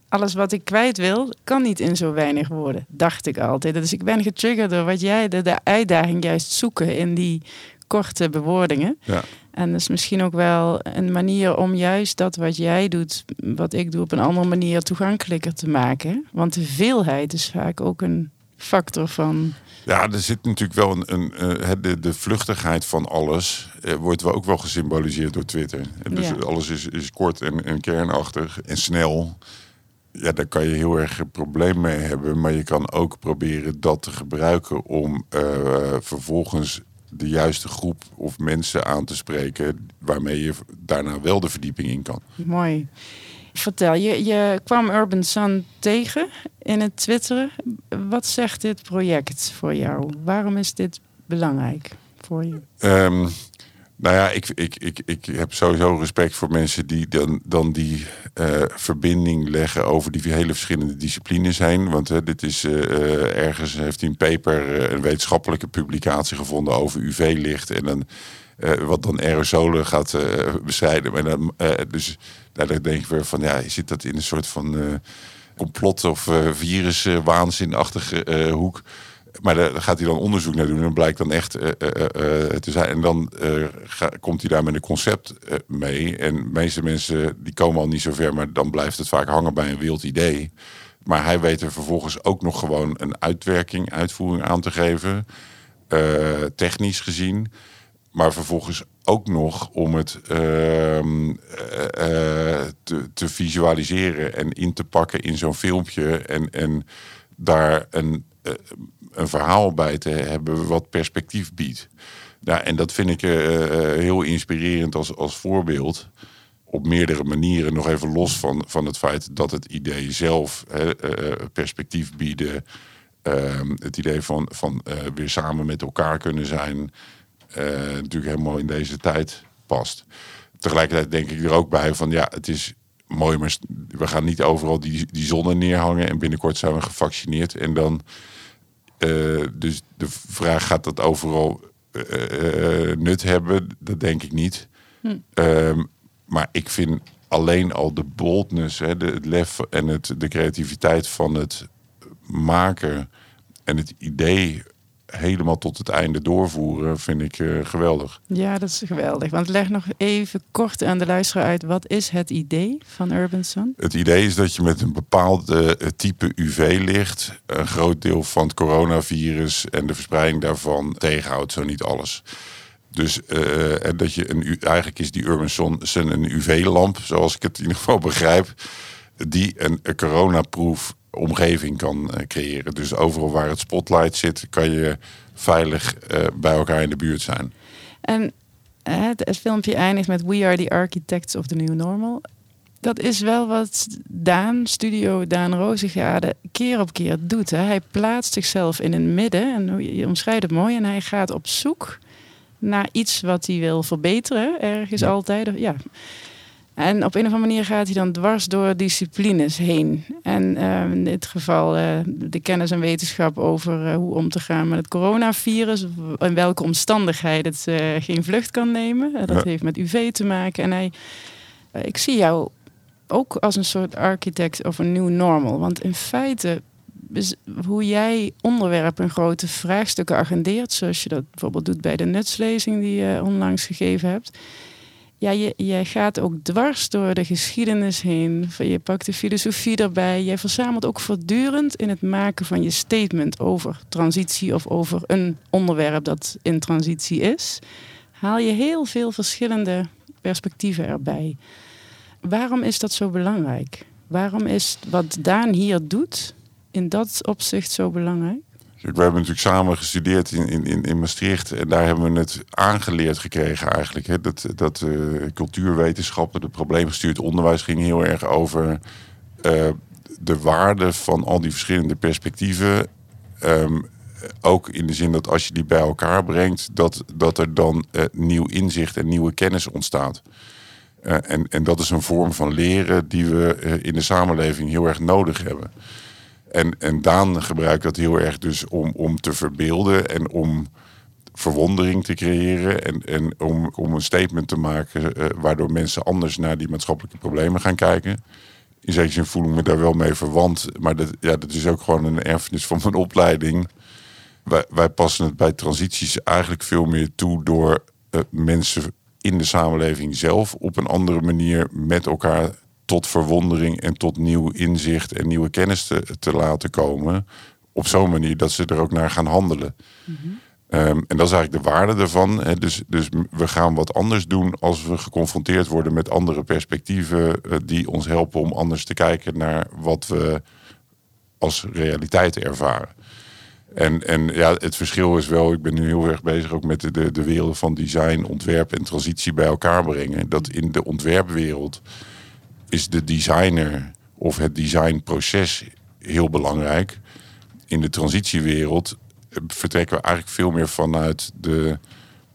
alles 0.10 0.34
wat 0.34 0.52
ik 0.52 0.66
kwijt 0.66 0.98
wil, 0.98 1.34
kan 1.44 1.62
niet 1.62 1.80
in 1.80 1.96
zo 1.96 2.14
weinig 2.14 2.48
woorden. 2.48 2.86
Dacht 2.88 3.28
ik 3.28 3.38
altijd. 3.38 3.74
Dus 3.74 3.94
ik 3.94 4.04
ben 4.04 4.24
getriggerd 4.24 4.70
door 4.70 4.86
wat 4.86 5.02
jij, 5.02 5.28
de, 5.28 5.42
de 5.42 5.60
uitdaging 5.64 6.24
juist 6.24 6.52
zoeken 6.52 6.98
in 6.98 7.16
die 7.16 7.42
korte 7.88 8.30
bewoordingen. 8.30 8.98
Ja. 9.04 9.22
En 9.52 9.72
dat 9.72 9.80
is 9.80 9.88
misschien 9.88 10.22
ook 10.22 10.34
wel 10.34 10.80
een 10.84 11.12
manier 11.12 11.58
om 11.58 11.76
juist 11.76 12.18
dat 12.18 12.36
wat 12.36 12.58
jij 12.58 12.88
doet, 12.88 13.26
wat 13.38 13.74
ik 13.74 13.92
doe, 13.92 14.02
op 14.02 14.12
een 14.12 14.20
andere 14.20 14.48
manier 14.48 14.82
toegankelijker 14.82 15.54
te 15.54 15.70
maken. 15.70 16.26
Want 16.32 16.54
de 16.54 16.66
veelheid 16.66 17.34
is 17.34 17.50
vaak 17.50 17.82
ook 17.82 18.02
een 18.02 18.30
factor 18.58 19.08
van 19.08 19.54
ja, 19.90 20.10
er 20.12 20.20
zit 20.20 20.44
natuurlijk 20.44 20.80
wel 20.80 20.92
een. 20.92 21.04
een 21.14 21.62
uh, 21.62 21.72
de, 21.82 22.00
de 22.00 22.14
vluchtigheid 22.14 22.86
van 22.86 23.06
alles. 23.06 23.70
Uh, 23.84 23.94
wordt 23.94 24.22
wel 24.22 24.34
ook 24.34 24.46
wel 24.46 24.58
gesymboliseerd 24.58 25.34
door 25.34 25.46
Twitter. 25.46 25.82
Dus 26.12 26.28
ja. 26.28 26.34
alles 26.36 26.70
is, 26.70 26.88
is 26.88 27.12
kort 27.12 27.42
en, 27.42 27.66
en 27.66 27.80
kernachtig 27.80 28.62
en 28.62 28.78
snel. 28.78 29.38
Ja, 30.12 30.32
daar 30.32 30.48
kan 30.48 30.68
je 30.68 30.76
heel 30.76 31.00
erg 31.00 31.20
een 31.20 31.32
probleem 31.32 31.82
mee 31.82 31.98
hebben. 31.98 32.40
Maar 32.40 32.54
je 32.54 32.64
kan 32.64 32.92
ook 32.92 33.20
proberen 33.20 33.80
dat 33.80 34.02
te 34.02 34.12
gebruiken 34.12 34.86
om 34.86 35.26
uh, 35.36 35.42
vervolgens 36.00 36.82
de 37.10 37.30
juiste 37.30 37.68
groep 37.68 38.04
of 38.16 38.40
mensen 38.40 38.86
aan 38.86 39.06
te 39.06 39.16
spreken. 39.16 39.90
waarmee 40.00 40.44
je 40.44 40.54
daarna 40.78 41.22
wel 41.22 41.40
de 41.40 41.50
verdieping 41.50 41.88
in 41.88 42.02
kan. 42.02 42.22
Mooi. 42.36 42.88
Vertel, 43.54 43.94
je, 43.94 44.26
je 44.26 44.60
kwam 44.64 44.90
Urban 44.90 45.24
Sun 45.24 45.66
tegen 45.80 46.30
in 46.62 46.82
het 46.82 46.96
twitteren. 46.96 47.52
Wat 48.10 48.26
zegt 48.26 48.62
dit 48.62 48.84
project 48.84 49.52
voor 49.52 49.76
jou? 49.76 50.14
Waarom 50.24 50.58
is 50.58 50.74
dit 50.74 51.00
belangrijk 51.26 51.92
voor 52.18 52.46
je? 52.46 52.62
Um, 52.80 53.30
nou 54.02 54.16
ja, 54.16 54.30
ik, 54.30 54.50
ik, 54.54 54.76
ik, 54.78 55.02
ik 55.06 55.26
heb 55.26 55.54
sowieso 55.54 55.96
respect 55.96 56.36
voor 56.36 56.50
mensen 56.50 56.88
die 56.88 57.08
dan, 57.08 57.40
dan 57.46 57.72
die 57.72 58.06
uh, 58.40 58.62
verbinding 58.68 59.50
leggen 59.50 59.86
over 59.86 60.12
die 60.12 60.34
hele 60.34 60.54
verschillende 60.54 60.96
disciplines 60.96 61.58
heen. 61.58 61.90
Want 61.90 62.26
dit 62.26 62.44
is 62.44 62.66
uh, 62.66 63.38
ergens 63.38 63.74
heeft 63.74 64.00
hij 64.00 64.10
een 64.10 64.18
paper, 64.18 64.92
een 64.94 65.02
wetenschappelijke 65.02 65.68
publicatie 65.68 66.38
gevonden 66.38 66.74
over 66.74 67.02
UV-licht. 67.02 67.72
En 67.72 67.84
dan 67.84 68.08
wat 68.86 69.04
dan 69.04 69.22
aerosolen 69.22 69.86
gaat 69.86 70.18
bestrijden. 70.64 71.12
Maar 71.12 71.24
dan, 71.24 71.54
dus 71.88 72.18
nou, 72.54 72.68
dan 72.68 72.82
denk 72.82 73.00
ik 73.02 73.08
weer 73.08 73.26
van 73.26 73.42
ja, 73.42 73.58
je 73.58 73.70
zit 73.70 73.88
dat 73.88 74.04
in 74.04 74.16
een 74.16 74.22
soort 74.22 74.48
van 74.48 75.00
complot 75.58 76.04
of 76.04 76.28
virus 76.52 77.08
waanzinachtige 77.24 78.26
uh, 78.26 78.54
hoek. 78.54 78.82
Maar 79.42 79.56
daar 79.56 79.82
gaat 79.82 80.00
hij 80.00 80.08
dan 80.08 80.18
onderzoek 80.18 80.56
naar 80.56 80.68
doen. 80.68 80.84
En 80.84 80.94
blijkt 80.94 81.18
dan 81.18 81.32
echt 81.32 81.56
eh, 81.56 81.70
eh, 81.78 82.46
eh, 82.46 82.58
te 82.58 82.72
zijn. 82.72 82.90
En 82.90 83.02
dan 83.02 83.32
komt 84.20 84.42
hij 84.42 84.50
daar 84.50 84.64
met 84.64 84.74
een 84.74 84.80
concept 84.80 85.34
mee. 85.68 86.18
En 86.18 86.36
de 86.36 86.50
meeste 86.52 86.84
mensen 86.84 87.38
die 87.44 87.54
komen 87.54 87.82
al 87.82 87.88
niet 87.88 88.02
zo 88.02 88.14
ver, 88.14 88.34
maar 88.34 88.54
dan 88.54 88.72
blijft 88.72 88.98
het 88.98 89.08
vaak 89.08 89.28
hangen 89.28 89.54
bij 89.54 89.70
een 89.70 89.78
wild 89.78 90.04
idee. 90.04 90.52
Maar 91.04 91.26
hij 91.26 91.40
weet 91.40 91.62
er 91.62 91.72
vervolgens 91.72 92.24
ook 92.24 92.42
nog 92.42 92.60
gewoon 92.60 92.96
een 92.98 93.22
uitwerking, 93.22 93.92
uitvoering 93.92 94.44
aan 94.44 94.62
te 94.62 94.72
geven. 94.72 95.28
technisch 96.56 97.00
gezien. 97.00 97.52
Maar 98.12 98.34
vervolgens 98.34 98.84
ook 99.04 99.28
nog 99.28 99.70
om 99.70 99.96
het 99.96 100.20
ehm, 100.28 101.34
te, 102.84 103.10
te, 103.14 103.30
visualiseren 103.30 104.36
en 104.36 104.52
in 104.52 104.74
te 104.74 104.84
pakken 104.84 105.20
in 105.20 105.38
zo'n 105.38 105.56
filmpje. 105.56 106.18
En, 106.18 106.50
en 106.50 106.86
daar 107.36 107.86
een 107.90 108.26
een 109.12 109.28
verhaal 109.28 109.74
bij 109.74 109.98
te 109.98 110.10
hebben 110.10 110.68
wat 110.68 110.90
perspectief 110.90 111.54
biedt. 111.54 111.88
Ja, 112.42 112.62
en 112.62 112.76
dat 112.76 112.92
vind 112.92 113.10
ik 113.10 113.22
uh, 113.22 113.32
heel 113.94 114.22
inspirerend 114.22 114.96
als, 114.96 115.16
als 115.16 115.38
voorbeeld. 115.38 116.10
Op 116.64 116.88
meerdere 116.88 117.24
manieren, 117.24 117.74
nog 117.74 117.88
even 117.88 118.14
los 118.14 118.38
van, 118.38 118.64
van 118.68 118.86
het 118.86 118.98
feit 118.98 119.36
dat 119.36 119.52
het 119.52 119.66
idee 119.66 120.12
zelf 120.12 120.66
uh, 120.76 120.90
perspectief 121.54 122.16
bieden. 122.16 122.66
Ehm, 123.22 123.70
het 123.76 123.98
idee 123.98 124.22
van, 124.22 124.50
van 124.56 124.84
weer 125.16 125.30
samen 125.30 125.66
met 125.66 125.82
elkaar 125.82 126.18
kunnen 126.18 126.46
zijn. 126.46 126.92
natuurlijk 127.56 128.26
helemaal 128.26 128.58
in 128.58 128.68
deze 128.68 128.98
tijd 128.98 129.44
past. 129.66 130.06
Tegelijkertijd 130.60 131.12
denk 131.12 131.30
ik 131.30 131.44
er 131.44 131.52
ook 131.52 131.70
bij 131.70 131.94
van 131.94 132.12
ja, 132.12 132.28
het 132.34 132.48
is 132.48 132.74
mooi, 133.08 133.38
maar 133.38 133.58
we 133.88 134.08
gaan 134.08 134.24
niet 134.24 134.42
overal 134.42 134.80
die, 134.80 135.06
die 135.12 135.26
zonnen 135.26 135.58
neerhangen. 135.58 136.10
En 136.10 136.20
binnenkort 136.20 136.58
zijn 136.58 136.74
we 136.74 136.82
gevaccineerd. 136.82 137.56
En 137.56 137.74
dan 137.74 138.02
uh, 139.00 139.48
dus 139.54 139.82
de 139.98 140.10
vraag 140.10 140.68
gaat 140.68 140.84
dat 140.84 141.00
overal 141.00 141.62
uh, 141.92 142.96
nut 142.96 143.24
hebben, 143.24 143.68
dat 143.80 144.00
denk 144.00 144.24
ik 144.24 144.32
niet. 144.32 144.68
Hm. 145.02 145.18
Um, 145.34 145.90
maar 146.26 146.48
ik 146.52 146.70
vind 146.70 147.02
alleen 147.28 147.72
al 147.72 147.94
de 147.94 148.04
boldness, 148.04 148.80
hè, 148.80 148.98
de, 148.98 149.06
het 149.06 149.26
lef 149.26 149.60
en 149.70 149.88
het, 149.88 150.14
de 150.18 150.28
creativiteit 150.28 151.08
van 151.08 151.34
het 151.34 151.68
maken 152.28 153.10
en 153.64 153.78
het 153.78 153.94
idee 153.98 154.64
helemaal 155.10 155.58
tot 155.58 155.78
het 155.78 155.90
einde 155.90 156.22
doorvoeren, 156.22 157.00
vind 157.00 157.22
ik 157.22 157.40
uh, 157.40 157.66
geweldig. 157.66 158.22
Ja, 158.28 158.58
dat 158.58 158.70
is 158.70 158.82
geweldig. 158.86 159.32
Want 159.32 159.48
leg 159.48 159.70
nog 159.70 159.86
even 159.98 160.42
kort 160.52 160.84
aan 160.84 160.98
de 160.98 161.06
luisteraar 161.06 161.46
uit, 161.46 161.64
wat 161.64 161.90
is 161.90 162.10
het 162.10 162.30
idee 162.30 162.78
van 162.86 163.12
Urban 163.12 163.44
Sun? 163.44 163.74
Het 163.78 163.94
idee 163.94 164.26
is 164.26 164.36
dat 164.36 164.56
je 164.56 164.62
met 164.62 164.82
een 164.82 164.94
bepaald 164.94 165.50
uh, 165.50 165.70
type 165.96 166.32
UV-licht 166.36 167.42
een 167.46 167.68
groot 167.68 168.02
deel 168.02 168.24
van 168.24 168.44
het 168.44 168.54
coronavirus 168.54 169.66
en 169.66 169.88
de 169.88 169.94
verspreiding 169.94 170.42
daarvan 170.42 170.96
tegenhoudt, 170.98 171.52
zo 171.52 171.64
niet 171.64 171.84
alles. 171.84 172.24
Dus 172.92 173.20
uh, 173.28 173.86
en 173.86 173.98
dat 173.98 174.14
je 174.14 174.32
een, 174.32 174.60
eigenlijk 174.60 175.00
is 175.00 175.12
die 175.12 175.26
Urban 175.26 175.80
Sun 175.80 176.12
een 176.12 176.32
UV-lamp, 176.32 176.98
zoals 176.98 177.36
ik 177.36 177.42
het 177.42 177.58
in 177.58 177.64
ieder 177.64 177.78
geval 177.78 177.98
begrijp, 177.98 178.54
die 179.28 179.54
een, 179.58 179.80
een 179.84 179.96
coronaproof 179.96 180.96
omgeving 181.12 181.78
kan 181.78 182.12
uh, 182.14 182.28
creëren. 182.28 182.74
Dus 182.74 182.96
overal 182.96 183.32
waar 183.32 183.50
het 183.50 183.60
spotlight 183.60 184.16
zit, 184.16 184.48
kan 184.50 184.72
je 184.72 184.98
veilig 185.34 185.96
uh, 186.12 186.26
bij 186.36 186.54
elkaar 186.54 186.82
in 186.82 186.90
de 186.90 186.96
buurt 186.96 187.22
zijn. 187.22 187.54
En 188.02 188.32
het, 188.84 189.22
het, 189.26 189.38
filmpje 189.38 189.76
eindigt 189.76 190.08
met 190.08 190.24
We 190.24 190.46
are 190.46 190.58
the 190.58 190.70
architects 190.70 191.36
of 191.36 191.48
the 191.48 191.56
new 191.56 191.76
normal. 191.76 192.22
Dat 192.80 193.00
is 193.00 193.20
wel 193.20 193.48
wat 193.48 193.88
Daan, 194.08 194.68
studio 194.68 195.28
Daan 195.28 195.54
Rozegade, 195.54 196.36
keer 196.52 196.80
op 196.80 196.94
keer 196.94 197.18
doet. 197.20 197.50
Hè. 197.50 197.58
Hij 197.58 197.82
plaatst 197.92 198.34
zichzelf 198.34 198.80
in 198.80 198.94
het 198.94 199.02
midden, 199.02 199.56
en 199.56 199.96
je 199.96 200.06
omschrijft 200.06 200.42
het 200.42 200.52
mooi, 200.52 200.76
en 200.76 200.84
hij 200.84 201.02
gaat 201.02 201.32
op 201.32 201.48
zoek 201.48 201.98
naar 202.60 202.90
iets 202.92 203.22
wat 203.22 203.46
hij 203.46 203.60
wil 203.60 203.84
verbeteren, 203.84 204.62
ergens 204.62 205.04
altijd. 205.04 205.50
Ja. 205.56 205.76
En 206.80 207.06
op 207.06 207.16
een 207.16 207.26
of 207.26 207.34
andere 207.34 207.48
manier 207.48 207.66
gaat 207.66 207.86
hij 207.86 207.96
dan 207.96 208.12
dwars 208.12 208.46
door 208.46 208.78
disciplines 208.78 209.58
heen. 209.58 210.06
En 210.22 210.58
uh, 210.58 210.92
in 210.92 211.04
dit 211.04 211.26
geval 211.26 211.78
uh, 211.78 211.84
de 212.06 212.40
kennis 212.40 212.72
en 212.72 212.80
wetenschap 212.80 213.38
over 213.38 213.86
uh, 213.86 213.96
hoe 213.96 214.16
om 214.16 214.30
te 214.30 214.40
gaan 214.40 214.68
met 214.68 214.78
het 214.78 214.88
coronavirus. 214.88 215.86
In 216.18 216.34
welke 216.34 216.64
omstandigheden 216.64 217.52
het 217.52 218.04
geen 218.04 218.24
vlucht 218.24 218.52
kan 218.52 218.72
nemen. 218.72 219.26
dat 219.26 219.44
heeft 219.44 219.64
met 219.64 219.78
UV 219.78 220.12
te 220.12 220.26
maken. 220.26 220.64
En 220.64 220.72
hij, 220.72 220.92
ik 221.82 221.98
zie 221.98 222.18
jou 222.18 222.50
ook 223.08 223.36
als 223.36 223.56
een 223.56 223.66
soort 223.66 223.96
architect 223.96 224.64
of 224.64 224.78
een 224.78 224.92
new 224.92 225.10
normal. 225.10 225.60
Want 225.60 225.84
in 225.84 225.96
feite 225.96 226.62
hoe 227.66 227.88
jij 227.88 228.32
onderwerpen 228.42 229.04
en 229.04 229.10
grote 229.10 229.48
vraagstukken 229.48 230.18
agendeert, 230.18 230.72
zoals 230.72 231.04
je 231.04 231.10
dat 231.10 231.32
bijvoorbeeld 231.32 231.66
doet 231.66 231.82
bij 231.82 231.96
de 231.96 232.06
nutslezing 232.06 232.82
die 232.82 232.96
je 232.96 233.22
onlangs 233.24 233.66
gegeven 233.66 234.10
hebt 234.10 234.38
ja, 235.20 235.32
je, 235.32 235.54
je 235.58 235.86
gaat 235.86 236.20
ook 236.20 236.34
dwars 236.44 236.90
door 236.90 237.14
de 237.14 237.26
geschiedenis 237.26 238.02
heen. 238.02 238.50
Je 238.58 238.80
pakt 238.80 239.06
de 239.06 239.14
filosofie 239.14 239.76
erbij. 239.76 240.24
Jij 240.24 240.38
verzamelt 240.38 240.86
ook 240.86 241.00
voortdurend 241.00 241.76
in 241.76 241.90
het 241.90 242.02
maken 242.02 242.46
van 242.46 242.64
je 242.64 242.70
statement 242.70 243.40
over 243.40 243.80
transitie 243.90 244.54
of 244.54 244.68
over 244.68 245.02
een 245.06 245.38
onderwerp 245.50 246.04
dat 246.04 246.38
in 246.42 246.60
transitie 246.60 247.20
is. 247.20 247.60
Haal 248.12 248.38
je 248.38 248.52
heel 248.52 248.86
veel 248.86 249.12
verschillende 249.12 249.86
perspectieven 250.22 250.88
erbij. 250.88 251.38
Waarom 252.22 252.64
is 252.64 252.80
dat 252.80 252.92
zo 252.92 253.10
belangrijk? 253.10 253.86
Waarom 254.08 254.46
is 254.46 254.78
wat 254.90 255.18
Daan 255.20 255.54
hier 255.54 255.80
doet 255.88 256.36
in 256.72 256.90
dat 256.90 257.28
opzicht 257.28 257.72
zo 257.72 257.90
belangrijk? 257.90 258.49
We 258.82 259.02
hebben 259.02 259.14
natuurlijk 259.14 259.40
samen 259.40 259.78
gestudeerd 259.78 260.32
in, 260.32 260.64
in, 260.66 260.84
in 260.84 261.00
Maastricht. 261.00 261.52
En 261.52 261.68
daar 261.68 261.86
hebben 261.86 262.14
we 262.14 262.20
het 262.20 262.44
aangeleerd 262.50 263.18
gekregen 263.18 263.72
eigenlijk. 263.72 264.08
Hè? 264.08 264.22
Dat, 264.22 264.46
dat 264.56 264.82
uh, 264.86 265.26
cultuurwetenschappen, 265.34 266.42
het 266.42 266.52
probleemgestuurd 266.52 267.20
onderwijs 267.20 267.62
ging 267.62 267.80
heel 267.80 268.06
erg 268.06 268.26
over 268.26 268.80
uh, 269.42 269.68
de 270.20 270.40
waarde 270.40 270.94
van 270.94 271.24
al 271.24 271.42
die 271.42 271.52
verschillende 271.52 271.96
perspectieven. 271.96 272.88
Um, 273.46 273.86
ook 274.42 274.70
in 274.70 274.88
de 274.88 274.94
zin 274.94 275.12
dat 275.12 275.28
als 275.28 275.48
je 275.48 275.54
die 275.54 275.66
bij 275.66 275.80
elkaar 275.80 276.24
brengt, 276.24 276.70
dat, 276.74 277.04
dat 277.16 277.38
er 277.38 277.54
dan 277.54 277.86
uh, 277.92 278.04
nieuw 278.12 278.46
inzicht 278.46 278.98
en 278.98 279.08
nieuwe 279.08 279.34
kennis 279.34 279.68
ontstaat. 279.68 280.22
en, 281.02 281.48
en 281.48 281.64
dat 281.64 281.80
is 281.80 281.90
een 281.90 282.02
vorm 282.02 282.34
van 282.34 282.54
leren 282.54 283.08
die 283.08 283.26
we 283.26 283.80
in 283.82 283.94
de 283.94 284.02
samenleving 284.02 284.70
heel 284.70 284.88
erg 284.88 285.00
nodig 285.00 285.44
hebben. 285.44 285.72
En, 286.52 286.80
en 286.80 287.02
Daan 287.02 287.44
gebruikt 287.44 287.84
dat 287.84 287.96
heel 287.96 288.20
erg 288.20 288.38
dus 288.38 288.68
om, 288.68 288.92
om 288.96 289.22
te 289.22 289.34
verbeelden 289.34 290.08
en 290.08 290.30
om 290.30 290.68
verwondering 291.34 292.04
te 292.04 292.14
creëren 292.14 292.84
en, 292.84 293.02
en 293.02 293.34
om, 293.38 293.72
om 293.76 293.94
een 293.94 294.02
statement 294.02 294.48
te 294.48 294.56
maken 294.56 295.02
uh, 295.18 295.26
waardoor 295.36 295.72
mensen 295.72 296.04
anders 296.04 296.38
naar 296.38 296.58
die 296.58 296.70
maatschappelijke 296.70 297.18
problemen 297.18 297.62
gaan 297.62 297.76
kijken. 297.76 298.24
In 298.82 298.94
zekere 298.94 299.14
zin 299.14 299.26
voel 299.26 299.44
ik 299.44 299.50
me 299.50 299.64
daar 299.64 299.80
wel 299.80 299.94
mee 299.94 300.14
verwant, 300.14 300.66
maar 300.80 300.96
dat, 300.96 301.10
ja, 301.20 301.38
dat 301.38 301.52
is 301.52 301.68
ook 301.68 301.82
gewoon 301.82 302.06
een 302.06 302.22
erfenis 302.22 302.66
van 302.66 302.80
mijn 302.84 302.96
opleiding. 302.96 303.68
Wij, 304.70 304.90
passen 304.90 305.26
het 305.26 305.38
bij 305.38 305.52
transities 305.52 306.22
eigenlijk 306.24 306.64
veel 306.64 306.86
meer 306.86 307.10
toe 307.16 307.44
door 307.44 307.84
uh, 308.12 308.22
mensen 308.30 308.84
in 309.22 309.38
de 309.38 309.44
samenleving 309.44 310.16
zelf 310.16 310.54
op 310.54 310.78
een 310.78 310.88
andere 310.88 311.22
manier 311.22 311.68
met 311.72 312.06
elkaar 312.06 312.50
tot 312.90 313.08
verwondering 313.08 313.82
en 313.82 313.94
tot 313.94 314.18
nieuw 314.18 314.50
inzicht 314.50 315.14
en 315.14 315.28
nieuwe 315.28 315.50
kennis 315.50 315.88
te, 315.88 316.04
te 316.20 316.32
laten 316.32 316.70
komen. 316.70 317.28
Op 317.72 317.88
zo'n 317.88 318.10
manier 318.10 318.38
dat 318.38 318.52
ze 318.52 318.66
er 318.66 318.80
ook 318.80 318.92
naar 318.92 319.10
gaan 319.10 319.26
handelen. 319.26 319.76
Mhm. 320.04 320.18
Ehm, 320.70 321.02
en 321.08 321.18
dat 321.18 321.28
is 321.28 321.34
eigenlijk 321.34 321.64
de 321.64 321.70
waarde 321.70 322.02
ervan. 322.02 322.44
Hè. 322.44 322.56
Dus, 322.56 322.84
dus 322.88 323.10
we 323.32 323.48
gaan 323.48 323.76
wat 323.76 323.94
anders 323.94 324.28
doen 324.28 324.56
als 324.60 324.84
we 324.84 324.98
geconfronteerd 324.98 325.68
worden 325.68 325.94
met 325.94 326.10
andere 326.10 326.44
perspectieven 326.44 327.40
uh, 327.46 327.56
die 327.66 327.90
ons 327.90 328.06
helpen 328.06 328.42
om 328.42 328.52
anders 328.52 328.86
te 328.86 328.94
kijken 328.94 329.38
naar 329.38 329.68
wat 329.76 330.08
we 330.08 330.42
als 331.38 331.66
realiteit 331.72 332.38
ervaren. 332.38 332.90
En, 333.74 334.08
en 334.08 334.28
ja, 334.28 334.54
het 334.54 334.76
verschil 334.76 335.18
is 335.18 335.28
wel, 335.28 335.54
ik 335.54 335.62
ben 335.62 335.74
nu 335.74 335.86
heel 335.86 336.08
erg 336.08 336.22
bezig 336.22 336.52
ook 336.52 336.64
met 336.64 336.82
de, 336.82 336.92
de, 336.92 337.12
de 337.12 337.24
wereld 337.24 337.58
van 337.58 337.74
design, 337.74 338.24
ontwerp 338.24 338.74
en 338.74 338.84
transitie 338.84 339.34
bij 339.34 339.46
elkaar 339.46 339.84
brengen. 339.84 340.30
Dat 340.30 340.50
in 340.50 340.72
de 340.72 340.84
ontwerpwereld 340.84 341.82
is 342.70 342.88
de 342.88 343.04
designer 343.04 343.92
of 344.16 344.38
het 344.38 344.56
designproces 344.56 345.64
heel 346.00 346.30
belangrijk. 346.30 347.00
In 347.66 347.82
de 347.82 347.90
transitiewereld 347.90 348.98
vertrekken 349.48 349.98
we 349.98 350.04
eigenlijk 350.04 350.36
veel 350.36 350.52
meer 350.52 350.68
vanuit 350.68 351.32
de, 351.36 351.80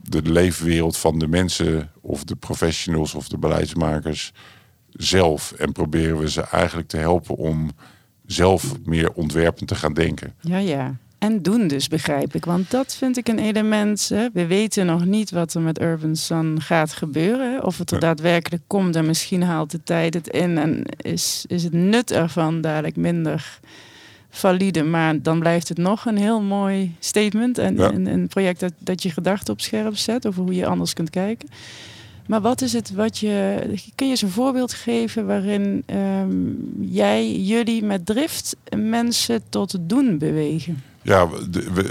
de 0.02 0.22
leefwereld 0.22 0.96
van 0.96 1.18
de 1.18 1.28
mensen 1.28 1.90
of 2.00 2.24
de 2.24 2.36
professionals 2.36 3.14
of 3.14 3.28
de 3.28 3.38
beleidsmakers 3.38 4.32
zelf. 4.92 5.52
En 5.52 5.72
proberen 5.72 6.18
we 6.18 6.30
ze 6.30 6.40
eigenlijk 6.40 6.88
te 6.88 6.96
helpen 6.96 7.36
om 7.36 7.70
zelf 8.26 8.74
meer 8.84 9.12
ontwerpend 9.12 9.68
te 9.68 9.74
gaan 9.74 9.94
denken. 9.94 10.34
Ja, 10.40 10.58
ja 10.58 10.96
en 11.18 11.42
doen 11.42 11.66
dus, 11.66 11.88
begrijp 11.88 12.34
ik. 12.34 12.44
Want 12.44 12.70
dat 12.70 12.94
vind 12.94 13.16
ik 13.16 13.28
een 13.28 13.38
element. 13.38 14.08
Hè. 14.08 14.26
We 14.32 14.46
weten 14.46 14.86
nog 14.86 15.04
niet 15.04 15.30
wat 15.30 15.54
er 15.54 15.60
met 15.60 15.80
Urban 15.80 16.16
Sun 16.16 16.60
gaat 16.60 16.92
gebeuren. 16.92 17.64
Of 17.64 17.78
het 17.78 17.90
er 17.90 18.00
daadwerkelijk 18.00 18.62
komt 18.66 18.96
en 18.96 19.06
misschien 19.06 19.42
haalt 19.42 19.70
de 19.70 19.82
tijd 19.84 20.14
het 20.14 20.28
in. 20.28 20.58
En 20.58 20.82
is, 20.96 21.44
is 21.48 21.62
het 21.62 21.72
nut 21.72 22.10
ervan 22.10 22.60
dadelijk 22.60 22.96
minder 22.96 23.58
valide, 24.30 24.82
maar 24.82 25.22
dan 25.22 25.38
blijft 25.38 25.68
het 25.68 25.78
nog 25.78 26.06
een 26.06 26.16
heel 26.16 26.42
mooi 26.42 26.94
statement 26.98 27.58
en 27.58 27.76
Ja. 27.76 27.92
een, 27.92 28.06
een 28.06 28.28
project 28.28 28.60
dat, 28.60 28.72
dat 28.78 29.02
je 29.02 29.10
gedachten 29.10 29.52
op 29.52 29.60
scherp 29.60 29.96
zet 29.96 30.26
over 30.26 30.42
hoe 30.42 30.54
je 30.54 30.66
anders 30.66 30.92
kunt 30.92 31.10
kijken. 31.10 31.48
Maar 32.26 32.40
wat 32.40 32.60
is 32.62 32.72
het 32.72 32.92
wat 32.92 33.18
je. 33.18 33.58
Kun 33.94 34.06
je 34.06 34.12
eens 34.12 34.22
een 34.22 34.30
voorbeeld 34.30 34.72
geven 34.72 35.26
waarin 35.26 35.82
ehm, 35.86 36.50
jij, 36.80 37.36
jullie 37.40 37.82
met 37.82 38.06
drift 38.06 38.56
mensen 38.76 39.42
tot 39.48 39.72
het 39.72 39.88
doen 39.88 40.18
bewegen? 40.18 40.82
Ja, 41.04 41.28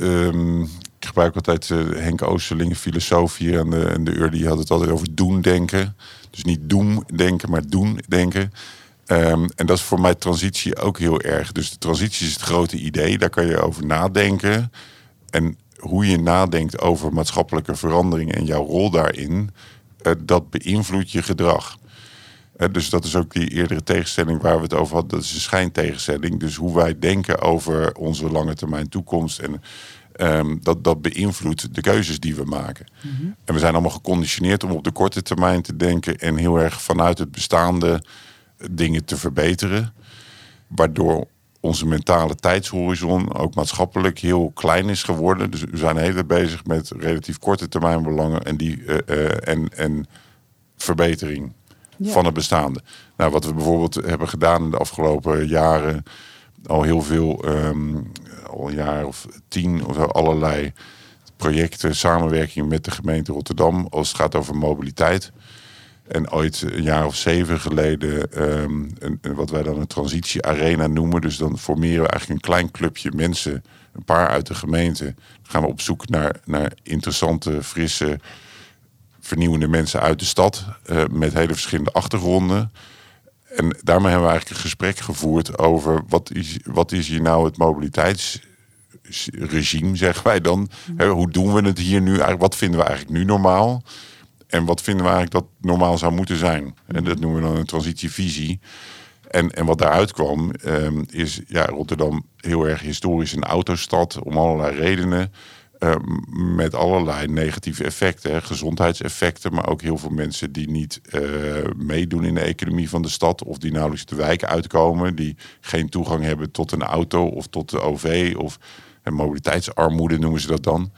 ehm, 0.02 0.62
ik 0.62 1.06
gebruik 1.06 1.36
altijd 1.36 1.70
eh, 1.70 1.78
Henk 1.78 2.22
Oosterling, 2.22 2.78
filosoof 2.78 3.38
hier 3.38 3.60
aan 3.60 3.70
de, 3.70 3.92
aan 3.94 4.04
de 4.04 4.12
Ur. 4.12 4.32
Die 4.32 4.48
had 4.48 4.58
het 4.58 4.72
altijd 4.72 4.92
over 4.92 5.08
doen 5.16 5.42
denken. 5.42 5.96
Dus 6.30 6.44
niet 6.44 6.60
doen 6.62 7.04
denken, 7.16 7.50
maar 7.50 7.68
doen 7.68 8.00
denken. 8.08 8.52
Ehm, 9.06 9.48
en 9.56 9.66
dat 9.66 9.78
is 9.78 9.84
voor 9.84 10.02
mij 10.02 10.16
transitie 10.16 10.78
ook 10.78 11.00
heel 11.00 11.22
erg. 11.22 11.52
Dus 11.52 11.70
de 11.70 11.78
transitie 11.78 12.28
is 12.28 12.34
het 12.34 12.42
grote 12.42 12.78
idee. 12.78 13.18
Daar 13.18 13.30
kan 13.30 13.46
je 13.46 13.62
over 13.62 13.86
nadenken. 13.86 14.72
En 15.30 15.58
hoe 15.78 16.08
je 16.08 16.20
nadenkt 16.20 16.82
over 16.82 17.14
maatschappelijke 17.14 17.76
verandering 17.76 18.34
en 18.34 18.46
jouw 18.46 18.66
rol 18.66 18.90
daarin, 18.90 19.50
eh, 20.02 20.14
dat 20.20 20.50
beïnvloedt 20.50 21.12
je 21.12 21.24
gedrag. 21.24 21.78
Eh, 22.56 22.68
dus 22.72 22.90
dat 22.90 23.06
is 23.06 23.16
ook 23.16 23.34
die 23.34 23.50
eerdere 23.50 23.84
tegenstelling 23.84 24.42
waar 24.42 24.56
we 24.56 24.64
het 24.64 24.74
over 24.74 24.94
hadden. 24.94 25.12
Dat 25.12 25.28
is 25.28 25.34
een 25.34 25.40
schijntegenstelling. 25.40 26.40
Dus 26.40 26.56
hoe 26.56 26.76
wij 26.76 27.00
denken 27.00 27.42
over 27.42 27.96
onze 27.96 28.30
lange 28.30 28.54
termijn 28.54 28.90
toekomst. 28.90 29.40
En 29.40 29.62
ehm, 30.14 30.58
dat, 30.62 30.84
dat 30.84 31.02
beïnvloedt 31.02 31.76
de 31.76 31.82
keuzes 31.82 32.20
die 32.20 32.36
we 32.36 32.44
maken. 32.44 32.86
En 33.46 33.54
we 33.54 33.60
zijn 33.60 33.74
allemaal 33.74 33.92
geconditioneerd 33.92 34.64
om 34.64 34.72
op 34.72 34.84
de 34.84 34.92
korte 34.92 35.22
termijn 35.22 35.62
te 35.62 35.76
denken. 35.76 36.18
En 36.18 36.38
heel 36.38 36.60
erg 36.60 36.82
vanuit 36.82 37.18
het 37.18 37.32
bestaande 37.32 38.04
dingen 38.72 39.06
te 39.06 39.18
verbeteren. 39.18 39.94
Waardoor 40.68 41.28
onze 41.60 41.86
mentale 41.86 42.36
tijdshorizon 42.36 43.34
ook 43.34 43.56
maatschappelijk 43.56 44.20
heel 44.20 44.52
klein 44.54 44.90
is 44.90 45.04
geworden. 45.04 45.52
Dus 45.52 45.64
we 45.64 45.78
zijn 45.78 45.96
tijd 45.96 46.28
bezig 46.28 46.66
met 46.66 46.92
relatief 46.98 47.38
korte 47.40 47.68
termijn 47.68 48.04
belangen 48.04 48.44
en, 48.44 48.58
die, 48.58 48.86
eh, 48.86 49.26
eh, 49.26 49.38
en, 49.44 49.70
en 49.78 50.06
verbetering 50.78 51.54
Van 52.02 52.26
het 52.26 52.34
bestaande. 52.34 52.82
Nou, 53.18 53.32
wat 53.32 53.46
we 53.46 53.54
bijvoorbeeld 53.54 53.96
hebben 53.96 54.30
gedaan 54.30 54.64
in 54.64 54.70
de 54.70 54.78
afgelopen 54.78 55.48
jaren, 55.48 56.04
al 56.66 56.84
heel 56.84 57.02
veel, 57.02 57.44
ehm, 57.44 57.96
al 58.48 58.70
een 58.70 58.76
jaar 58.76 59.06
of 59.06 59.28
tien 59.48 59.86
of 59.86 59.96
zo, 59.96 60.02
allerlei 60.02 60.74
projecten, 61.38 61.96
samenwerking 61.96 62.70
met 62.70 62.84
de 62.84 62.92
gemeente 62.92 63.32
Rotterdam 63.32 63.88
als 63.90 64.08
het 64.08 64.18
gaat 64.18 64.36
over 64.36 64.56
mobiliteit. 64.56 65.32
En 66.08 66.32
ooit 66.32 66.62
een 66.62 66.84
jaar 66.84 67.06
of 67.06 67.16
zeven 67.16 67.60
geleden, 67.60 68.32
ehm, 68.32 68.90
een, 69.00 69.20
wat 69.36 69.50
wij 69.50 69.64
dan 69.64 69.80
een 69.80 69.88
transitiearena 69.88 70.88
noemen. 70.88 71.22
Dus 71.22 71.38
dan 71.38 71.58
formeren 71.58 72.04
we 72.04 72.10
eigenlijk 72.10 72.42
een 72.42 72.50
klein 72.52 72.72
clubje 72.72 73.12
mensen, 73.16 73.64
een 73.94 74.04
paar 74.04 74.28
uit 74.28 74.48
de 74.48 74.56
gemeente. 74.56 75.16
Gaan 75.44 75.62
we 75.62 75.68
op 75.68 75.82
zoek 75.82 76.10
naar, 76.10 76.36
naar 76.46 76.74
interessante, 76.84 77.64
frisse, 77.64 78.20
vernieuwende 79.24 79.68
mensen 79.68 80.02
uit 80.02 80.20
de 80.20 80.26
stad. 80.26 80.66
eh, 80.86 81.04
met 81.12 81.34
hele 81.34 81.54
verschillende 81.54 81.92
achtergronden. 81.92 82.72
En 83.56 83.78
daarmee 83.84 84.12
hebben 84.12 84.28
we 84.28 84.32
eigenlijk 84.32 84.50
een 84.50 84.70
gesprek 84.70 84.98
gevoerd 84.98 85.58
over 85.58 86.02
wat 86.08 86.32
is, 86.32 86.58
wat 86.64 86.92
is 86.92 87.08
hier 87.08 87.22
nou 87.22 87.46
het 87.46 87.58
mobiliteitsregime, 87.58 89.96
zeggen 89.96 90.24
wij 90.24 90.42
dan. 90.42 90.70
Hè, 90.98 91.10
hoe 91.10 91.32
doen 91.32 91.54
we 91.54 91.62
het 91.62 91.80
hier 91.80 92.02
nu? 92.02 92.12
Eigenlijk, 92.12 92.42
wat 92.42 92.56
vinden 92.56 92.80
we 92.80 92.86
eigenlijk 92.86 93.18
nu 93.18 93.24
normaal? 93.26 93.84
En 94.48 94.66
wat 94.66 94.82
vinden 94.82 95.06
we 95.06 95.12
eigenlijk 95.12 95.46
dat 95.46 95.70
normaal 95.70 95.98
zou 95.98 96.14
moeten 96.14 96.38
zijn? 96.38 96.76
En 96.86 97.04
dat 97.04 97.20
noemen 97.20 97.42
we 97.42 97.48
dan 97.48 97.58
een 97.58 97.66
transitievisie. 97.66 98.60
En, 99.30 99.52
en 99.52 99.66
wat 99.66 99.78
daaruit 99.78 100.12
kwam, 100.12 100.52
ehm, 100.52 101.04
is 101.10 101.42
ja, 101.48 101.66
Rotterdam 101.66 102.26
heel 102.38 102.68
erg 102.68 102.82
historisch 102.82 103.34
een 103.34 103.44
autostad 103.44 104.20
om 104.24 104.38
allerlei 104.38 104.76
redenen. 104.76 105.32
Ehm, 105.84 106.56
met 106.56 106.76
allerlei 106.76 107.28
negatieve 107.28 107.84
effecten, 107.84 108.44
gezondheidseffecten, 108.44 109.54
maar 109.54 109.68
ook 109.68 109.82
heel 109.82 109.98
veel 109.98 110.10
mensen 110.10 110.52
die 110.52 110.70
niet 110.70 111.02
eh, 111.10 111.22
meedoen 111.76 112.24
in 112.24 112.34
de 112.34 112.42
economie 112.42 112.90
van 112.90 113.02
de 113.02 113.10
stad 113.10 113.44
of 113.44 113.58
die 113.58 113.72
nauwelijks 113.72 114.06
de 114.06 114.16
wijk 114.16 114.44
uitkomen, 114.44 115.16
die 115.16 115.36
geen 115.62 115.90
toegang 115.90 116.24
hebben 116.24 116.52
tot 116.52 116.72
een 116.72 116.84
auto 116.84 117.26
of 117.26 117.48
tot 117.48 117.70
de 117.70 117.82
OV 117.82 118.34
of 118.38 118.60
mobiliteitsarmoede 119.12 120.20
noemen 120.20 120.42
ze 120.42 120.48
dat 120.48 120.64
dan. 120.64 120.92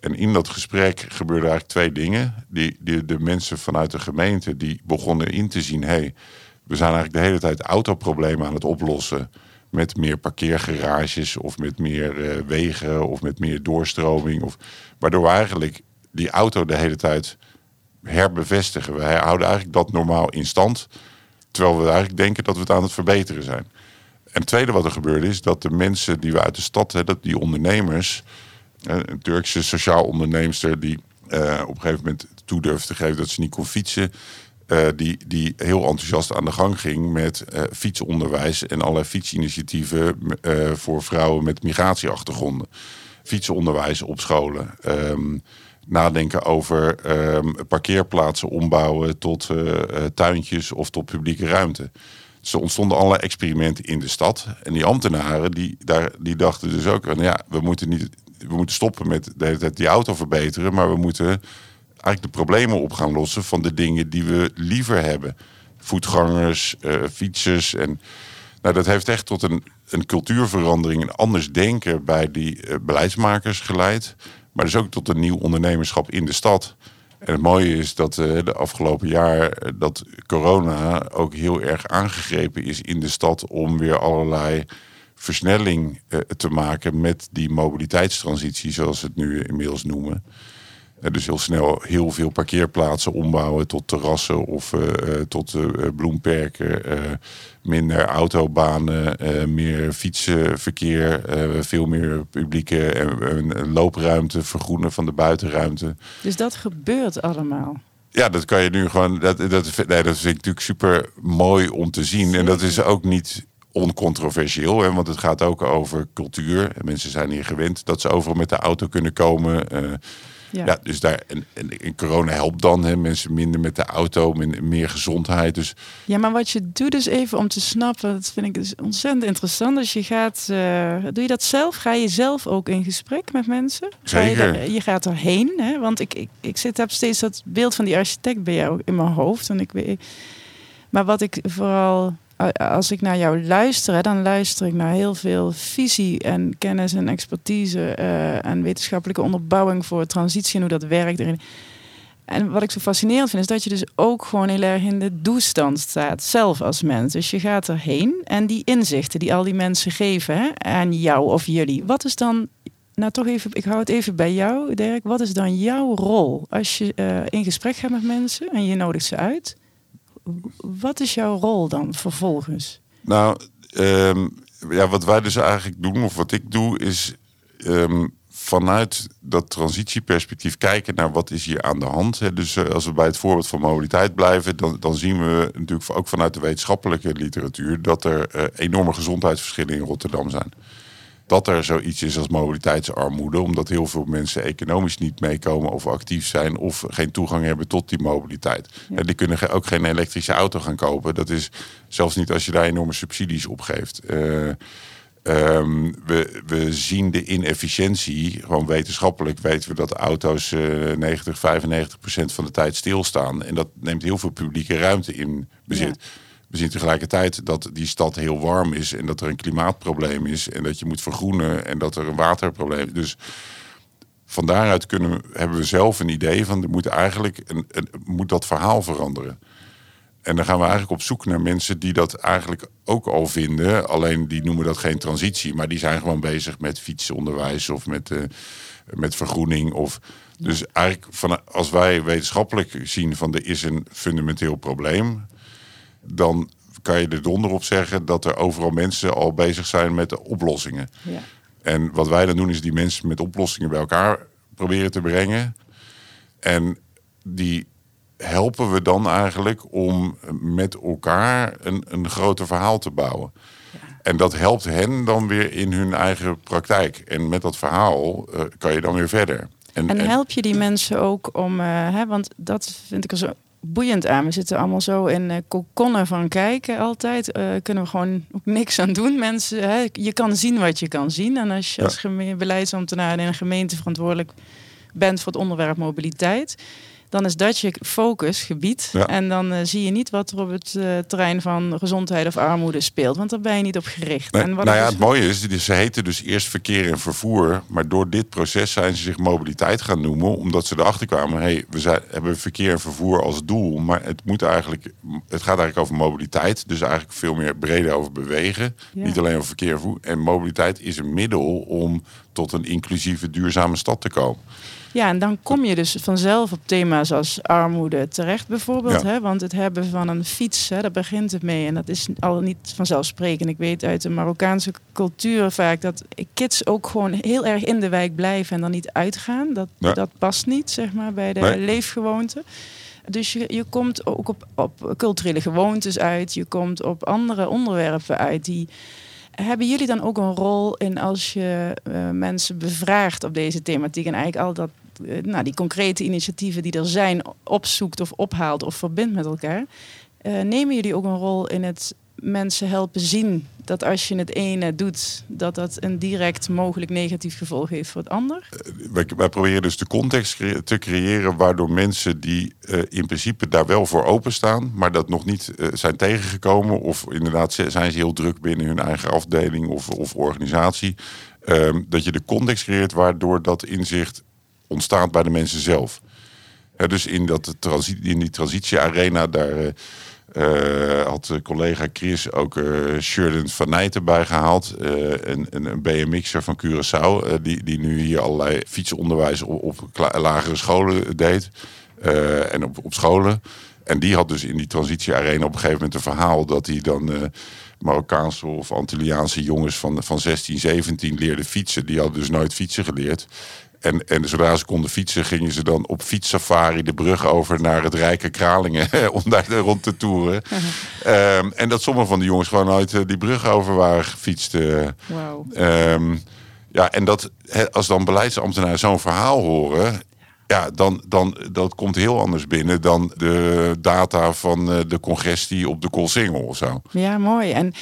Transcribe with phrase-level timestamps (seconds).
[0.00, 2.34] En in dat gesprek gebeurden eigenlijk twee dingen.
[2.48, 5.84] Die, die, de mensen vanuit de gemeente die begonnen in te zien...
[5.84, 6.14] hey,
[6.64, 9.30] we zijn eigenlijk de hele tijd autoproblemen aan het oplossen...
[9.70, 14.42] met meer parkeergarages of met meer eh, wegen of met meer doorstroming.
[14.42, 14.56] Of,
[14.98, 15.80] waardoor we eigenlijk
[16.12, 17.36] die auto de hele tijd
[18.02, 18.94] herbevestigen.
[18.94, 20.88] We houden eigenlijk dat normaal in stand...
[21.50, 23.66] terwijl we eigenlijk denken dat we het aan het verbeteren zijn.
[24.24, 26.92] En het tweede wat er gebeurde is dat de mensen die we uit de stad...
[27.04, 28.22] Dat die ondernemers...
[28.82, 33.16] Eh, Een Turkse sociaal onderneemster die eh, op een gegeven moment toe durfde te geven
[33.16, 34.12] dat ze niet kon fietsen.
[34.70, 40.16] Eh, die, die heel enthousiast aan de gang ging met eh, fietsonderwijs en allerlei fietsinitiatieven
[40.40, 42.66] eh, voor vrouwen met migratieachtergronden.
[43.22, 44.74] Fietsonderwijs op scholen.
[44.80, 45.38] Ehm,
[45.86, 49.48] nadenken over ehm, parkeerplaatsen ombouwen tot
[50.14, 51.90] tuintjes of tot publieke ruimte.
[52.40, 54.46] Dus er ontstonden allerlei experimenten in de stad.
[54.62, 57.04] En die ambtenaren die, daar, die dachten dus ook...
[57.16, 60.74] ja, we moeten, niet, we moeten stoppen met de hele tijd die auto verbeteren...
[60.74, 61.40] maar we moeten
[62.00, 63.44] eigenlijk de problemen op gaan lossen...
[63.44, 65.36] van de dingen die we liever hebben.
[65.78, 67.74] Voetgangers, eh, fietsers.
[67.74, 68.00] En,
[68.62, 71.02] nou, dat heeft echt tot een, een cultuurverandering...
[71.02, 74.16] een anders denken bij die eh, beleidsmakers geleid.
[74.52, 76.76] Maar dus ook tot een nieuw ondernemerschap in de stad...
[77.18, 82.64] En het mooie is dat eh, de afgelopen jaar dat corona ook heel erg aangegrepen
[82.64, 84.64] is in de stad om weer allerlei
[85.14, 86.00] versnelling
[86.36, 90.24] te maken met die mobiliteitstransitie, zoals we het nu inmiddels noemen.
[91.00, 95.56] Eh, dus heel snel heel veel parkeerplaatsen ombouwen tot terrassen of eh, eh, tot
[95.96, 97.18] bloemperken.
[97.62, 99.16] minder autobanen,
[99.54, 101.20] meer fietsenverkeer,
[101.60, 105.96] veel meer publieke en, loopruimte, vergroenen van de buitenruimte.
[106.22, 107.76] Dus dat gebeurt allemaal.
[108.10, 109.18] Ja, dat kan je nu gewoon.
[109.18, 112.34] Dat, dat, nee, dat vind ik natuurlijk super mooi om te zien.
[112.34, 116.72] En dat is ook niet oncontroversieel, hè, want het gaat ook over cultuur.
[116.76, 119.66] En mensen zijn hier gewend dat ze overal met de auto kunnen komen.
[120.52, 120.64] Ja.
[120.66, 120.78] ja.
[120.82, 124.32] dus daar, en, en, en corona helpt dan, hè, mensen minder met de auto,
[124.62, 125.54] meer gezondheid.
[125.54, 128.74] Dus Ja, maar wat je doet dus even om te snappen, dat vind ik dus
[128.82, 129.78] ontzettend interessant.
[129.78, 131.76] Als je gaat, eh, doe je dat zelf?
[131.76, 133.88] Ga je zelf ook in gesprek met mensen?
[134.02, 134.52] Ga je, Zeker.
[134.52, 135.78] daar- je gaat erheen, hè?
[135.78, 138.94] want ik, ik, ik zit, heb steeds dat beeld van die architect bij jou in
[138.96, 139.48] mijn hoofd.
[139.50, 140.02] En ik weet,
[140.90, 142.16] maar wat ik vooral,
[142.52, 147.08] als ik naar jou luister, dan luister ik naar heel veel visie en kennis en
[147.08, 151.20] expertise eh, en wetenschappelijke onderbouwing voor transitie en hoe dat werkt.
[151.20, 151.40] erin.
[152.24, 154.98] En wat ik zo fascinerend vind, is dat je dus ook gewoon heel erg in
[154.98, 157.12] de doestand staat, zelf als mens.
[157.12, 161.32] Dus je gaat erheen en die inzichten die al die mensen geven hè, aan jou
[161.32, 161.84] of jullie.
[161.84, 162.48] Wat is dan,
[162.94, 165.02] nou toch even, ik hou het even bij jou, Dirk.
[165.02, 168.74] Wat is dan jouw rol als je uh, in gesprek gaat met mensen en je
[168.74, 169.56] nodigt ze uit?
[170.56, 172.80] Wat is jouw rol dan vervolgens?
[173.00, 173.40] Nou,
[173.76, 174.34] um,
[174.70, 177.14] ja, wat wij dus eigenlijk doen, of wat ik doe, is
[177.66, 182.36] um, vanuit dat transitieperspectief kijken naar wat is hier aan de hand.
[182.36, 185.90] Dus eh, als we bij het voorbeeld van mobiliteit blijven, dan, dan zien we natuurlijk
[185.92, 190.52] ook vanuit de wetenschappelijke literatuur dat er uh, enorme gezondheidsverschillen in Rotterdam zijn.
[191.30, 196.26] Dat er zoiets is als mobiliteitsarmoede, omdat heel veel mensen economisch niet meekomen of actief
[196.26, 198.68] zijn of geen toegang hebben tot die mobiliteit.
[198.88, 199.02] Ja.
[199.02, 201.14] Die kunnen ook geen elektrische auto gaan kopen.
[201.14, 201.50] Dat is
[201.88, 204.00] zelfs niet als je daar enorme subsidies op geeft.
[204.10, 204.50] Uh,
[205.22, 211.98] Um, we, we zien de inefficiëntie, gewoon wetenschappelijk weten we dat auto's uh, 90, 95
[211.98, 213.42] procent van de tijd stilstaan.
[213.42, 215.96] En dat neemt heel veel publieke ruimte in bezit.
[216.00, 216.29] Ja.
[216.50, 220.48] We zien tegelijkertijd dat die stad heel warm is en dat er een klimaatprobleem is
[220.48, 222.92] en dat je moet vergroenen en dat er een waterprobleem is.
[222.92, 223.16] Dus
[224.26, 228.46] van daaruit kunnen, hebben we zelf een idee van moet eigenlijk een, een, moet dat
[228.46, 229.38] verhaal veranderen.
[230.22, 233.88] En dan gaan we eigenlijk op zoek naar mensen die dat eigenlijk ook al vinden.
[233.88, 238.10] Alleen die noemen dat geen transitie, maar die zijn gewoon bezig met fietsonderwijs of met,
[238.10, 238.18] uh,
[238.90, 239.72] met vergroening.
[239.72, 240.00] Of,
[240.38, 245.26] dus eigenlijk van, als wij wetenschappelijk zien van er is een fundamenteel probleem,
[246.02, 246.50] dan
[246.82, 250.24] kan je er donder op zeggen dat er overal mensen al bezig zijn met de
[250.24, 250.88] oplossingen.
[251.02, 251.20] Ja.
[251.62, 255.56] En wat wij dan doen is die mensen met oplossingen bij elkaar proberen te brengen.
[256.40, 256.78] En
[257.24, 257.66] die
[258.16, 263.32] helpen we dan eigenlijk om met elkaar een, een groter verhaal te bouwen.
[263.72, 263.78] Ja.
[264.02, 266.98] En dat helpt hen dan weer in hun eigen praktijk.
[266.98, 269.48] En met dat verhaal uh, kan je dan weer verder.
[269.72, 273.32] En, en help je die mensen ook om, uh, hè, want dat vind ik zo
[273.60, 274.24] boeiend aan.
[274.24, 277.36] We zitten allemaal zo in uh, kokonnen van kijken altijd.
[277.38, 279.18] Uh, kunnen we gewoon ook niks aan doen.
[279.18, 281.36] Mensen, hè, je kan zien wat je kan zien.
[281.36, 281.86] En als je ja.
[281.86, 284.32] als beleidsambtenaar in een gemeente verantwoordelijk
[284.92, 286.56] bent voor het onderwerp mobiliteit
[287.10, 288.88] dan is dat je focusgebied.
[288.92, 289.06] Ja.
[289.06, 292.36] En dan uh, zie je niet wat er op het uh, terrein van gezondheid of
[292.36, 293.16] armoede speelt.
[293.16, 294.32] Want daar ben je niet op gericht.
[294.32, 297.62] Nee, en wat nou ja, het mooie is, ze heten dus eerst verkeer en vervoer.
[297.66, 300.36] Maar door dit proces zijn ze zich mobiliteit gaan noemen.
[300.36, 303.78] Omdat ze erachter kwamen, hey, we zijn, hebben verkeer en vervoer als doel.
[303.78, 304.92] Maar het, moet eigenlijk,
[305.28, 306.68] het gaat eigenlijk over mobiliteit.
[306.68, 308.76] Dus eigenlijk veel meer breder over bewegen.
[308.92, 309.04] Ja.
[309.04, 309.98] Niet alleen over verkeer en vervoer.
[310.00, 314.40] En mobiliteit is een middel om tot een inclusieve, duurzame stad te komen.
[314.92, 319.02] Ja, en dan kom je dus vanzelf op thema's als armoede terecht bijvoorbeeld.
[319.02, 319.08] Ja.
[319.08, 319.20] Hè?
[319.20, 321.66] Want het hebben van een fiets, hè, daar begint het mee.
[321.66, 323.48] En dat is al niet vanzelfsprekend.
[323.48, 327.88] Ik weet uit de Marokkaanse cultuur vaak dat kids ook gewoon heel erg in de
[327.88, 329.54] wijk blijven en dan niet uitgaan.
[329.54, 329.92] Dat, ja.
[329.92, 331.58] dat past niet, zeg maar, bij de nee.
[331.58, 332.42] leefgewoonte.
[333.08, 336.34] Dus je, je komt ook op, op culturele gewoontes uit.
[336.34, 338.68] Je komt op andere onderwerpen uit die
[339.30, 344.06] hebben jullie dan ook een rol in als je uh, mensen bevraagt op deze thematiek
[344.06, 344.70] en eigenlijk al dat,
[345.22, 349.66] nou, die concrete initiatieven die er zijn opzoekt of ophaalt of verbindt met elkaar?
[350.22, 354.34] Uh, nemen jullie ook een rol in het mensen helpen zien dat als je het
[354.34, 358.48] ene doet, dat dat een direct mogelijk negatief gevolg heeft voor het ander?
[358.92, 362.54] Wij, wij proberen dus de context te creëren waardoor mensen die
[362.88, 367.92] in principe daar wel voor openstaan, maar dat nog niet zijn tegengekomen, of inderdaad zijn
[367.92, 370.94] ze heel druk binnen hun eigen afdeling of, of organisatie,
[371.46, 374.22] um, dat je de context creëert waardoor dat inzicht
[374.70, 376.00] ontstaat bij de mensen zelf.
[376.86, 379.72] Dus in, dat transi in die transitiearena daar.
[380.36, 384.74] Uh, had collega Chris ook uh, van Nijten bijgehaald.
[384.80, 387.40] Uh, een, een BMX'er van Curaçao.
[387.42, 391.50] die, die nu hier allerlei fietsonderwijs op, lagere scholen deed.
[392.50, 393.42] en op, op scholen.
[393.84, 396.80] En die had dus in die transitiearena op een gegeven moment een verhaal dat hij
[396.80, 397.30] dan
[397.78, 401.86] Marokkaanse of Antilliaanse jongens van, van 16, 17 leerden fietsen.
[401.86, 403.26] Die hadden dus nooit fietsen geleerd.
[403.80, 407.82] En, en zodra ze konden fietsen, gingen ze dan op fietssafari de brug over naar
[407.82, 408.88] het rijke Kralingen.
[409.12, 410.42] om daar rond te toeren.
[411.40, 414.54] um, en dat sommige van die jongens gewoon uit uh, die brug over waren gefietst.
[414.54, 415.56] Uh, wow.
[415.58, 416.22] um,
[416.72, 417.30] ja, en dat,
[417.70, 420.00] als dan beleidsambtenaren zo'n verhaal horen.
[420.46, 425.68] Ja, dan, dan dat komt heel anders binnen dan de data van uh, de congestie
[425.68, 426.82] op de Koolsingel of zo.
[426.90, 427.52] Ja, mooi.
[427.52, 427.74] En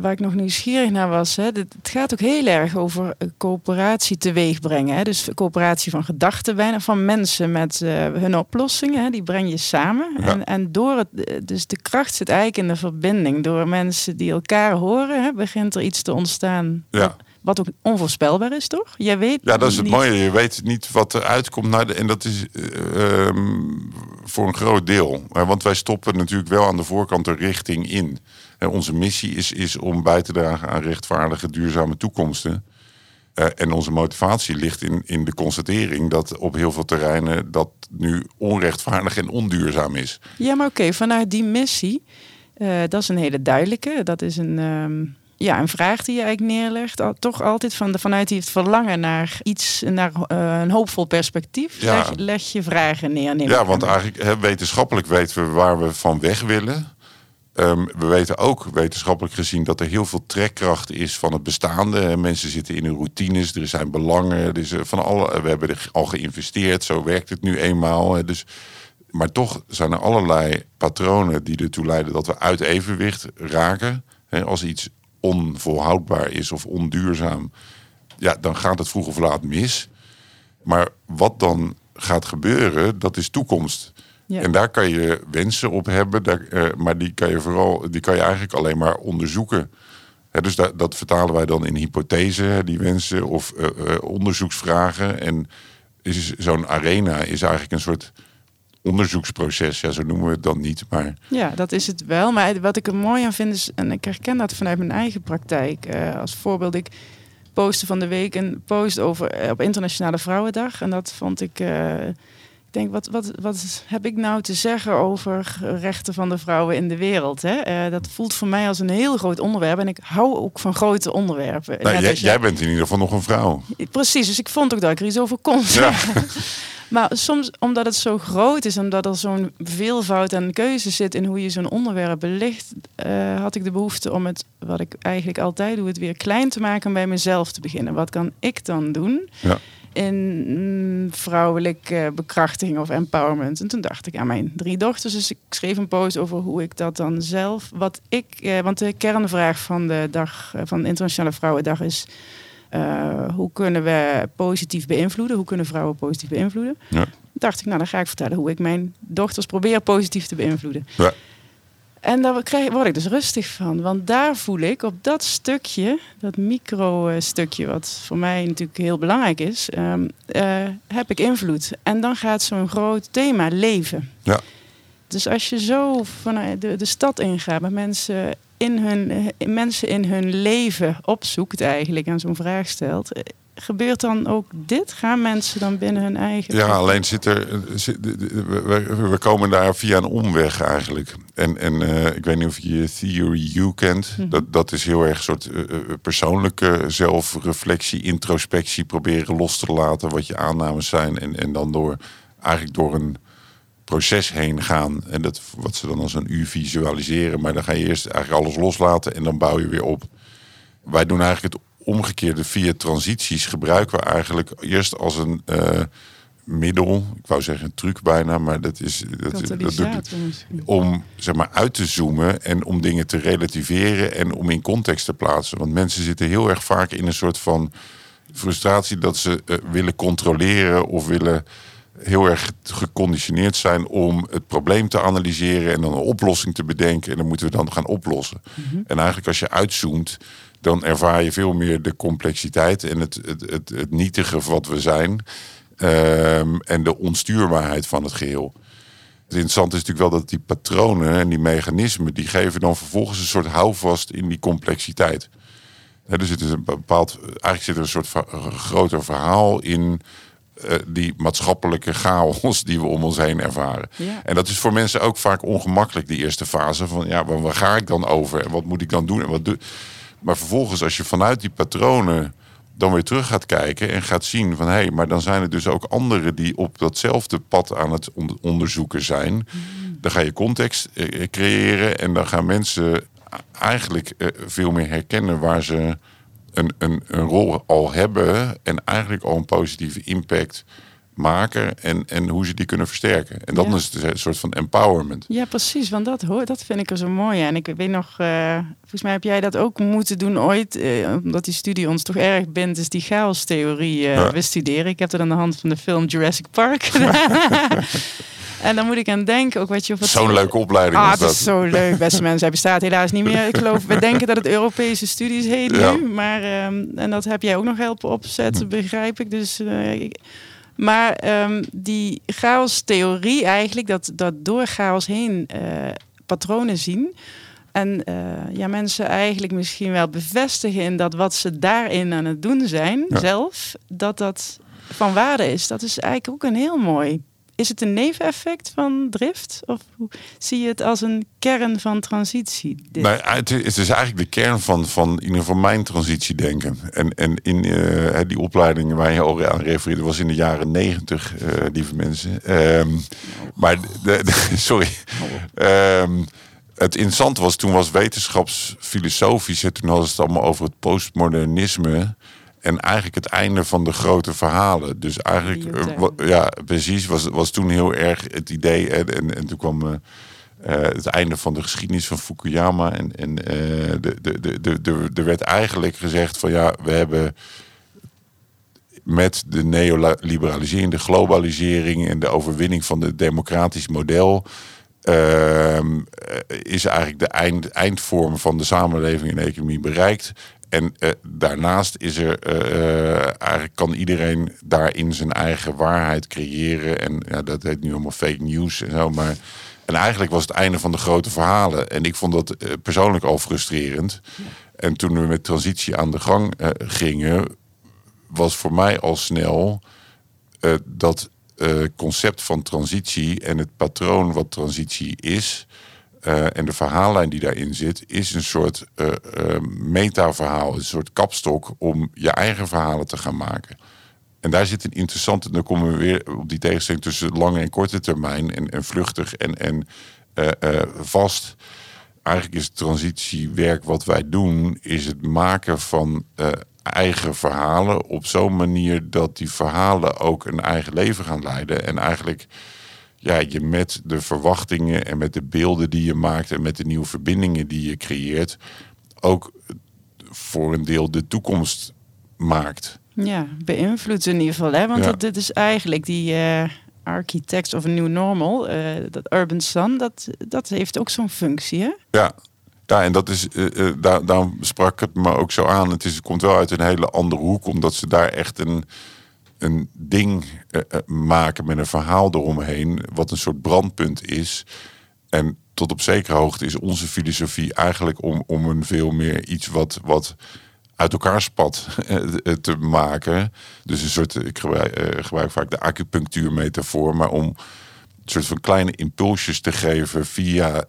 [0.00, 4.60] waar ik nog nieuwsgierig naar was, hè, het gaat ook heel erg over coöperatie teweeg
[4.60, 4.96] brengen.
[4.96, 5.02] Hè.
[5.02, 9.56] Dus coöperatie van gedachten bijna, van mensen met uh, hun oplossingen, hè, die breng je
[9.56, 10.16] samen.
[10.20, 10.26] Ja.
[10.26, 13.44] En, en door het, dus de kracht zit eigenlijk in de verbinding.
[13.44, 16.84] Door mensen die elkaar horen, hè, begint er iets te ontstaan.
[16.90, 17.16] Ja.
[17.40, 18.94] Wat ook onvoorspelbaar is, toch?
[18.96, 20.12] Jij weet Ja, dat is het niet- mooie.
[20.12, 21.68] Je weet niet wat er uitkomt.
[21.68, 23.68] naar de- en dat is eh, ehm,
[24.24, 25.22] voor een groot deel.
[25.32, 28.18] Eh, want wij stoppen natuurlijk wel aan de voorkant de richting in.
[28.60, 32.64] En onze missie is, is om bij te dragen aan rechtvaardige, duurzame toekomsten.
[33.34, 37.68] Eh, en onze motivatie ligt in, in de constatering dat op heel veel terreinen dat
[37.90, 40.20] nu onrechtvaardig en onduurzaam is.
[40.36, 42.04] Ja, maar oké, vanuit die missie,
[42.54, 44.00] eh, dat is een hele duidelijke.
[44.02, 45.04] Dat is een, ehm,
[45.36, 47.00] ja, een vraag die je eigenlijk neerlegt.
[47.00, 51.04] Al, toch altijd van de, vanuit die het verlangen naar iets, naar eh, een hoopvol
[51.04, 51.80] perspectief.
[51.80, 51.96] Ja.
[51.96, 53.48] Leg, leg je vragen neer.
[53.48, 56.98] Ja, want eigenlijk wetenschappelijk weten we waar we van weg willen.
[57.60, 62.16] Ehm, we weten ook wetenschappelijk gezien dat er heel veel trekkracht is van het bestaande.
[62.16, 66.06] Mensen zitten in hun routines, er zijn belangen, eh, van alle, we hebben er al
[66.06, 68.24] geïnvesteerd, zo werkt het nu eenmaal.
[68.24, 68.46] Dus,
[69.10, 74.04] maar toch zijn er allerlei patronen die ertoe leiden dat we uit evenwicht raken.
[74.44, 74.88] Als iets
[75.20, 77.52] onvolhoudbaar is of onduurzaam,
[78.18, 79.88] ja, dan gaat het vroeg of laat mis.
[80.62, 83.92] Maar wat dan gaat gebeuren, dat is toekomst.
[84.30, 84.42] Ja.
[84.42, 88.00] En daar kan je wensen op hebben, daar, eh, maar die kan je vooral, die
[88.00, 89.70] kan je eigenlijk alleen maar onderzoeken.
[90.40, 95.20] Dus dat, dat vertalen wij dan in hypothesen, hè, die wensen of eh, eh, onderzoeksvragen.
[95.20, 95.46] En
[96.02, 98.12] is zo'n arena is eigenlijk een soort
[98.82, 99.80] onderzoeksproces.
[99.80, 102.32] Ja, zo noemen we het dan niet, maar Ja, dat is het wel.
[102.32, 105.22] Maar wat ik er mooi aan vind is, en ik herken dat vanuit mijn eigen
[105.22, 105.86] praktijk.
[106.20, 106.88] als voorbeeld, ik
[107.52, 110.82] postte van de week een post over op Internationale Vrouwendag.
[110.82, 111.60] En dat vond ik.
[112.70, 116.76] Ik denk, wat, wat, wat heb ik nou te zeggen over rechten van de vrouwen
[116.76, 117.42] in de wereld?
[117.42, 117.56] Hè?
[117.56, 119.78] Eh, dat voelt voor mij als een heel groot onderwerp.
[119.78, 121.78] En ik hou ook van grote onderwerpen.
[121.82, 123.62] nou, Net jij, bent in ieder geval nog een vrouw.
[123.90, 126.24] Precies, dus ik vond ook dat ik er iets over kon zeggen.
[126.90, 131.24] Maar soms, omdat het zo groot is, omdat er zo'n veelvoud aan keuze zit in
[131.24, 135.38] hoe je zo'n onderwerp belicht, eh, had ik de behoefte om het, wat ik eigenlijk
[135.38, 137.94] altijd doe, het weer klein te maken en bij mezelf te beginnen.
[137.94, 139.58] Wat kan ik dan doen Ja.
[139.92, 143.60] In mm, vrouwelijke bekrachtiging of empowerment?
[143.60, 146.62] En toen dacht ik aan mijn drie dochters, dus ik schreef een post over hoe
[146.62, 150.82] ik dat dan zelf, wat ik, eh, want de kernvraag van de dag eh, van
[150.82, 152.06] de Internationale Vrouwendag is.
[152.68, 155.36] Eh, hoe kunnen we positief beïnvloeden?
[155.36, 156.76] Hoe kunnen vrouwen positief beïnvloeden?
[156.88, 157.06] Ja.
[157.32, 160.86] Dacht ik, nou dan ga ik vertellen hoe ik mijn dochters probeer positief te beïnvloeden.
[160.96, 161.12] Ja.
[162.00, 163.80] En daar krijg, word ik dus rustig van.
[163.80, 169.40] Want daar voel ik op dat stukje, dat micro-stukje, wat voor mij natuurlijk heel belangrijk
[169.40, 171.70] is, ehm, eh, heb ik invloed.
[171.82, 174.10] En dan gaat zo'n groot thema leven.
[174.22, 174.40] Ja.
[175.06, 179.88] Dus als je zo vanuit de, de stad ingaat, met mensen in hun, eh, mensen
[179.88, 183.22] in hun leven opzoekt eigenlijk en zo'n vraag stelt, eh,
[183.60, 184.92] gebeurt dan ook dit?
[184.92, 186.56] Gaan mensen dan binnen hun eigen...
[186.56, 187.62] Ja, alleen zit er.
[187.74, 191.14] Zit, we, komen daar via een omweg eigenlijk.
[191.34, 194.16] En, en eh, ik weet niet of je Theory U kent.
[194.28, 198.84] dat, dat is heel erg een soort eh, eh, persoonlijke zelfreflectie, introspectie.
[198.84, 201.18] Proberen los te laten wat je aannames zijn.
[201.18, 201.96] En, en dan door
[202.40, 203.16] eigenlijk door een
[203.84, 205.04] proces heen gaan.
[205.10, 207.40] En dat wat ze dan als een U visualiseren.
[207.40, 210.02] Maar dan ga je eerst eigenlijk alles loslaten en dan bouw je weer op.
[210.84, 213.46] Wij doen eigenlijk het omgekeerde via transities.
[213.46, 215.80] Gebruiken we eigenlijk eerst als een eh,
[216.44, 217.06] middel.
[217.16, 219.04] Ik wou zeggen een truc bijna, maar dat is.
[219.16, 220.62] Dat, dat, misschien.
[220.64, 225.04] om zeg maar uit te zoomen en om dingen te relativeren en om in context
[225.04, 225.58] te plaatsen.
[225.58, 227.72] Want mensen zitten heel erg vaak in een soort van
[228.32, 231.44] frustratie dat ze eh, willen controleren of willen
[231.98, 237.10] heel erg geconditioneerd zijn om het probleem te analyseren en dan een oplossing te bedenken.
[237.10, 238.42] En dan moeten we dan gaan oplossen.
[238.86, 240.18] En eigenlijk als je uitzoomt,
[240.60, 244.66] dan ervaar je veel meer de complexiteit en het, het, het, het nietige van wat
[244.66, 245.24] we zijn.
[245.76, 248.52] ehm, en de onstuurbaarheid van het geheel.
[249.24, 253.18] Het interessante is natuurlijk wel dat die patronen en die mechanismen, die geven dan vervolgens
[253.18, 255.28] een soort houvast in die complexiteit.
[256.06, 260.00] Hè, er zit dus een bepaald, eigenlijk zit er een soort groter verhaal in
[260.54, 263.88] eh, die maatschappelijke chaos die we om ons heen ervaren.
[263.96, 264.20] Ja.
[264.24, 267.54] En dat is voor mensen ook vaak ongemakkelijk, die eerste fase van ja, waar, waar
[267.54, 269.58] ga ik dan over en wat moet ik dan doen en wat doe.
[270.20, 272.34] Maar vervolgens, als je vanuit die patronen
[272.74, 275.50] dan weer terug gaat kijken en gaat zien van hé, hey, maar dan zijn er
[275.50, 279.46] dus ook anderen die op datzelfde pad aan het on- onderzoeken zijn.
[280.00, 283.04] Dan ga je context eh, creëren en dan gaan mensen
[283.58, 285.98] eigenlijk eh, veel meer herkennen waar ze
[286.52, 290.64] een, een, een rol al hebben en eigenlijk al een positieve impact
[291.14, 293.44] maken en, en hoe ze die kunnen versterken.
[293.44, 293.74] En dan Ja.
[293.76, 295.24] is het een soort van empowerment.
[295.28, 295.88] Ja, precies.
[295.88, 297.56] Want dat, hoor, dat vind ik er zo mooi aan.
[297.56, 300.76] Ik weet nog, eh, volgens mij heb jij dat ook moeten doen ooit.
[300.76, 304.30] eh, omdat die studie ons toch erg bindt, is die chaos-theorie eh Ja.
[304.30, 304.86] bestuderen.
[304.86, 307.84] Ik heb dat aan de hand van de film Jurassic Park gedaan.
[308.62, 309.96] En dan moet ik aan denken, ook wat je...
[310.00, 311.30] Zo'n leuke opleiding ah, is dat dat.
[311.30, 312.40] is zo leuk, beste mensen.
[312.40, 313.46] Hij bestaat helaas niet meer.
[313.46, 315.92] Ik geloof, we denken dat het Europese studies heet Ja.
[315.92, 316.08] nu.
[316.08, 319.30] Maar, ehm, en dat heb jij ook nog helpen opzetten, begrijp ik.
[319.30, 320.18] Dus, eh, ik-
[320.80, 325.60] maar ehm, die chaos-theorie eigenlijk, dat, dat door chaos heen eh,
[326.26, 327.14] patronen zien...
[327.72, 328.14] En eh,
[328.52, 333.04] ja, mensen eigenlijk misschien wel bevestigen in dat wat ze daarin aan het doen zijn,
[333.08, 333.18] Ja.
[333.18, 334.58] zelf, dat dat
[334.92, 335.66] van waarde is.
[335.66, 337.22] Dat is eigenlijk ook een heel mooi.
[337.60, 339.60] Is het een neveneffect van drift?
[339.64, 339.80] Of
[340.38, 342.88] zie je het als een kern van transitie?
[342.90, 343.06] dit?
[343.24, 346.78] Het, is eigenlijk de kern van, van in ieder geval mijn transitiedenken.
[346.90, 350.70] En, en in eh, die opleiding waar je al aan refereerde, was in de jaren
[350.70, 352.44] negentig, eh, lieve mensen.
[352.44, 352.88] Ehm,
[353.54, 354.20] maar, de,
[354.56, 354.88] sorry.
[355.54, 356.22] Ehm,
[356.74, 362.14] het interessante was, toen was wetenschapsfilosofisch, en toen hadden ze het allemaal over het postmodernisme.
[362.60, 365.00] En eigenlijk het einde van de grote verhalen.
[365.00, 368.86] Dus eigenlijk, eh, ja, precies, was, was toen heel erg het idee.
[368.88, 369.92] hè, En, en toen kwam eh,
[370.60, 372.92] eh, het einde van de geschiedenis van Fukuyama.
[372.92, 373.56] En, en eh,
[374.00, 377.36] de, de, de, de, de, er werd eigenlijk gezegd van ja, we hebben
[379.02, 384.44] met de neoliberalisering, de globalisering en de overwinning van het democratisch model.
[385.00, 385.78] eh,
[386.62, 390.32] is eigenlijk de eind, eindvorm van de samenleving en economie bereikt.
[390.70, 397.00] En eh, daarnaast is er eh, eh, eigenlijk kan iedereen daarin zijn eigen waarheid creëren.
[397.00, 399.10] En ja, dat heet nu allemaal fake news en zo.
[399.10, 399.36] Maar
[399.84, 401.88] en eigenlijk was het einde van de grote verhalen.
[401.88, 404.20] En ik vond dat persoonlijk al frustrerend.
[404.76, 407.56] En toen we met transitie aan de gang gingen,
[408.26, 409.82] was voor mij al snel
[410.84, 411.30] dat
[411.96, 415.66] concept van transitie en het patroon wat transitie is.
[416.20, 421.12] Eh, en de verhaallijn die daarin zit, is een soort eh eh, metaverhaal, een soort
[421.12, 423.76] kapstok om je eigen verhalen te gaan maken.
[424.40, 427.70] En daar zit een interessante, dan komen we weer op die tegenstelling tussen lange en
[427.70, 429.86] korte termijn en, en vluchtig en, en
[431.00, 431.56] vast.
[432.22, 436.24] Eigenlijk is het transitiewerk wat wij doen, is het maken van
[436.82, 441.86] eigen verhalen op zo'n manier dat die verhalen ook een eigen leven gaan leiden.
[441.86, 442.46] En eigenlijk
[443.22, 446.84] ja, je met de verwachtingen en met de beelden die je maakt en met de
[446.84, 448.56] nieuwe verbindingen die je creëert,
[449.20, 449.52] ook
[450.30, 451.92] voor een deel de toekomst
[452.36, 452.98] maakt.
[453.14, 454.72] Ja, beïnvloedt in ieder geval.
[454.72, 454.86] Hè?
[454.86, 455.10] Want Ja.
[455.10, 456.70] dat, dit is eigenlijk die eh
[457.02, 461.80] architect of een new normal, eh, dat urban sun, dat, dat heeft ook zo'n functie.
[461.80, 461.90] Hè?
[462.10, 462.32] Ja,
[462.86, 465.90] ja en dat is, eh, daar, daarom sprak het me ook zo aan.
[465.90, 468.84] Het, is, het komt wel uit een hele andere hoek, omdat ze daar echt een,
[469.62, 474.66] een ding eh, eh, maken met een verhaal eromheen, wat een soort brandpunt is.
[475.28, 479.66] En tot op zekere hoogte is onze filosofie eigenlijk om, om een veel meer iets
[479.66, 480.36] wat, wat
[480.96, 483.52] uit elkaar spat eh, te maken.
[483.84, 487.56] Dus een soort, ik gebruik, gebruik vaak de acupunctuurmetafoor, maar om
[488.30, 490.84] soort van kleine impulsjes te geven via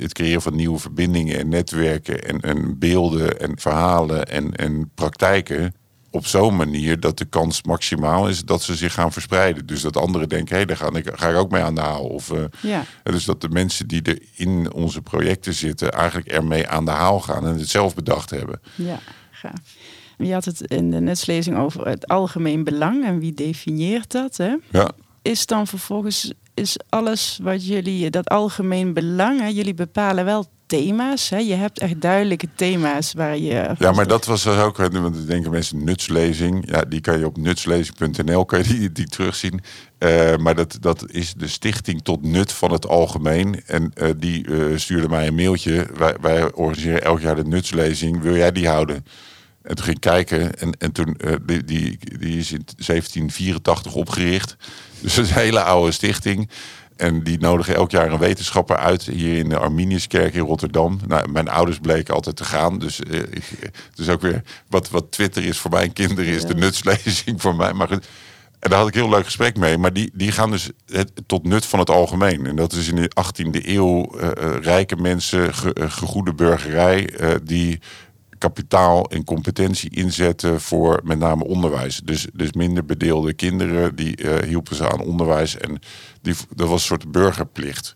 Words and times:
het 0.00 0.12
creëren 0.12 0.42
van 0.42 0.56
nieuwe 0.56 0.78
verbindingen 0.78 1.38
en 1.38 1.48
netwerken 1.48 2.24
en, 2.24 2.40
en 2.40 2.78
beelden 2.78 3.40
en 3.40 3.58
verhalen 3.58 4.26
en, 4.26 4.54
en 4.56 4.90
praktijken. 4.94 5.74
Op 6.14 6.26
zo'n 6.26 6.56
manier 6.56 7.00
dat 7.00 7.18
de 7.18 7.24
kans 7.24 7.62
maximaal 7.62 8.28
is 8.28 8.44
dat 8.44 8.62
ze 8.62 8.74
zich 8.76 8.92
gaan 8.92 9.12
verspreiden. 9.12 9.66
Dus 9.66 9.80
dat 9.82 9.96
anderen 9.96 10.28
denken, 10.28 10.56
hé, 10.56 10.64
daar 10.64 10.76
ga 10.76 10.92
ik, 10.92 11.10
ga 11.14 11.28
ik 11.28 11.36
ook 11.36 11.50
mee 11.50 11.62
aan 11.62 11.74
de 11.74 11.80
haal. 11.80 12.04
Of, 12.04 12.30
eh, 12.30 12.44
Ja. 12.60 12.84
dus 13.02 13.24
dat 13.24 13.40
de 13.40 13.48
mensen 13.48 13.86
die 13.88 14.02
er 14.02 14.18
in 14.36 14.72
onze 14.72 15.00
projecten 15.02 15.54
zitten, 15.54 15.92
eigenlijk 15.92 16.28
ermee 16.28 16.68
aan 16.68 16.84
de 16.84 16.90
haal 16.90 17.20
gaan 17.20 17.46
en 17.46 17.58
het 17.58 17.68
zelf 17.68 17.94
bedacht 17.94 18.30
hebben. 18.30 18.60
Ja, 18.74 18.98
gaaf. 19.30 19.52
Je 20.18 20.32
had 20.32 20.44
het 20.44 20.60
in 20.60 20.90
de 20.90 21.00
netslezing 21.00 21.58
over 21.58 21.86
het 21.86 22.08
algemeen 22.08 22.64
belang 22.64 23.04
en 23.04 23.18
wie 23.18 23.34
definieert 23.34 24.10
dat. 24.12 24.36
Hè? 24.36 24.54
Ja. 24.70 24.90
Is 25.22 25.46
dan 25.46 25.66
vervolgens 25.66 26.32
is 26.54 26.76
alles 26.88 27.38
wat 27.42 27.66
jullie, 27.66 28.10
dat 28.10 28.28
algemeen 28.28 28.92
belang, 28.92 29.40
hè, 29.40 29.46
jullie 29.46 29.74
bepalen 29.74 30.24
wel 30.24 30.46
thema's. 30.76 31.28
Hè? 31.28 31.38
Je 31.38 31.54
hebt 31.54 31.78
echt 31.78 32.00
duidelijke 32.00 32.48
thema's 32.54 33.12
waar 33.12 33.38
je. 33.38 33.74
Ja, 33.78 33.92
maar 33.92 34.06
dat 34.06 34.24
was 34.24 34.42
dus 34.42 34.56
ook, 34.56 34.76
want 34.76 34.92
dan 34.92 35.26
denken 35.26 35.50
mensen 35.50 35.84
nutslezing. 35.84 36.70
Ja, 36.70 36.84
die 36.88 37.00
kan 37.00 37.18
je 37.18 37.26
op 37.26 37.36
nutslezing.nl 37.36 38.44
kan 38.44 38.58
je 38.58 38.64
die, 38.64 38.92
die 38.92 39.06
terugzien. 39.06 39.60
Eh, 39.98 40.36
maar 40.36 40.54
dat, 40.54 40.76
dat 40.80 41.04
is 41.10 41.34
de 41.34 41.48
stichting 41.48 42.02
tot 42.02 42.22
nut 42.22 42.52
van 42.52 42.72
het 42.72 42.88
algemeen. 42.88 43.62
En 43.66 43.90
eh, 43.94 44.08
die 44.16 44.46
eh, 44.46 44.76
stuurde 44.76 45.08
mij 45.08 45.26
een 45.26 45.34
mailtje. 45.34 45.86
Wij, 46.20 46.52
organiseren 46.52 47.02
elk 47.02 47.20
jaar 47.20 47.36
de 47.36 47.44
nutslezing. 47.44 48.22
Wil 48.22 48.36
jij 48.36 48.52
die 48.52 48.68
houden? 48.68 49.04
En 49.62 49.74
toen 49.74 49.84
ging 49.84 49.96
ik 49.96 50.02
kijken 50.02 50.58
en, 50.58 50.72
en 50.78 50.92
toen, 50.92 51.16
eh, 51.16 51.32
die, 51.46 51.64
die, 51.64 51.98
die 52.18 52.38
is 52.38 52.52
in 52.52 52.64
1784 52.64 53.94
opgericht. 53.94 54.56
Dus 55.00 55.18
is 55.18 55.30
een 55.30 55.34
hele 55.34 55.62
oude 55.62 55.92
stichting. 55.92 56.50
En 57.02 57.22
die 57.22 57.38
nodigen 57.38 57.74
elk 57.74 57.90
jaar 57.90 58.12
een 58.12 58.18
wetenschapper 58.18 58.76
uit 58.76 59.02
hier 59.02 59.38
in 59.38 59.48
de 59.48 59.58
Arminiuskerk 59.58 60.34
in 60.34 60.44
Rotterdam. 60.44 60.98
Nou, 61.06 61.28
mijn 61.30 61.48
ouders 61.48 61.78
bleken 61.78 62.14
altijd 62.14 62.36
te 62.36 62.44
gaan. 62.44 62.78
Dus 62.78 63.00
eh, 63.00 63.20
is 63.96 64.08
ook 64.08 64.20
weer 64.20 64.42
wat, 64.68 64.90
wat 64.90 65.10
Twitter 65.10 65.44
is 65.44 65.58
voor 65.58 65.70
mijn 65.70 65.92
kinderen, 65.92 66.32
is 66.32 66.44
de 66.44 66.54
nutslezing 66.54 67.40
voor 67.40 67.54
mij. 67.54 67.72
Maar 67.72 67.88
goed, 67.88 68.06
en 68.62 68.70
daar 68.70 68.78
had 68.78 68.88
ik 68.88 68.94
een 68.94 69.00
heel 69.00 69.10
leuk 69.10 69.24
gesprek 69.24 69.56
mee. 69.56 69.78
Maar 69.78 69.92
die, 69.92 70.10
die 70.14 70.32
gaan 70.32 70.50
dus 70.50 70.70
het, 70.86 71.12
tot 71.26 71.44
nut 71.44 71.66
van 71.66 71.78
het 71.78 71.90
algemeen. 71.90 72.46
En 72.46 72.56
dat 72.56 72.72
is 72.72 72.88
in 72.88 72.96
de 72.96 73.10
18e 73.10 73.66
eeuw 73.66 74.04
eh, 74.04 74.28
eh, 74.28 74.62
rijke 74.62 74.96
mensen, 74.96 75.54
ge, 75.54 75.72
eh, 75.72 75.90
gegoede 75.90 76.34
burgerij, 76.34 77.14
die 77.42 77.80
kapitaal 78.38 79.10
en 79.10 79.24
competentie 79.24 79.90
inzetten 79.90 80.60
voor 80.60 81.00
met 81.04 81.18
name 81.18 81.44
onderwijs. 81.44 82.00
Dus, 82.04 82.26
dus 82.32 82.52
minder 82.52 82.84
bedeelde 82.84 83.32
kinderen, 83.32 83.96
die 83.96 84.18
hielpen 84.46 84.76
ze 84.76 84.90
aan 84.90 85.00
onderwijs. 85.00 85.56
En 85.56 85.78
die, 86.22 86.34
dat 86.54 86.68
was 86.68 86.80
een 86.80 86.86
soort 86.86 87.12
burgerplicht. 87.12 87.94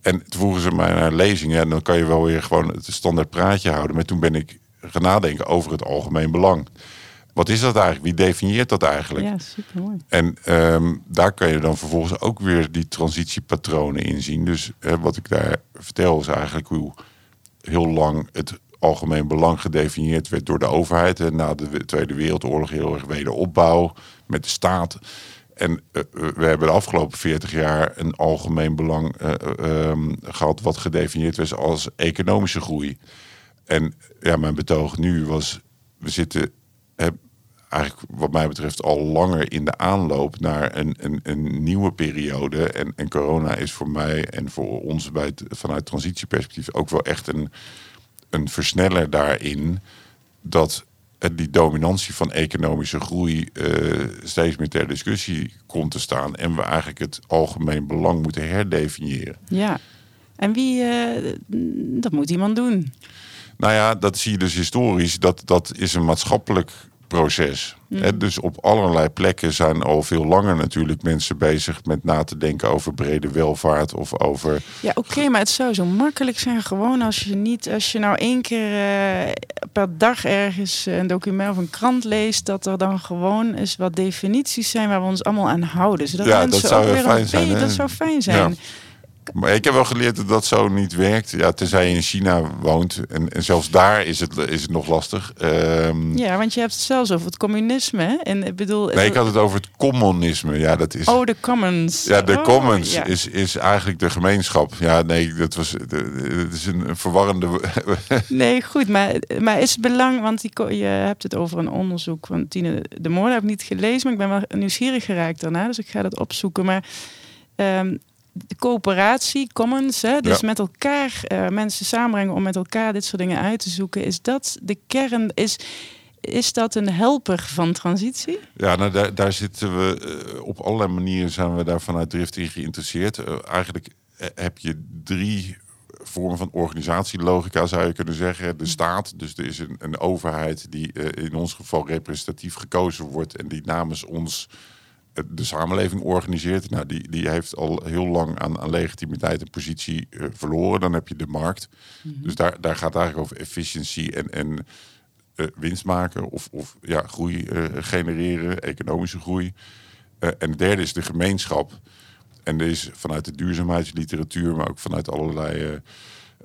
En 0.00 0.22
toen 0.28 0.40
vroegen 0.40 0.60
ze 0.60 0.70
mij 0.70 0.94
naar 0.94 1.12
lezingen. 1.12 1.60
En 1.60 1.68
dan 1.68 1.82
kan 1.82 1.96
je 1.96 2.04
wel 2.04 2.24
weer 2.24 2.42
gewoon 2.42 2.68
het 2.68 2.86
standaard 2.86 3.30
praatje 3.30 3.70
houden. 3.70 3.96
Maar 3.96 4.04
toen 4.04 4.20
ben 4.20 4.34
ik 4.34 4.58
gaan 4.80 5.02
nadenken 5.02 5.46
over 5.46 5.72
het 5.72 5.84
algemeen 5.84 6.30
belang. 6.30 6.68
Wat 7.32 7.48
is 7.48 7.60
dat 7.60 7.74
eigenlijk? 7.74 8.04
Wie 8.04 8.26
definieert 8.26 8.68
dat 8.68 8.82
eigenlijk? 8.82 9.26
Ja, 9.26 9.38
super 9.38 9.82
mooi. 9.82 9.96
En 10.08 10.36
ehm, 10.44 10.94
daar 11.06 11.32
kan 11.32 11.48
je 11.48 11.58
dan 11.58 11.76
vervolgens 11.76 12.20
ook 12.20 12.40
weer 12.40 12.72
die 12.72 12.88
transitiepatronen 12.88 14.02
in 14.02 14.22
zien. 14.22 14.44
Dus 14.44 14.70
wat 15.00 15.16
ik 15.16 15.28
daar 15.28 15.56
vertel 15.74 16.20
is 16.20 16.26
eigenlijk 16.26 16.66
hoe 16.66 16.92
heel 17.60 17.86
lang 17.86 18.28
het 18.32 18.52
algemeen 18.78 19.28
belang 19.28 19.60
gedefinieerd 19.60 20.28
werd 20.28 20.46
door 20.46 20.58
de 20.58 20.66
overheid. 20.66 21.20
En 21.20 21.36
na 21.36 21.54
de 21.54 21.84
Tweede 21.84 22.14
Wereldoorlog 22.14 22.70
heel 22.70 22.94
erg 22.94 23.04
wederopbouw 23.04 23.92
met 24.26 24.42
de 24.42 24.48
staat. 24.48 24.98
En 25.56 25.70
uh, 25.70 26.02
we 26.10 26.44
hebben 26.44 26.68
de 26.68 26.74
afgelopen 26.74 27.18
40 27.18 27.52
jaar 27.52 27.92
een 27.94 28.14
algemeen 28.14 28.76
belang 28.76 29.22
uh, 29.22 29.88
um, 29.88 30.16
gehad, 30.22 30.60
wat 30.60 30.76
gedefinieerd 30.76 31.36
was 31.36 31.54
als 31.54 31.88
economische 31.96 32.60
groei. 32.60 32.98
En 33.64 33.94
ja, 34.20 34.36
mijn 34.36 34.54
betoog 34.54 34.98
nu 34.98 35.24
was: 35.24 35.60
we 35.98 36.08
zitten 36.08 36.52
eigenlijk, 37.68 38.02
wat 38.10 38.32
mij 38.32 38.48
betreft, 38.48 38.82
al 38.82 39.00
langer 39.00 39.52
in 39.52 39.64
de 39.64 39.78
aanloop 39.78 40.40
naar 40.40 40.76
een, 40.76 40.96
een, 40.98 41.20
een 41.22 41.62
nieuwe 41.62 41.92
periode. 41.92 42.68
En, 42.68 42.92
en 42.96 43.08
corona 43.08 43.54
is 43.54 43.72
voor 43.72 43.90
mij 43.90 44.24
en 44.24 44.50
voor 44.50 44.82
ons 44.82 45.12
bij 45.12 45.32
vanuit 45.48 45.86
transitieperspectief 45.86 46.74
ook 46.74 46.88
wel 46.88 47.02
echt 47.02 47.28
een, 47.28 47.52
een 48.30 48.48
versneller 48.48 49.10
daarin. 49.10 49.80
Dat 50.40 50.84
die 51.34 51.50
dominantie 51.50 52.14
van 52.14 52.32
economische 52.32 53.00
groei 53.00 53.48
uh, 53.52 54.04
steeds 54.22 54.56
meer 54.56 54.68
ter 54.68 54.88
discussie 54.88 55.52
komt 55.66 55.90
te 55.90 56.00
staan. 56.00 56.34
En 56.34 56.56
we 56.56 56.62
eigenlijk 56.62 56.98
het 56.98 57.20
algemeen 57.26 57.86
belang 57.86 58.22
moeten 58.22 58.48
herdefiniëren. 58.48 59.36
Ja, 59.48 59.80
en 60.36 60.52
wie, 60.52 60.82
uh, 60.82 61.32
dat 62.00 62.12
moet 62.12 62.30
iemand 62.30 62.56
doen. 62.56 62.92
Nou 63.56 63.72
ja, 63.72 63.94
dat 63.94 64.18
zie 64.18 64.32
je 64.32 64.38
dus 64.38 64.54
historisch. 64.54 65.18
Dat, 65.18 65.42
dat 65.44 65.72
is 65.76 65.94
een 65.94 66.04
maatschappelijk 66.04 66.70
proces. 67.08 67.76
Mm. 67.88 68.18
dus 68.18 68.40
op 68.40 68.64
allerlei 68.64 69.08
plekken 69.08 69.52
zijn 69.52 69.82
al 69.82 70.02
veel 70.02 70.26
langer 70.26 70.56
natuurlijk 70.56 71.02
mensen 71.02 71.38
bezig 71.38 71.84
met 71.84 72.04
na 72.04 72.24
te 72.24 72.36
denken 72.36 72.70
over 72.70 72.94
brede 72.94 73.28
welvaart 73.28 73.94
of 73.94 74.20
over. 74.20 74.62
Ja, 74.80 74.92
oké, 74.94 75.28
maar 75.28 75.40
het 75.40 75.48
zou 75.48 75.74
zo 75.74 75.84
makkelijk 75.84 76.38
zijn 76.38 76.62
gewoon 76.62 77.02
als 77.02 77.18
je 77.18 77.34
niet, 77.34 77.70
als 77.70 77.92
je 77.92 77.98
nou 77.98 78.16
één 78.16 78.42
keer 78.42 78.70
uh, 78.70 79.32
per 79.72 79.98
dag 79.98 80.24
ergens 80.24 80.86
een 80.86 81.06
document 81.06 81.50
of 81.50 81.56
een 81.56 81.70
krant 81.70 82.04
leest, 82.04 82.46
dat 82.46 82.66
er 82.66 82.78
dan 82.78 82.98
gewoon 82.98 83.54
eens 83.54 83.76
wat 83.76 83.94
definities 83.94 84.70
zijn 84.70 84.88
waar 84.88 85.00
we 85.00 85.06
ons 85.06 85.24
allemaal 85.24 85.48
aan 85.48 85.62
houden. 85.62 86.08
Zodat 86.08 86.26
ja, 86.26 86.46
dat 86.46 86.60
zou 86.60 86.96
fijn 86.96 87.28
zijn. 87.28 87.58
Dat 87.58 87.70
zou 87.70 87.88
fijn 87.88 88.22
zijn. 88.22 88.50
Ja. 88.50 88.56
Maar 89.32 89.54
ik 89.54 89.64
heb 89.64 89.72
wel 89.72 89.84
geleerd 89.84 90.16
dat 90.16 90.28
dat 90.28 90.44
zo 90.44 90.68
niet 90.68 90.94
werkt. 90.94 91.30
Ja, 91.30 91.52
tenzij 91.52 91.88
je 91.88 91.94
in 91.94 92.02
China 92.02 92.42
woont. 92.60 93.00
En, 93.08 93.28
en 93.28 93.42
zelfs 93.42 93.70
daar 93.70 94.04
is 94.04 94.20
het, 94.20 94.36
is 94.36 94.62
het 94.62 94.70
nog 94.70 94.86
lastig. 94.86 95.32
Um, 95.42 96.16
ja, 96.18 96.36
want 96.38 96.54
je 96.54 96.60
hebt 96.60 96.72
het 96.72 96.82
zelfs 96.82 97.12
over 97.12 97.26
het 97.26 97.36
communisme. 97.36 98.20
En 98.22 98.42
ik 98.42 98.56
bedoel. 98.56 98.86
Nee, 98.86 99.06
ik 99.06 99.14
had 99.14 99.26
het 99.26 99.36
over 99.36 99.56
het 99.56 99.68
communisme. 99.76 100.58
Ja, 100.58 100.76
dat 100.76 100.94
is. 100.94 101.06
Oh, 101.06 101.24
de 101.24 101.36
commons. 101.40 102.04
Ja, 102.04 102.22
de 102.22 102.36
oh, 102.36 102.42
commons 102.42 102.94
is, 102.94 103.26
is 103.26 103.56
eigenlijk 103.56 103.98
de 103.98 104.10
gemeenschap. 104.10 104.74
Ja, 104.78 105.02
nee, 105.02 105.34
dat 105.34 105.54
was. 105.54 105.72
Het 105.72 106.52
is 106.52 106.66
een 106.66 106.96
verwarrende. 106.96 107.60
nee, 108.28 108.62
goed. 108.62 108.88
Maar, 108.88 109.14
maar 109.38 109.60
is 109.60 109.70
het 109.70 109.80
belang. 109.80 110.20
Want 110.20 110.42
je 110.42 110.84
hebt 110.84 111.22
het 111.22 111.34
over 111.34 111.58
een 111.58 111.70
onderzoek 111.70 112.26
van 112.26 112.48
Tine 112.48 112.84
de 113.00 113.08
Moor. 113.08 113.28
heb 113.28 113.42
ik 113.42 113.48
niet 113.48 113.62
gelezen, 113.62 114.00
maar 114.02 114.12
ik 114.12 114.18
ben 114.18 114.28
wel 114.28 114.58
nieuwsgierig 114.60 115.04
geraakt 115.04 115.40
daarna. 115.40 115.66
Dus 115.66 115.78
ik 115.78 115.88
ga 115.88 116.02
dat 116.02 116.18
opzoeken. 116.18 116.64
Maar. 116.64 116.84
Um, 117.56 118.00
de 118.46 118.56
coöperatie, 118.56 119.52
commons, 119.52 120.02
hè, 120.02 120.20
dus 120.20 120.42
met 120.42 120.58
elkaar 120.58 121.20
uh, 121.32 121.48
mensen 121.48 121.84
samenbrengen 121.84 122.34
om 122.34 122.42
met 122.42 122.56
elkaar 122.56 122.92
dit 122.92 123.04
soort 123.04 123.22
dingen 123.22 123.40
uit 123.40 123.60
te 123.60 123.70
zoeken, 123.70 124.04
is 124.04 124.22
dat 124.22 124.58
de 124.62 124.78
kern? 124.86 125.30
Is, 125.34 125.58
is 126.20 126.52
dat 126.52 126.74
een 126.74 126.90
helper 126.90 127.42
van 127.42 127.72
transitie? 127.72 128.38
Ja, 128.56 128.76
nou, 128.76 128.90
daar, 128.90 129.14
daar 129.14 129.32
zitten 129.32 129.76
we 129.76 130.32
uh, 130.34 130.42
op 130.42 130.60
allerlei 130.60 130.92
manieren 130.92 131.30
zijn 131.30 131.56
we 131.56 131.64
daar 131.64 131.80
vanuit 131.80 132.10
Drift 132.10 132.36
in 132.36 132.48
geïnteresseerd. 132.48 133.18
Uh, 133.18 133.38
eigenlijk 133.48 133.88
heb 134.34 134.58
je 134.58 134.84
drie 135.04 135.56
vormen 135.88 136.38
van 136.38 136.48
organisatielogica, 136.52 137.66
zou 137.66 137.86
je 137.86 137.92
kunnen 137.92 138.14
zeggen. 138.14 138.58
De 138.58 138.66
staat, 138.66 139.18
dus 139.18 139.36
er 139.36 139.46
is 139.46 139.58
een, 139.58 139.76
een 139.78 139.98
overheid 139.98 140.72
die 140.72 140.92
in 141.12 141.34
ons 141.34 141.52
geval 141.52 141.88
representatief 141.88 142.54
gekozen 142.54 143.04
wordt 143.04 143.36
en 143.36 143.48
die 143.48 143.62
namens 143.64 144.04
ons 144.04 144.48
de 145.26 145.44
samenleving 145.44 146.00
organiseert, 146.00 146.70
nou, 146.70 146.86
die, 146.86 147.10
die 147.10 147.28
heeft 147.30 147.56
al 147.56 147.82
heel 147.84 148.06
lang 148.06 148.38
aan, 148.38 148.58
aan 148.58 148.70
legitimiteit 148.70 149.40
en 149.40 149.50
positie 149.50 150.06
uh, 150.10 150.26
verloren. 150.32 150.80
Dan 150.80 150.92
heb 150.92 151.08
je 151.08 151.16
de 151.16 151.26
markt. 151.26 151.68
Mhm. 152.02 152.22
Dus 152.22 152.34
daar, 152.34 152.60
daar 152.60 152.76
gaat 152.76 152.94
het 152.94 153.02
eigenlijk 153.02 153.24
over 153.24 153.42
efficiëntie 153.42 154.12
en, 154.12 154.30
en 154.30 154.66
uh, 155.36 155.46
winst 155.56 155.84
maken 155.84 156.30
of, 156.30 156.48
of 156.50 156.76
ja, 156.80 157.02
groei 157.06 157.46
uh, 157.52 157.64
genereren, 157.74 158.60
economische 158.60 159.20
groei. 159.20 159.52
en 160.18 160.50
de 160.50 160.56
derde 160.56 160.82
is 160.82 160.92
de 160.92 161.02
gemeenschap. 161.02 161.80
En 162.42 162.60
er 162.60 162.66
is 162.66 162.90
vanuit 162.92 163.24
de 163.24 163.32
duurzaamheidsliteratuur, 163.32 164.56
maar 164.56 164.68
ook 164.68 164.78
vanuit 164.78 165.10
allerlei 165.10 165.80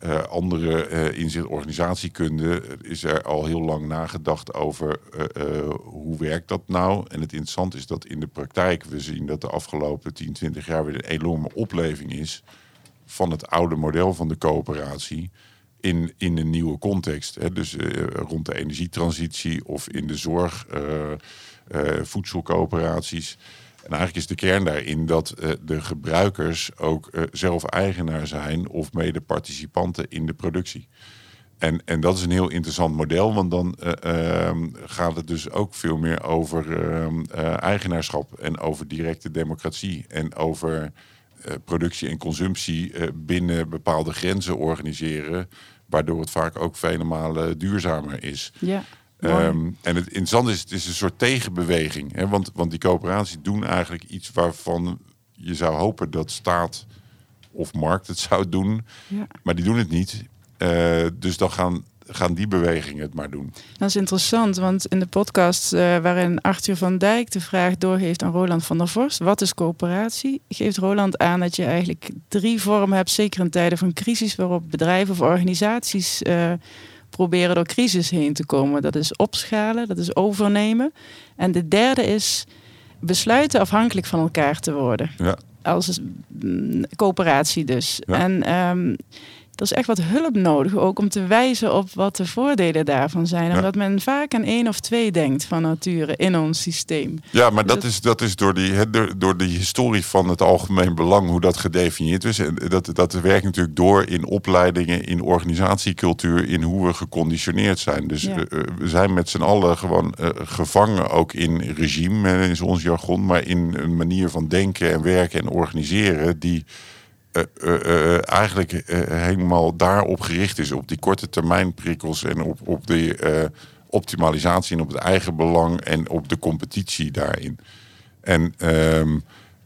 uh, 0.05 0.21
andere 0.23 0.89
uh, 0.89 1.19
inzicht 1.19 1.45
organisatiekunde 1.45 2.63
is 2.81 3.03
er 3.03 3.21
al 3.21 3.45
heel 3.45 3.61
lang 3.61 3.87
nagedacht 3.87 4.53
over 4.53 4.99
uh, 5.37 5.69
hoe 5.83 6.17
werkt 6.17 6.47
dat 6.47 6.61
nou. 6.65 7.05
En 7.07 7.21
het 7.21 7.31
interessante 7.31 7.77
is 7.77 7.87
dat 7.87 8.05
in 8.05 8.19
de 8.19 8.27
praktijk 8.27 8.83
we 8.83 8.99
zien 8.99 9.25
dat 9.25 9.41
de 9.41 9.47
afgelopen 9.47 10.13
10, 10.13 10.33
20 10.33 10.65
jaar 10.65 10.85
weer 10.85 10.95
een 10.95 11.09
enorme 11.09 11.49
opleving 11.53 12.13
is 12.13 12.43
van 13.05 13.31
het 13.31 13.47
oude 13.47 13.75
model 13.75 14.13
van 14.13 14.27
de 14.27 14.37
coöperatie 14.37 15.31
in, 15.79 16.13
in 16.17 16.37
een 16.37 16.49
nieuwe 16.49 16.77
context. 16.77 17.35
Hè. 17.35 17.51
Dus 17.51 17.75
rond 18.13 18.45
de 18.45 18.57
energietransitie 18.57 19.65
of 19.65 19.89
in 19.89 20.07
de 20.07 20.15
zorg, 20.15 20.65
voedselcoöperaties. 22.01 23.37
En 23.83 23.89
eigenlijk 23.89 24.15
is 24.15 24.27
de 24.27 24.35
kern 24.35 24.63
daarin 24.63 25.05
dat 25.05 25.33
uh, 25.39 25.51
de 25.61 25.81
gebruikers 25.81 26.77
ook 26.77 27.09
uh, 27.11 27.23
zelf 27.31 27.63
eigenaar 27.63 28.27
zijn 28.27 28.69
of 28.69 28.93
mede 28.93 29.21
participanten 29.21 30.05
in 30.09 30.25
de 30.25 30.33
productie. 30.33 30.87
En, 31.57 31.81
en 31.85 31.99
dat 31.99 32.17
is 32.17 32.23
een 32.23 32.31
heel 32.31 32.49
interessant 32.49 32.95
model, 32.95 33.33
want 33.33 33.51
dan 33.51 33.77
uh, 34.05 34.51
gaat 34.85 35.15
het 35.15 35.27
dus 35.27 35.49
ook 35.49 35.73
veel 35.73 35.97
meer 35.97 36.23
over 36.23 36.83
ehm, 36.83 37.23
eigenaarschap 37.59 38.33
en 38.33 38.59
over 38.59 38.87
directe 38.87 39.31
democratie 39.31 40.05
en 40.07 40.35
over 40.35 40.91
productie 41.65 42.09
en 42.09 42.17
consumptie 42.17 42.93
binnen 43.13 43.69
bepaalde 43.69 44.13
grenzen 44.13 44.57
organiseren, 44.57 45.49
waardoor 45.85 46.19
het 46.19 46.29
vaak 46.29 46.59
ook 46.59 46.75
vele 46.75 47.03
malen 47.03 47.57
duurzamer 47.57 48.23
is. 48.23 48.53
Ja. 48.59 48.83
Um, 49.23 49.77
en 49.81 49.95
het 49.95 50.05
interessante 50.05 50.51
is, 50.51 50.59
het 50.59 50.71
is 50.71 50.87
een 50.87 50.93
soort 50.93 51.19
tegenbeweging. 51.19 52.15
Hè? 52.15 52.27
Want, 52.27 52.51
want 52.53 52.69
die 52.69 52.79
coöperaties 52.79 53.37
doen 53.41 53.65
eigenlijk 53.65 54.03
iets 54.03 54.31
waarvan 54.31 54.99
je 55.31 55.55
zou 55.55 55.75
hopen 55.75 56.11
dat 56.11 56.31
staat 56.31 56.85
of 57.51 57.73
markt 57.73 58.07
het 58.07 58.17
zou 58.17 58.49
doen. 58.49 58.85
Ja. 59.07 59.27
Maar 59.43 59.55
die 59.55 59.65
doen 59.65 59.77
het 59.77 59.89
niet. 59.89 60.23
Uh, 60.57 61.05
dus 61.13 61.37
dan 61.37 61.51
gaan, 61.51 61.83
gaan 62.07 62.33
die 62.33 62.47
bewegingen 62.47 63.01
het 63.01 63.13
maar 63.13 63.29
doen. 63.29 63.53
Dat 63.77 63.89
is 63.89 63.95
interessant, 63.95 64.57
want 64.57 64.85
in 64.85 64.99
de 64.99 65.05
podcast 65.05 65.73
uh, 65.73 65.79
waarin 65.79 66.41
Arthur 66.41 66.77
van 66.77 66.97
Dijk 66.97 67.31
de 67.31 67.41
vraag 67.41 67.77
doorgeeft 67.77 68.23
aan 68.23 68.31
Roland 68.31 68.65
van 68.65 68.77
der 68.77 68.87
Vorst: 68.87 69.19
wat 69.19 69.41
is 69.41 69.53
coöperatie? 69.53 70.41
Geeft 70.49 70.77
Roland 70.77 71.17
aan 71.17 71.39
dat 71.39 71.55
je 71.55 71.65
eigenlijk 71.65 72.09
drie 72.27 72.61
vormen 72.61 72.97
hebt, 72.97 73.09
zeker 73.09 73.41
in 73.41 73.49
tijden 73.49 73.77
van 73.77 73.93
crisis, 73.93 74.35
waarop 74.35 74.71
bedrijven 74.71 75.13
of 75.13 75.21
organisaties. 75.21 76.21
Uh, 76.21 76.51
proberen 77.11 77.55
door 77.55 77.65
crisis 77.65 78.09
heen 78.09 78.33
te 78.33 78.45
komen. 78.45 78.81
Dat 78.81 78.95
is 78.95 79.15
opschalen, 79.15 79.87
dat 79.87 79.97
is 79.97 80.15
overnemen. 80.15 80.93
En 81.35 81.51
de 81.51 81.67
derde 81.67 82.05
is 82.05 82.45
besluiten 82.99 83.59
afhankelijk 83.59 84.07
van 84.07 84.19
elkaar 84.19 84.59
te 84.59 84.73
worden. 84.73 85.11
Ja. 85.17 85.37
Als 85.61 85.99
coöperatie 86.95 87.65
dus. 87.65 87.99
En 87.99 88.53
um, 88.53 88.95
er 89.55 89.67
is 89.67 89.73
echt 89.73 89.87
wat 89.87 90.01
hulp 90.01 90.35
nodig 90.35 90.77
ook 90.77 90.99
om 90.99 91.09
te 91.09 91.25
wijzen 91.25 91.73
op 91.73 91.89
wat 91.93 92.15
de 92.15 92.25
voordelen 92.25 92.85
daarvan 92.85 93.27
zijn. 93.27 93.55
Omdat 93.55 93.75
men 93.75 94.01
vaak 94.01 94.33
aan 94.33 94.43
één 94.43 94.67
of 94.67 94.79
twee 94.79 95.11
denkt 95.11 95.43
van 95.43 95.61
nature 95.61 96.15
in 96.15 96.37
ons 96.37 96.61
systeem. 96.61 97.19
Ja, 97.29 97.49
maar 97.49 97.65
dat 97.65 97.83
is, 97.83 98.01
dat 98.01 98.21
is 98.21 98.35
door, 98.35 98.53
die, 98.53 98.89
door, 98.89 99.13
door 99.17 99.37
de 99.37 99.43
historie 99.43 100.05
van 100.05 100.29
het 100.29 100.41
algemeen 100.41 100.95
belang, 100.95 101.29
hoe 101.29 101.41
dat 101.41 101.57
gedefinieerd 101.57 102.23
is. 102.23 102.39
En 102.39 102.55
dat, 102.67 102.89
dat 102.93 103.13
werkt 103.13 103.43
natuurlijk 103.43 103.75
door 103.75 104.05
in 104.07 104.25
opleidingen, 104.25 105.03
in 105.03 105.21
organisatiecultuur, 105.21 106.49
in 106.49 106.61
hoe 106.61 106.87
we 106.87 106.93
geconditioneerd 106.93 107.79
zijn. 107.79 108.07
Dus 108.07 108.21
ja. 108.21 108.37
uh, 108.37 108.43
we 108.77 108.87
zijn 108.87 109.13
met 109.13 109.29
z'n 109.29 109.41
allen 109.41 109.77
gewoon 109.77 110.13
uh, 110.19 110.29
gevangen 110.35 111.09
ook 111.09 111.33
in 111.33 111.59
regime, 111.59 112.49
is 112.49 112.61
ons 112.61 112.83
jargon, 112.83 113.25
maar 113.25 113.47
in 113.47 113.73
een 113.77 113.95
manier 113.95 114.29
van 114.29 114.47
denken 114.47 114.91
en 114.91 115.01
werken 115.01 115.39
en 115.39 115.49
organiseren 115.49 116.39
die 116.39 116.65
uh, 117.33 117.43
uh, 117.63 118.29
eigenlijk 118.29 118.83
helemaal 119.09 119.75
daarop 119.75 120.21
gericht 120.21 120.59
is. 120.59 120.71
Op 120.71 120.87
die 120.87 120.99
korte 120.99 121.29
termijn 121.29 121.73
prikkels 121.73 122.23
en 122.23 122.41
op, 122.41 122.59
op 122.67 122.87
de 122.87 123.51
optimalisatie 123.87 124.75
en 124.75 124.81
op 124.81 124.87
het 124.87 124.97
eigen 124.97 125.35
belang 125.35 125.81
en 125.81 126.09
op 126.09 126.29
de 126.29 126.39
competitie 126.39 127.11
daarin. 127.11 127.59
En 128.21 128.53
ehm, 128.57 129.19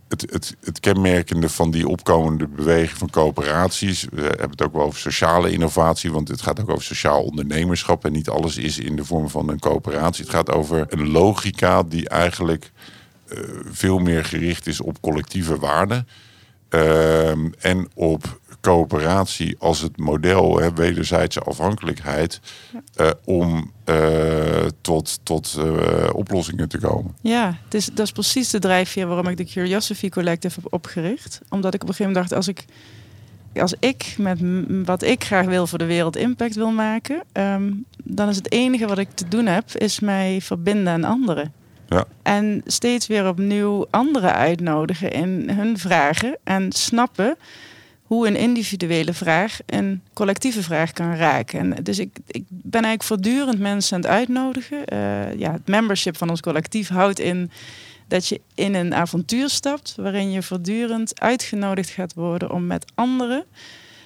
het, 0.07 0.21
het, 0.31 0.55
het 0.63 0.79
kenmerkende 0.79 1.49
van 1.49 1.71
die 1.71 1.87
opkomende 1.87 2.47
beweging 2.47 2.97
van 2.97 3.09
coöperaties, 3.09 4.07
we 4.11 4.21
hebben 4.21 4.49
het 4.49 4.63
ook 4.63 4.73
wel 4.73 4.85
over 4.85 4.99
sociale 4.99 5.51
innovatie, 5.51 6.11
want 6.11 6.27
het 6.27 6.41
gaat 6.41 6.59
ook 6.59 6.69
over 6.69 6.83
sociaal 6.83 7.23
ondernemerschap 7.23 8.05
en 8.05 8.11
niet 8.11 8.29
alles 8.29 8.57
is 8.57 8.79
in 8.79 8.95
de 8.95 9.05
vorm 9.05 9.29
van 9.29 9.49
een 9.49 9.59
coöperatie. 9.59 10.23
Het 10.23 10.33
gaat 10.33 10.51
over 10.51 10.85
een 10.89 11.11
logica 11.11 11.83
die 11.83 12.09
eigenlijk 12.09 12.71
veel 13.71 13.99
meer 13.99 14.25
gericht 14.25 14.67
is 14.67 14.81
op 14.81 15.01
collectieve 15.01 15.57
waarden. 15.57 16.07
Ehm, 16.75 17.49
en 17.59 17.87
op 17.93 18.39
coöperatie 18.61 19.55
als 19.59 19.81
het 19.81 19.97
model, 19.97 20.59
hè, 20.59 20.73
wederzijdse 20.73 21.39
afhankelijkheid, 21.39 22.39
eh, 22.95 23.09
om 23.25 23.71
eh, 23.83 24.65
tot, 24.81 25.19
tot 25.23 25.55
eh, 25.59 26.09
oplossingen 26.13 26.69
te 26.69 26.77
komen. 26.77 27.15
Ja, 27.21 27.57
het 27.63 27.73
is, 27.73 27.85
dat 27.85 28.05
is 28.05 28.11
precies 28.11 28.49
de 28.49 28.59
drijfveer 28.59 29.07
waarom 29.07 29.27
ik 29.27 29.37
de 29.37 29.45
Curiosity 29.45 30.09
Collective 30.09 30.59
heb 30.61 30.73
opgericht. 30.73 31.41
Omdat 31.49 31.73
ik 31.73 31.81
op 31.81 31.87
een 31.87 31.95
gegeven 31.95 32.13
moment 32.13 32.29
dacht, 32.29 32.47
als 32.47 32.47
ik, 32.47 32.65
als 33.61 33.73
ik 33.79 34.15
met 34.17 34.39
wat 34.85 35.03
ik 35.03 35.23
graag 35.23 35.45
wil 35.45 35.67
voor 35.67 35.77
de 35.77 35.85
wereld 35.85 36.15
impact 36.15 36.55
wil 36.55 36.71
maken, 36.71 37.23
ehm, 37.31 37.71
dan 38.03 38.29
is 38.29 38.35
het 38.35 38.51
enige 38.51 38.87
wat 38.87 38.97
ik 38.97 39.09
te 39.13 39.27
doen 39.27 39.45
heb, 39.45 39.71
is 39.71 39.99
mij 39.99 40.41
verbinden 40.41 40.93
aan 40.93 41.03
anderen. 41.03 41.53
Ja. 41.87 42.05
En 42.21 42.61
steeds 42.65 43.07
weer 43.07 43.27
opnieuw 43.27 43.87
anderen 43.89 44.33
uitnodigen 44.33 45.11
in 45.11 45.49
hun 45.49 45.77
vragen 45.77 46.37
en 46.43 46.71
snappen 46.71 47.37
hoe 48.03 48.27
een 48.27 48.35
individuele 48.35 49.13
vraag 49.13 49.59
een 49.65 50.01
collectieve 50.13 50.63
vraag 50.63 50.91
kan 50.91 51.15
raken. 51.15 51.59
En 51.59 51.83
dus 51.83 51.99
ik, 51.99 52.17
ik 52.27 52.43
ben 52.47 52.83
eigenlijk 52.83 53.03
voortdurend 53.03 53.59
mensen 53.59 53.95
aan 53.95 54.01
het 54.01 54.11
uitnodigen. 54.11 54.85
Eh, 54.85 55.33
ja, 55.39 55.51
het 55.51 55.67
membership 55.67 56.17
van 56.17 56.29
ons 56.29 56.41
collectief 56.41 56.87
houdt 56.87 57.19
in 57.19 57.51
dat 58.07 58.27
je 58.27 58.41
in 58.55 58.73
een 58.73 58.93
avontuur 58.93 59.49
stapt 59.49 59.95
waarin 59.97 60.31
je 60.31 60.43
voortdurend 60.43 61.21
uitgenodigd 61.21 61.89
gaat 61.89 62.13
worden 62.13 62.51
om 62.51 62.67
met 62.67 62.91
anderen 62.95 63.45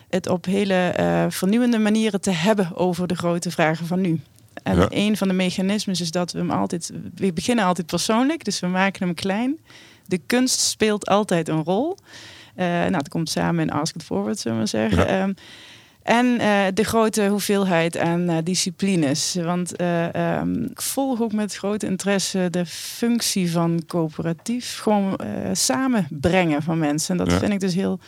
het 0.09 0.27
op 0.27 0.45
hele 0.45 0.73
eh, 0.89 1.25
vernieuwende 1.29 1.77
manieren 1.77 2.21
te 2.21 2.31
hebben 2.31 2.75
over 2.75 3.07
de 3.07 3.15
grote 3.15 3.51
vragen 3.51 3.85
van 3.85 4.01
nu. 4.01 4.19
En 4.63 4.77
Ja. 4.77 4.87
een 4.89 5.17
van 5.17 5.27
de 5.27 5.33
mechanismes 5.33 6.01
is 6.01 6.11
dat 6.11 6.31
we 6.31 6.39
hem 6.39 6.51
altijd, 6.51 6.91
we 7.15 7.33
beginnen 7.33 7.65
altijd 7.65 7.87
persoonlijk, 7.87 8.43
dus 8.43 8.59
we 8.59 8.67
maken 8.67 9.05
hem 9.05 9.15
klein. 9.15 9.57
De 10.05 10.17
kunst 10.25 10.59
speelt 10.59 11.07
altijd 11.07 11.47
een 11.49 11.63
rol. 11.63 11.97
Eh, 12.55 12.65
nou, 12.67 12.95
het 12.95 13.09
komt 13.09 13.29
samen 13.29 13.61
in 13.61 13.71
Ask 13.71 13.95
It 13.95 14.03
Forward, 14.03 14.39
zullen 14.39 14.59
we 14.59 14.65
zeggen. 14.65 14.97
Ja. 14.97 15.05
Ehm, 15.05 15.33
en 16.03 16.39
eh, 16.39 16.61
de 16.73 16.83
grote 16.83 17.27
hoeveelheid 17.27 17.97
aan 17.97 18.29
eh, 18.29 18.37
disciplines. 18.43 19.35
Want 19.41 19.75
eh, 19.75 20.13
ehm, 20.39 20.63
ik 20.63 20.81
volg 20.81 21.21
ook 21.21 21.33
met 21.33 21.55
grote 21.55 21.85
interesse 21.85 22.47
de 22.49 22.65
functie 22.65 23.51
van 23.51 23.83
coöperatief. 23.87 24.77
Gewoon 24.79 25.19
samenbrengen 25.51 26.61
van 26.61 26.79
mensen. 26.79 27.11
En 27.19 27.25
dat 27.25 27.33
Ja. 27.33 27.39
vind 27.39 27.51
ik 27.53 27.59
dus 27.59 27.73
heel 27.75 27.99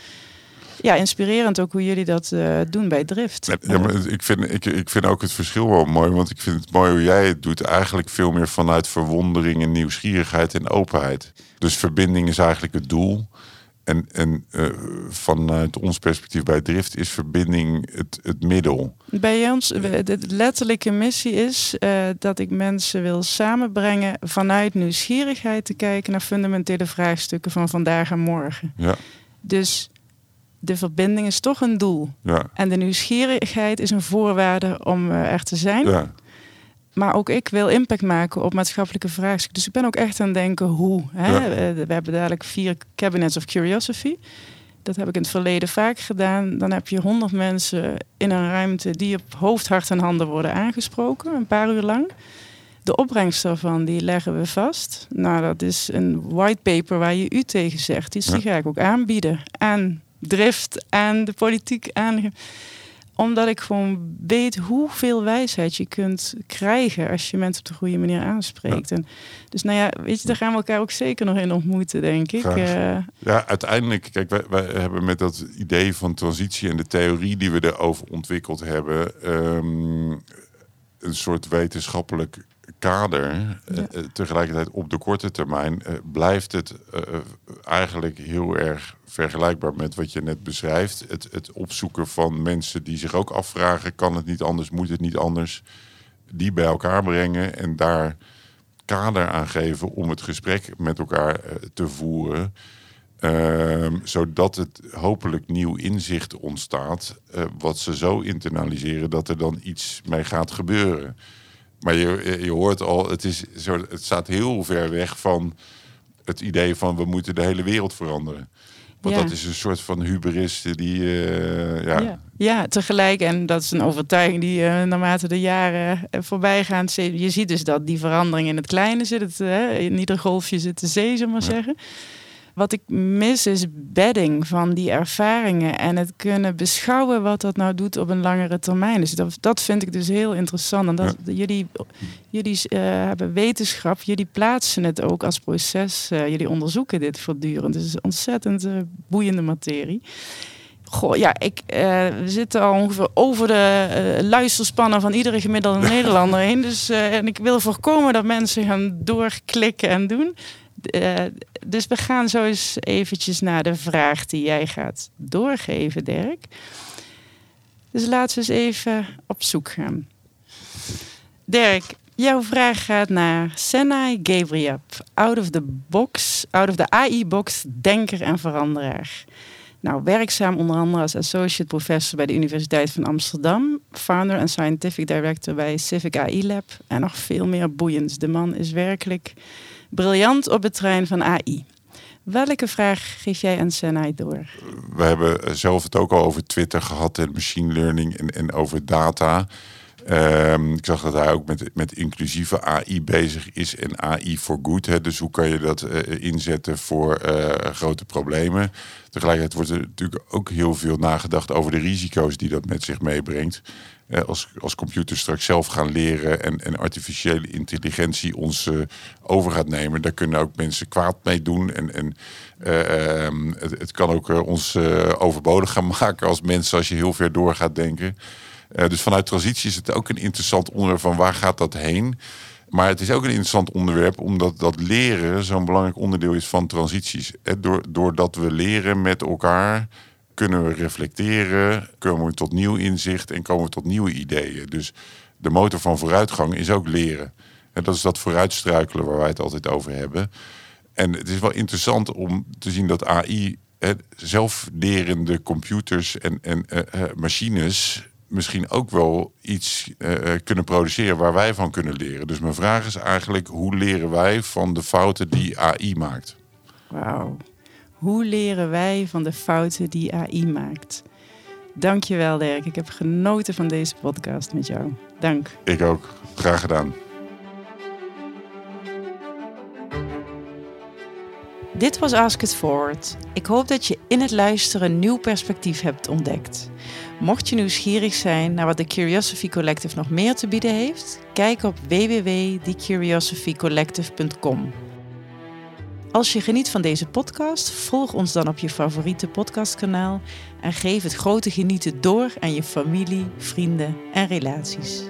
ja, 0.81 0.95
inspirerend 0.95 1.59
ook 1.59 1.71
hoe 1.71 1.85
jullie 1.85 2.05
dat 2.05 2.31
eh, 2.31 2.59
doen 2.69 2.87
bij 2.87 3.03
Drift. 3.03 3.57
Ja, 3.61 3.79
maar 3.79 4.07
ik 4.07 4.23
vind, 4.23 4.51
ik, 4.53 4.65
ik 4.65 4.89
vind 4.89 5.05
ook 5.05 5.21
het 5.21 5.31
verschil 5.31 5.69
wel 5.69 5.85
mooi, 5.85 6.11
want 6.11 6.29
ik 6.29 6.41
vind 6.41 6.59
het 6.59 6.71
mooi 6.71 6.91
hoe 6.91 7.03
jij 7.03 7.27
het 7.27 7.43
doet. 7.43 7.61
Eigenlijk 7.61 8.09
veel 8.09 8.31
meer 8.31 8.47
vanuit 8.47 8.87
verwondering 8.87 9.61
en 9.61 9.71
nieuwsgierigheid 9.71 10.53
en 10.53 10.69
openheid. 10.69 11.33
Dus 11.57 11.75
verbinding 11.75 12.27
is 12.27 12.37
eigenlijk 12.37 12.73
het 12.73 12.89
doel. 12.89 13.27
En, 13.83 14.05
en 14.11 14.45
eh, 14.51 14.65
vanuit 15.09 15.79
ons 15.79 15.99
perspectief 15.99 16.43
bij 16.43 16.61
Drift 16.61 16.97
is 16.97 17.09
verbinding 17.09 17.95
het, 17.95 18.19
het 18.21 18.43
middel. 18.43 18.95
Bij 19.05 19.49
ons, 19.49 19.67
de 19.67 20.17
letterlijke 20.27 20.91
missie 20.91 21.33
is 21.33 21.77
eh, 21.77 22.03
dat 22.19 22.39
ik 22.39 22.49
mensen 22.49 23.01
wil 23.01 23.23
samenbrengen 23.23 24.17
vanuit 24.21 24.73
nieuwsgierigheid 24.73 25.65
te 25.65 25.73
kijken 25.73 26.11
naar 26.11 26.21
fundamentele 26.21 26.85
vraagstukken 26.85 27.51
van 27.51 27.69
vandaag 27.69 28.11
en 28.11 28.19
morgen. 28.19 28.73
Ja, 28.77 28.95
Dus 29.41 29.90
de 30.63 30.77
verbinding 30.77 31.27
is 31.27 31.39
toch 31.39 31.61
een 31.61 31.77
doel. 31.77 32.09
ja, 32.23 32.43
En 32.53 32.69
de 32.69 32.75
nieuwsgierigheid 32.75 33.79
is 33.79 33.89
een 33.91 34.01
voorwaarde 34.01 34.79
om 34.83 35.11
eh, 35.11 35.31
er 35.33 35.43
te 35.43 35.55
zijn. 35.55 35.87
ja. 35.87 36.11
Maar 36.93 37.13
ook 37.15 37.29
ik 37.29 37.47
wil 37.49 37.67
impact 37.67 38.01
maken 38.01 38.43
op 38.43 38.53
maatschappelijke 38.53 39.09
vraagstukken. 39.09 39.53
Dus 39.53 39.67
ik 39.67 39.71
ben 39.73 39.85
ook 39.85 39.95
echt 39.95 40.19
aan 40.19 40.25
het 40.25 40.35
denken 40.35 40.65
hoe. 40.65 41.03
Hè? 41.11 41.31
Ja. 41.31 41.43
Eh, 41.43 41.85
We 41.85 41.93
hebben 41.93 42.13
dadelijk 42.13 42.43
vier 42.43 42.75
cabinets 42.95 43.37
of 43.37 43.45
curiosity. 43.45 44.15
Dat 44.83 44.95
heb 44.95 45.07
ik 45.07 45.15
in 45.15 45.21
het 45.21 45.29
verleden 45.31 45.69
vaak 45.69 45.99
gedaan. 45.99 46.57
Dan 46.57 46.71
heb 46.71 46.87
je 46.87 47.01
honderd 47.01 47.31
mensen 47.31 47.95
in 48.17 48.31
een 48.31 48.49
ruimte 48.49 48.91
die 48.91 49.15
op 49.15 49.33
hoofd, 49.37 49.67
hart 49.67 49.89
en 49.91 49.99
handen 49.99 50.27
worden 50.27 50.53
aangesproken. 50.53 51.35
Een 51.35 51.47
paar 51.47 51.69
uur 51.69 51.81
lang. 51.81 52.09
De 52.83 52.95
opbrengst 52.95 53.43
daarvan, 53.43 53.85
die 53.85 54.01
leggen 54.01 54.39
we 54.39 54.45
vast. 54.45 55.07
Nou, 55.09 55.41
dat 55.41 55.61
is 55.61 55.89
een 55.93 56.29
whitepaper 56.29 56.99
waar 56.99 57.15
je 57.15 57.29
u 57.29 57.43
tegen 57.43 57.79
zegt. 57.79 58.11
Dus 58.13 58.25
die 58.25 58.41
ga 58.41 58.55
ik 58.55 58.65
ook 58.65 58.79
aanbieden 58.79 59.39
aan 59.57 60.01
Drift, 60.21 60.85
aan 60.89 61.23
de 61.23 61.33
politiek, 61.33 61.89
aan 61.93 62.31
omdat 63.15 63.47
ik 63.47 63.59
gewoon 63.59 64.15
weet 64.27 64.55
hoeveel 64.55 65.23
wijsheid 65.23 65.75
je 65.75 65.85
kunt 65.85 66.33
krijgen 66.47 67.09
als 67.09 67.31
je 67.31 67.37
mensen 67.37 67.63
op 67.63 67.67
de 67.67 67.73
goede 67.73 67.97
manier 67.97 68.21
aanspreekt. 68.21 68.91
En 68.91 69.05
dus 69.49 69.63
nou 69.63 69.77
ja, 69.77 69.91
weet 70.03 70.21
je, 70.21 70.27
daar 70.27 70.35
gaan 70.35 70.51
we 70.51 70.57
elkaar 70.57 70.79
ook 70.79 70.91
zeker 70.91 71.25
nog 71.25 71.37
in 71.37 71.51
ontmoeten, 71.51 72.01
denk 72.01 72.31
ik. 72.31 72.45
Eh, 72.45 72.97
Ja, 73.19 73.47
uiteindelijk, 73.47 74.09
kijk, 74.11 74.29
wij, 74.29 74.43
wij 74.49 74.65
hebben 74.65 75.03
met 75.03 75.19
dat 75.19 75.45
idee 75.57 75.95
van 75.95 76.13
transitie 76.13 76.69
en 76.69 76.77
de 76.77 76.85
theorie 76.85 77.37
die 77.37 77.51
we 77.51 77.65
erover 77.65 78.07
ontwikkeld 78.09 78.59
hebben, 78.59 79.21
ehm, 79.23 80.11
een 80.99 81.15
soort 81.15 81.47
wetenschappelijk 81.47 82.37
kader. 82.81 83.33
Ja. 83.33 83.59
Eh, 83.65 83.77
eh, 83.77 84.05
tegelijkertijd 84.13 84.69
op 84.69 84.89
de 84.89 84.97
korte 84.97 85.31
termijn 85.31 85.81
eh, 85.81 85.93
blijft 86.11 86.51
het 86.51 86.75
eigenlijk 87.63 88.17
heel 88.17 88.57
erg 88.57 88.95
vergelijkbaar 89.05 89.73
met 89.75 89.95
wat 89.95 90.11
je 90.11 90.21
net 90.21 90.43
beschrijft. 90.43 91.05
Het, 91.07 91.27
het 91.31 91.51
opzoeken 91.51 92.07
van 92.07 92.41
mensen 92.41 92.83
die 92.83 92.97
zich 92.97 93.13
ook 93.13 93.29
afvragen, 93.29 93.95
kan 93.95 94.15
het 94.15 94.25
niet 94.25 94.41
anders, 94.41 94.69
moet 94.69 94.89
het 94.89 94.99
niet 94.99 95.17
anders, 95.17 95.63
die 96.31 96.51
bij 96.51 96.65
elkaar 96.65 97.03
brengen 97.03 97.57
en 97.57 97.75
daar 97.75 98.15
kader 98.85 99.27
aan 99.27 99.47
geven 99.47 99.87
om 99.87 100.09
het 100.09 100.21
gesprek 100.21 100.73
met 100.77 100.99
elkaar 100.99 101.39
te 101.73 101.87
voeren. 101.87 102.53
Ehm, 103.19 103.97
zodat 104.03 104.55
het 104.55 104.81
hopelijk 104.91 105.47
nieuw 105.47 105.75
inzicht 105.75 106.35
ontstaat, 106.35 107.15
wat 107.57 107.77
ze 107.77 107.95
zo 107.95 108.19
internaliseren 108.19 109.09
dat 109.09 109.29
er 109.29 109.37
dan 109.37 109.59
iets 109.63 110.01
mee 110.05 110.23
gaat 110.23 110.51
gebeuren. 110.51 111.15
Maar 111.81 111.95
je, 111.95 112.37
je 112.43 112.51
hoort 112.51 112.81
al, 112.81 113.09
het, 113.09 113.23
is 113.23 113.43
zo, 113.57 113.73
het 113.89 114.03
staat 114.03 114.27
heel 114.27 114.63
ver 114.63 114.89
weg 114.89 115.19
van 115.19 115.53
het 116.25 116.41
idee 116.41 116.75
van 116.75 116.95
we 116.95 117.05
moeten 117.05 117.35
de 117.35 117.41
hele 117.41 117.63
wereld 117.63 117.93
veranderen. 117.93 118.49
Want 119.01 119.15
Ja. 119.15 119.21
dat 119.21 119.31
is 119.31 119.43
een 119.45 119.53
soort 119.53 119.79
van 119.81 120.01
hubris 120.01 120.61
die, 120.71 120.99
eh, 121.03 121.83
ja, 121.83 121.99
ja. 121.99 122.19
ja, 122.37 122.67
tegelijk. 122.67 123.21
En 123.21 123.45
dat 123.45 123.61
is 123.61 123.71
een 123.71 123.81
overtuiging 123.81 124.41
die 124.41 124.65
eh, 124.65 124.83
naarmate 124.83 125.27
de 125.27 125.39
jaren 125.39 126.07
eh, 126.09 126.21
voorbij 126.21 126.63
gaan. 126.63 126.85
Je 126.95 127.29
ziet 127.29 127.47
dus 127.47 127.63
dat 127.63 127.87
die 127.87 127.99
verandering 127.99 128.47
in 128.47 128.55
het 128.55 128.67
kleine 128.67 129.05
zit. 129.05 129.21
Het, 129.21 129.39
in 129.79 129.99
ieder 129.99 130.19
golfje 130.19 130.59
zit 130.59 130.79
de 130.79 130.87
zee, 130.87 131.17
zullen 131.17 131.33
we 131.33 131.39
maar 131.39 131.49
Ja. 131.49 131.55
zeggen. 131.55 131.75
Wat 132.55 132.73
ik 132.73 132.81
mis 132.87 133.47
is 133.47 133.65
bedding 133.73 134.47
van 134.47 134.73
die 134.73 134.91
ervaringen 134.91 135.77
en 135.77 135.97
het 135.97 136.13
kunnen 136.15 136.55
beschouwen 136.55 137.23
wat 137.23 137.41
dat 137.41 137.55
nou 137.55 137.75
doet 137.75 137.97
op 137.97 138.09
een 138.09 138.21
langere 138.21 138.59
termijn. 138.59 138.99
Dus 139.01 139.11
dat, 139.11 139.37
dat 139.39 139.61
vind 139.61 139.81
ik 139.81 139.91
dus 139.91 140.07
heel 140.07 140.33
interessant. 140.33 140.87
En 140.87 140.95
dat, 140.95 141.15
jullie, 141.25 141.67
jullie 142.29 142.59
eh, 142.63 142.79
hebben 142.81 143.33
wetenschap, 143.33 144.01
jullie 144.01 144.27
plaatsen 144.31 144.83
het 144.83 145.01
ook 145.01 145.23
als 145.23 145.39
proces. 145.39 146.11
eh, 146.11 146.27
jullie 146.27 146.49
onderzoeken 146.49 146.99
dit 146.99 147.19
voortdurend. 147.19 147.73
Dus 147.73 147.83
het 147.83 147.93
is 147.93 148.01
ontzettend 148.01 148.65
eh, 148.65 148.71
boeiende 149.07 149.41
materie. 149.41 150.01
Goh, 150.83 151.15
ja, 151.15 151.39
ik, 151.39 151.61
we 151.67 152.23
zitten 152.25 152.61
al 152.61 152.73
ongeveer 152.73 153.07
over 153.13 153.47
de 153.47 153.87
eh, 153.89 154.23
luisterspannen 154.23 155.01
van 155.01 155.13
iedere 155.13 155.41
gemiddelde 155.41 155.87
Nederlander 155.89 156.39
heen. 156.39 156.61
Dus, 156.61 156.89
en 156.89 157.27
ik 157.27 157.37
wil 157.37 157.59
voorkomen 157.59 158.13
dat 158.13 158.23
mensen 158.25 158.65
gaan 158.65 158.97
doorklikken 158.99 159.89
en 159.89 160.07
doen. 160.07 160.35
Eh, 160.81 161.25
dus 161.65 161.87
we 161.87 161.95
gaan 161.95 162.29
zo 162.29 162.43
eens 162.43 162.75
eventjes 162.79 163.39
naar 163.39 163.63
de 163.63 163.75
vraag 163.75 164.25
die 164.25 164.43
jij 164.43 164.67
gaat 164.67 165.09
doorgeven, 165.15 166.03
Dirk. 166.03 166.45
Dus 167.91 168.05
laten 168.05 168.35
we 168.35 168.53
eens 168.53 168.75
even 168.75 169.07
op 169.27 169.43
zoek 169.43 169.71
gaan. 169.71 170.07
Dirk, 171.45 171.83
jouw 172.15 172.41
vraag 172.41 172.85
gaat 172.85 173.09
naar 173.09 173.51
Senai 173.55 174.19
Gabriel. 174.23 174.81
Out 175.13 175.37
of 175.37 175.49
the 175.49 175.61
box, 175.87 176.45
out 176.49 176.69
of 176.69 176.75
the 176.75 176.89
AI-box, 176.89 177.65
denker 177.67 178.21
en 178.21 178.39
veranderaar. 178.39 179.25
Nou, 179.79 180.01
werkzaam 180.03 180.57
onder 180.57 180.75
andere 180.75 181.01
als 181.01 181.15
associate 181.15 181.65
professor 181.65 182.17
bij 182.17 182.25
de 182.25 182.35
Universiteit 182.35 182.91
van 182.91 183.03
Amsterdam, 183.03 183.79
founder 183.91 184.37
en 184.37 184.49
scientific 184.49 185.07
director 185.07 185.55
bij 185.55 185.77
Civic 185.77 186.17
AI 186.17 186.45
Lab 186.45 186.63
en 186.87 187.01
nog 187.01 187.15
veel 187.17 187.47
meer 187.47 187.75
boeiends. 187.75 188.17
De 188.17 188.27
man 188.27 188.55
is 188.55 188.71
werkelijk 188.71 189.33
briljant 189.91 190.49
op 190.49 190.63
het 190.63 190.73
trein 190.73 191.07
van 191.07 191.23
AI. 191.23 191.65
Welke 192.23 192.67
vraag 192.67 193.15
geef 193.21 193.41
jij 193.41 193.59
aan 193.59 193.71
Senai 193.71 194.13
door? 194.15 194.49
we 194.95 195.03
hebben 195.03 195.57
zelf 195.57 195.83
het 195.83 195.95
ook 195.95 196.11
al 196.11 196.23
over 196.23 196.43
Twitter 196.43 196.81
gehad 196.81 197.17
en 197.17 197.31
machine 197.31 197.73
learning 197.73 198.31
en, 198.31 198.51
over 198.53 198.85
data. 198.85 199.47
Ehm, 200.05 200.73
ik 200.73 200.85
zag 200.85 201.01
dat 201.01 201.13
hij 201.13 201.31
ook 201.31 201.47
met, 201.47 201.69
met 201.73 201.93
inclusieve 201.93 202.61
AI 202.61 203.01
bezig 203.01 203.51
is 203.53 203.75
en 203.75 204.01
AI 204.01 204.37
voor 204.37 204.59
goed. 204.63 204.85
Hè. 204.85 205.01
Dus 205.01 205.19
hoe 205.19 205.29
kan 205.29 205.49
je 205.49 205.59
dat 205.59 205.81
eh, 205.81 206.23
inzetten 206.23 206.77
voor 206.77 207.15
eh, 207.15 207.71
grote 207.71 208.05
problemen? 208.05 208.71
Tegelijkertijd 209.09 209.53
wordt 209.53 209.69
er 209.69 209.79
natuurlijk 209.79 210.21
ook 210.29 210.49
heel 210.49 210.75
veel 210.75 210.97
nagedacht 210.97 211.51
over 211.51 211.71
de 211.71 211.79
risico's 211.79 212.37
die 212.37 212.49
dat 212.49 212.65
met 212.65 212.83
zich 212.83 213.01
meebrengt. 213.01 213.61
Eh, 214.11 214.21
als, 214.21 214.47
als 214.59 214.75
computers 214.75 215.19
straks 215.19 215.45
zelf 215.45 215.67
gaan 215.67 215.91
leren 215.91 216.43
en, 216.43 216.57
en 216.57 216.77
artificiële 216.77 217.47
intelligentie 217.47 218.35
ons 218.35 218.69
over 219.21 219.51
gaat 219.51 219.67
nemen, 219.67 220.01
daar 220.01 220.11
kunnen 220.11 220.39
ook 220.39 220.55
mensen 220.55 220.87
kwaad 220.87 221.17
mee 221.23 221.41
doen. 221.41 221.71
En, 221.73 221.93
en 221.93 222.15
ehm, 222.59 223.51
het, 223.59 223.91
kan 223.91 224.09
ook 224.09 224.29
ons 224.29 224.77
overbodig 225.17 225.71
gaan 225.71 225.87
maken 225.99 226.27
als 226.27 226.41
mensen 226.41 226.77
als 226.77 226.87
je 226.87 226.95
heel 226.95 227.13
ver 227.13 227.31
door 227.31 227.55
gaat 227.55 227.75
denken. 227.75 228.17
Dus 228.87 229.01
vanuit 229.01 229.25
transitie 229.25 229.69
is 229.69 229.75
het 229.75 229.93
ook 229.93 230.09
een 230.09 230.17
interessant 230.17 230.71
onderwerp 230.71 231.01
van 231.01 231.15
waar 231.15 231.33
gaat 231.33 231.57
dat 231.57 231.73
heen. 231.73 232.19
Maar 232.71 232.87
het 232.87 232.99
is 232.99 233.11
ook 233.11 233.23
een 233.23 233.29
interessant 233.29 233.71
onderwerp 233.71 234.19
omdat 234.19 234.59
dat 234.59 234.79
leren 234.79 235.43
zo'n 235.43 235.65
belangrijk 235.65 235.97
onderdeel 235.97 236.33
is 236.33 236.47
van 236.47 236.67
transities. 236.67 237.31
Doordat 237.89 238.35
we 238.35 238.51
leren 238.51 239.01
met 239.01 239.21
elkaar 239.21 239.87
kunnen 240.33 240.67
we 240.67 240.73
reflecteren, 240.73 241.87
komen 241.97 242.25
we 242.25 242.33
tot 242.33 242.51
nieuw 242.51 242.75
inzicht 242.75 243.31
en 243.31 243.41
komen 243.41 243.63
we 243.63 243.69
tot 243.69 243.85
nieuwe 243.85 244.11
ideeën. 244.11 244.65
Dus 244.65 244.93
de 245.37 245.49
motor 245.49 245.79
van 245.79 245.97
vooruitgang 245.97 246.55
is 246.55 246.69
ook 246.69 246.87
leren. 246.87 247.33
En 247.73 247.83
dat 247.83 247.95
is 247.95 248.01
dat 248.01 248.17
vooruitstruikelen 248.17 249.05
waar 249.05 249.17
wij 249.17 249.27
het 249.27 249.39
altijd 249.39 249.67
over 249.67 249.91
hebben. 249.91 250.31
En 250.93 251.13
het 251.13 251.29
is 251.29 251.39
wel 251.39 251.51
interessant 251.53 252.11
om 252.11 252.45
te 252.59 252.71
zien 252.71 252.87
dat 252.87 253.05
AI, 253.05 253.57
zelflerende 254.15 255.41
computers 255.41 256.17
en, 256.17 256.37
en 256.41 256.65
uh, 256.73 257.01
machines 257.15 258.09
misschien 258.27 258.69
ook 258.69 258.89
wel 258.89 259.33
iets 259.41 259.91
uh, 259.97 260.13
kunnen 260.43 260.63
produceren 260.63 261.17
waar 261.17 261.33
wij 261.33 261.53
van 261.53 261.71
kunnen 261.71 261.93
leren. 261.93 262.27
Dus 262.27 262.39
mijn 262.39 262.53
vraag 262.53 262.85
is 262.85 262.95
eigenlijk, 262.95 263.47
hoe 263.47 263.75
leren 263.75 264.09
wij 264.09 264.43
van 264.43 264.73
de 264.73 264.83
fouten 264.83 265.29
die 265.29 265.59
AI 265.59 265.95
maakt? 265.95 266.35
Wauw. 266.87 267.37
Hoe 268.01 268.25
leren 268.25 268.69
wij 268.69 269.05
van 269.07 269.23
de 269.23 269.31
fouten 269.31 269.89
die 269.89 270.13
AI 270.13 270.47
maakt? 270.47 271.03
Dankjewel 271.73 272.37
Dirk. 272.37 272.65
Ik 272.65 272.75
heb 272.75 272.89
genoten 272.89 273.53
van 273.53 273.67
deze 273.67 273.95
podcast 274.01 274.53
met 274.53 274.67
jou. 274.67 274.93
Dank. 275.19 275.49
Ik 275.63 275.81
ook. 275.81 276.13
Graag 276.35 276.61
gedaan. 276.61 276.93
Dit 281.73 281.99
was 281.99 282.13
Ask 282.13 282.41
It 282.41 282.55
Forward. 282.55 283.17
Ik 283.33 283.45
hoop 283.45 283.67
dat 283.67 283.85
je 283.85 283.97
in 284.07 284.21
het 284.21 284.31
luisteren 284.31 284.91
een 284.91 284.99
nieuw 284.99 285.17
perspectief 285.17 285.81
hebt 285.81 286.07
ontdekt. 286.07 286.69
Mocht 287.19 287.49
je 287.49 287.55
nieuwsgierig 287.55 288.13
zijn 288.13 288.53
naar 288.53 288.65
wat 288.65 288.77
de 288.77 288.85
Curiosity 288.85 289.49
Collective 289.49 289.95
nog 289.95 290.09
meer 290.09 290.35
te 290.35 290.47
bieden 290.47 290.73
heeft, 290.73 291.19
kijk 291.33 291.63
op 291.63 291.77
www.thecuriosophycollective.com. 291.87 294.71
Als 296.11 296.33
je 296.33 296.41
geniet 296.41 296.69
van 296.69 296.81
deze 296.81 297.05
podcast, 297.05 297.69
volg 297.69 298.13
ons 298.13 298.31
dan 298.31 298.47
op 298.47 298.57
je 298.57 298.69
favoriete 298.69 299.27
podcastkanaal 299.27 300.21
en 300.61 300.73
geef 300.73 301.03
het 301.03 301.13
grote 301.13 301.51
genieten 301.51 302.01
door 302.01 302.33
aan 302.39 302.53
je 302.53 302.63
familie, 302.63 303.25
vrienden 303.37 303.97
en 304.13 304.27
relaties. 304.27 305.03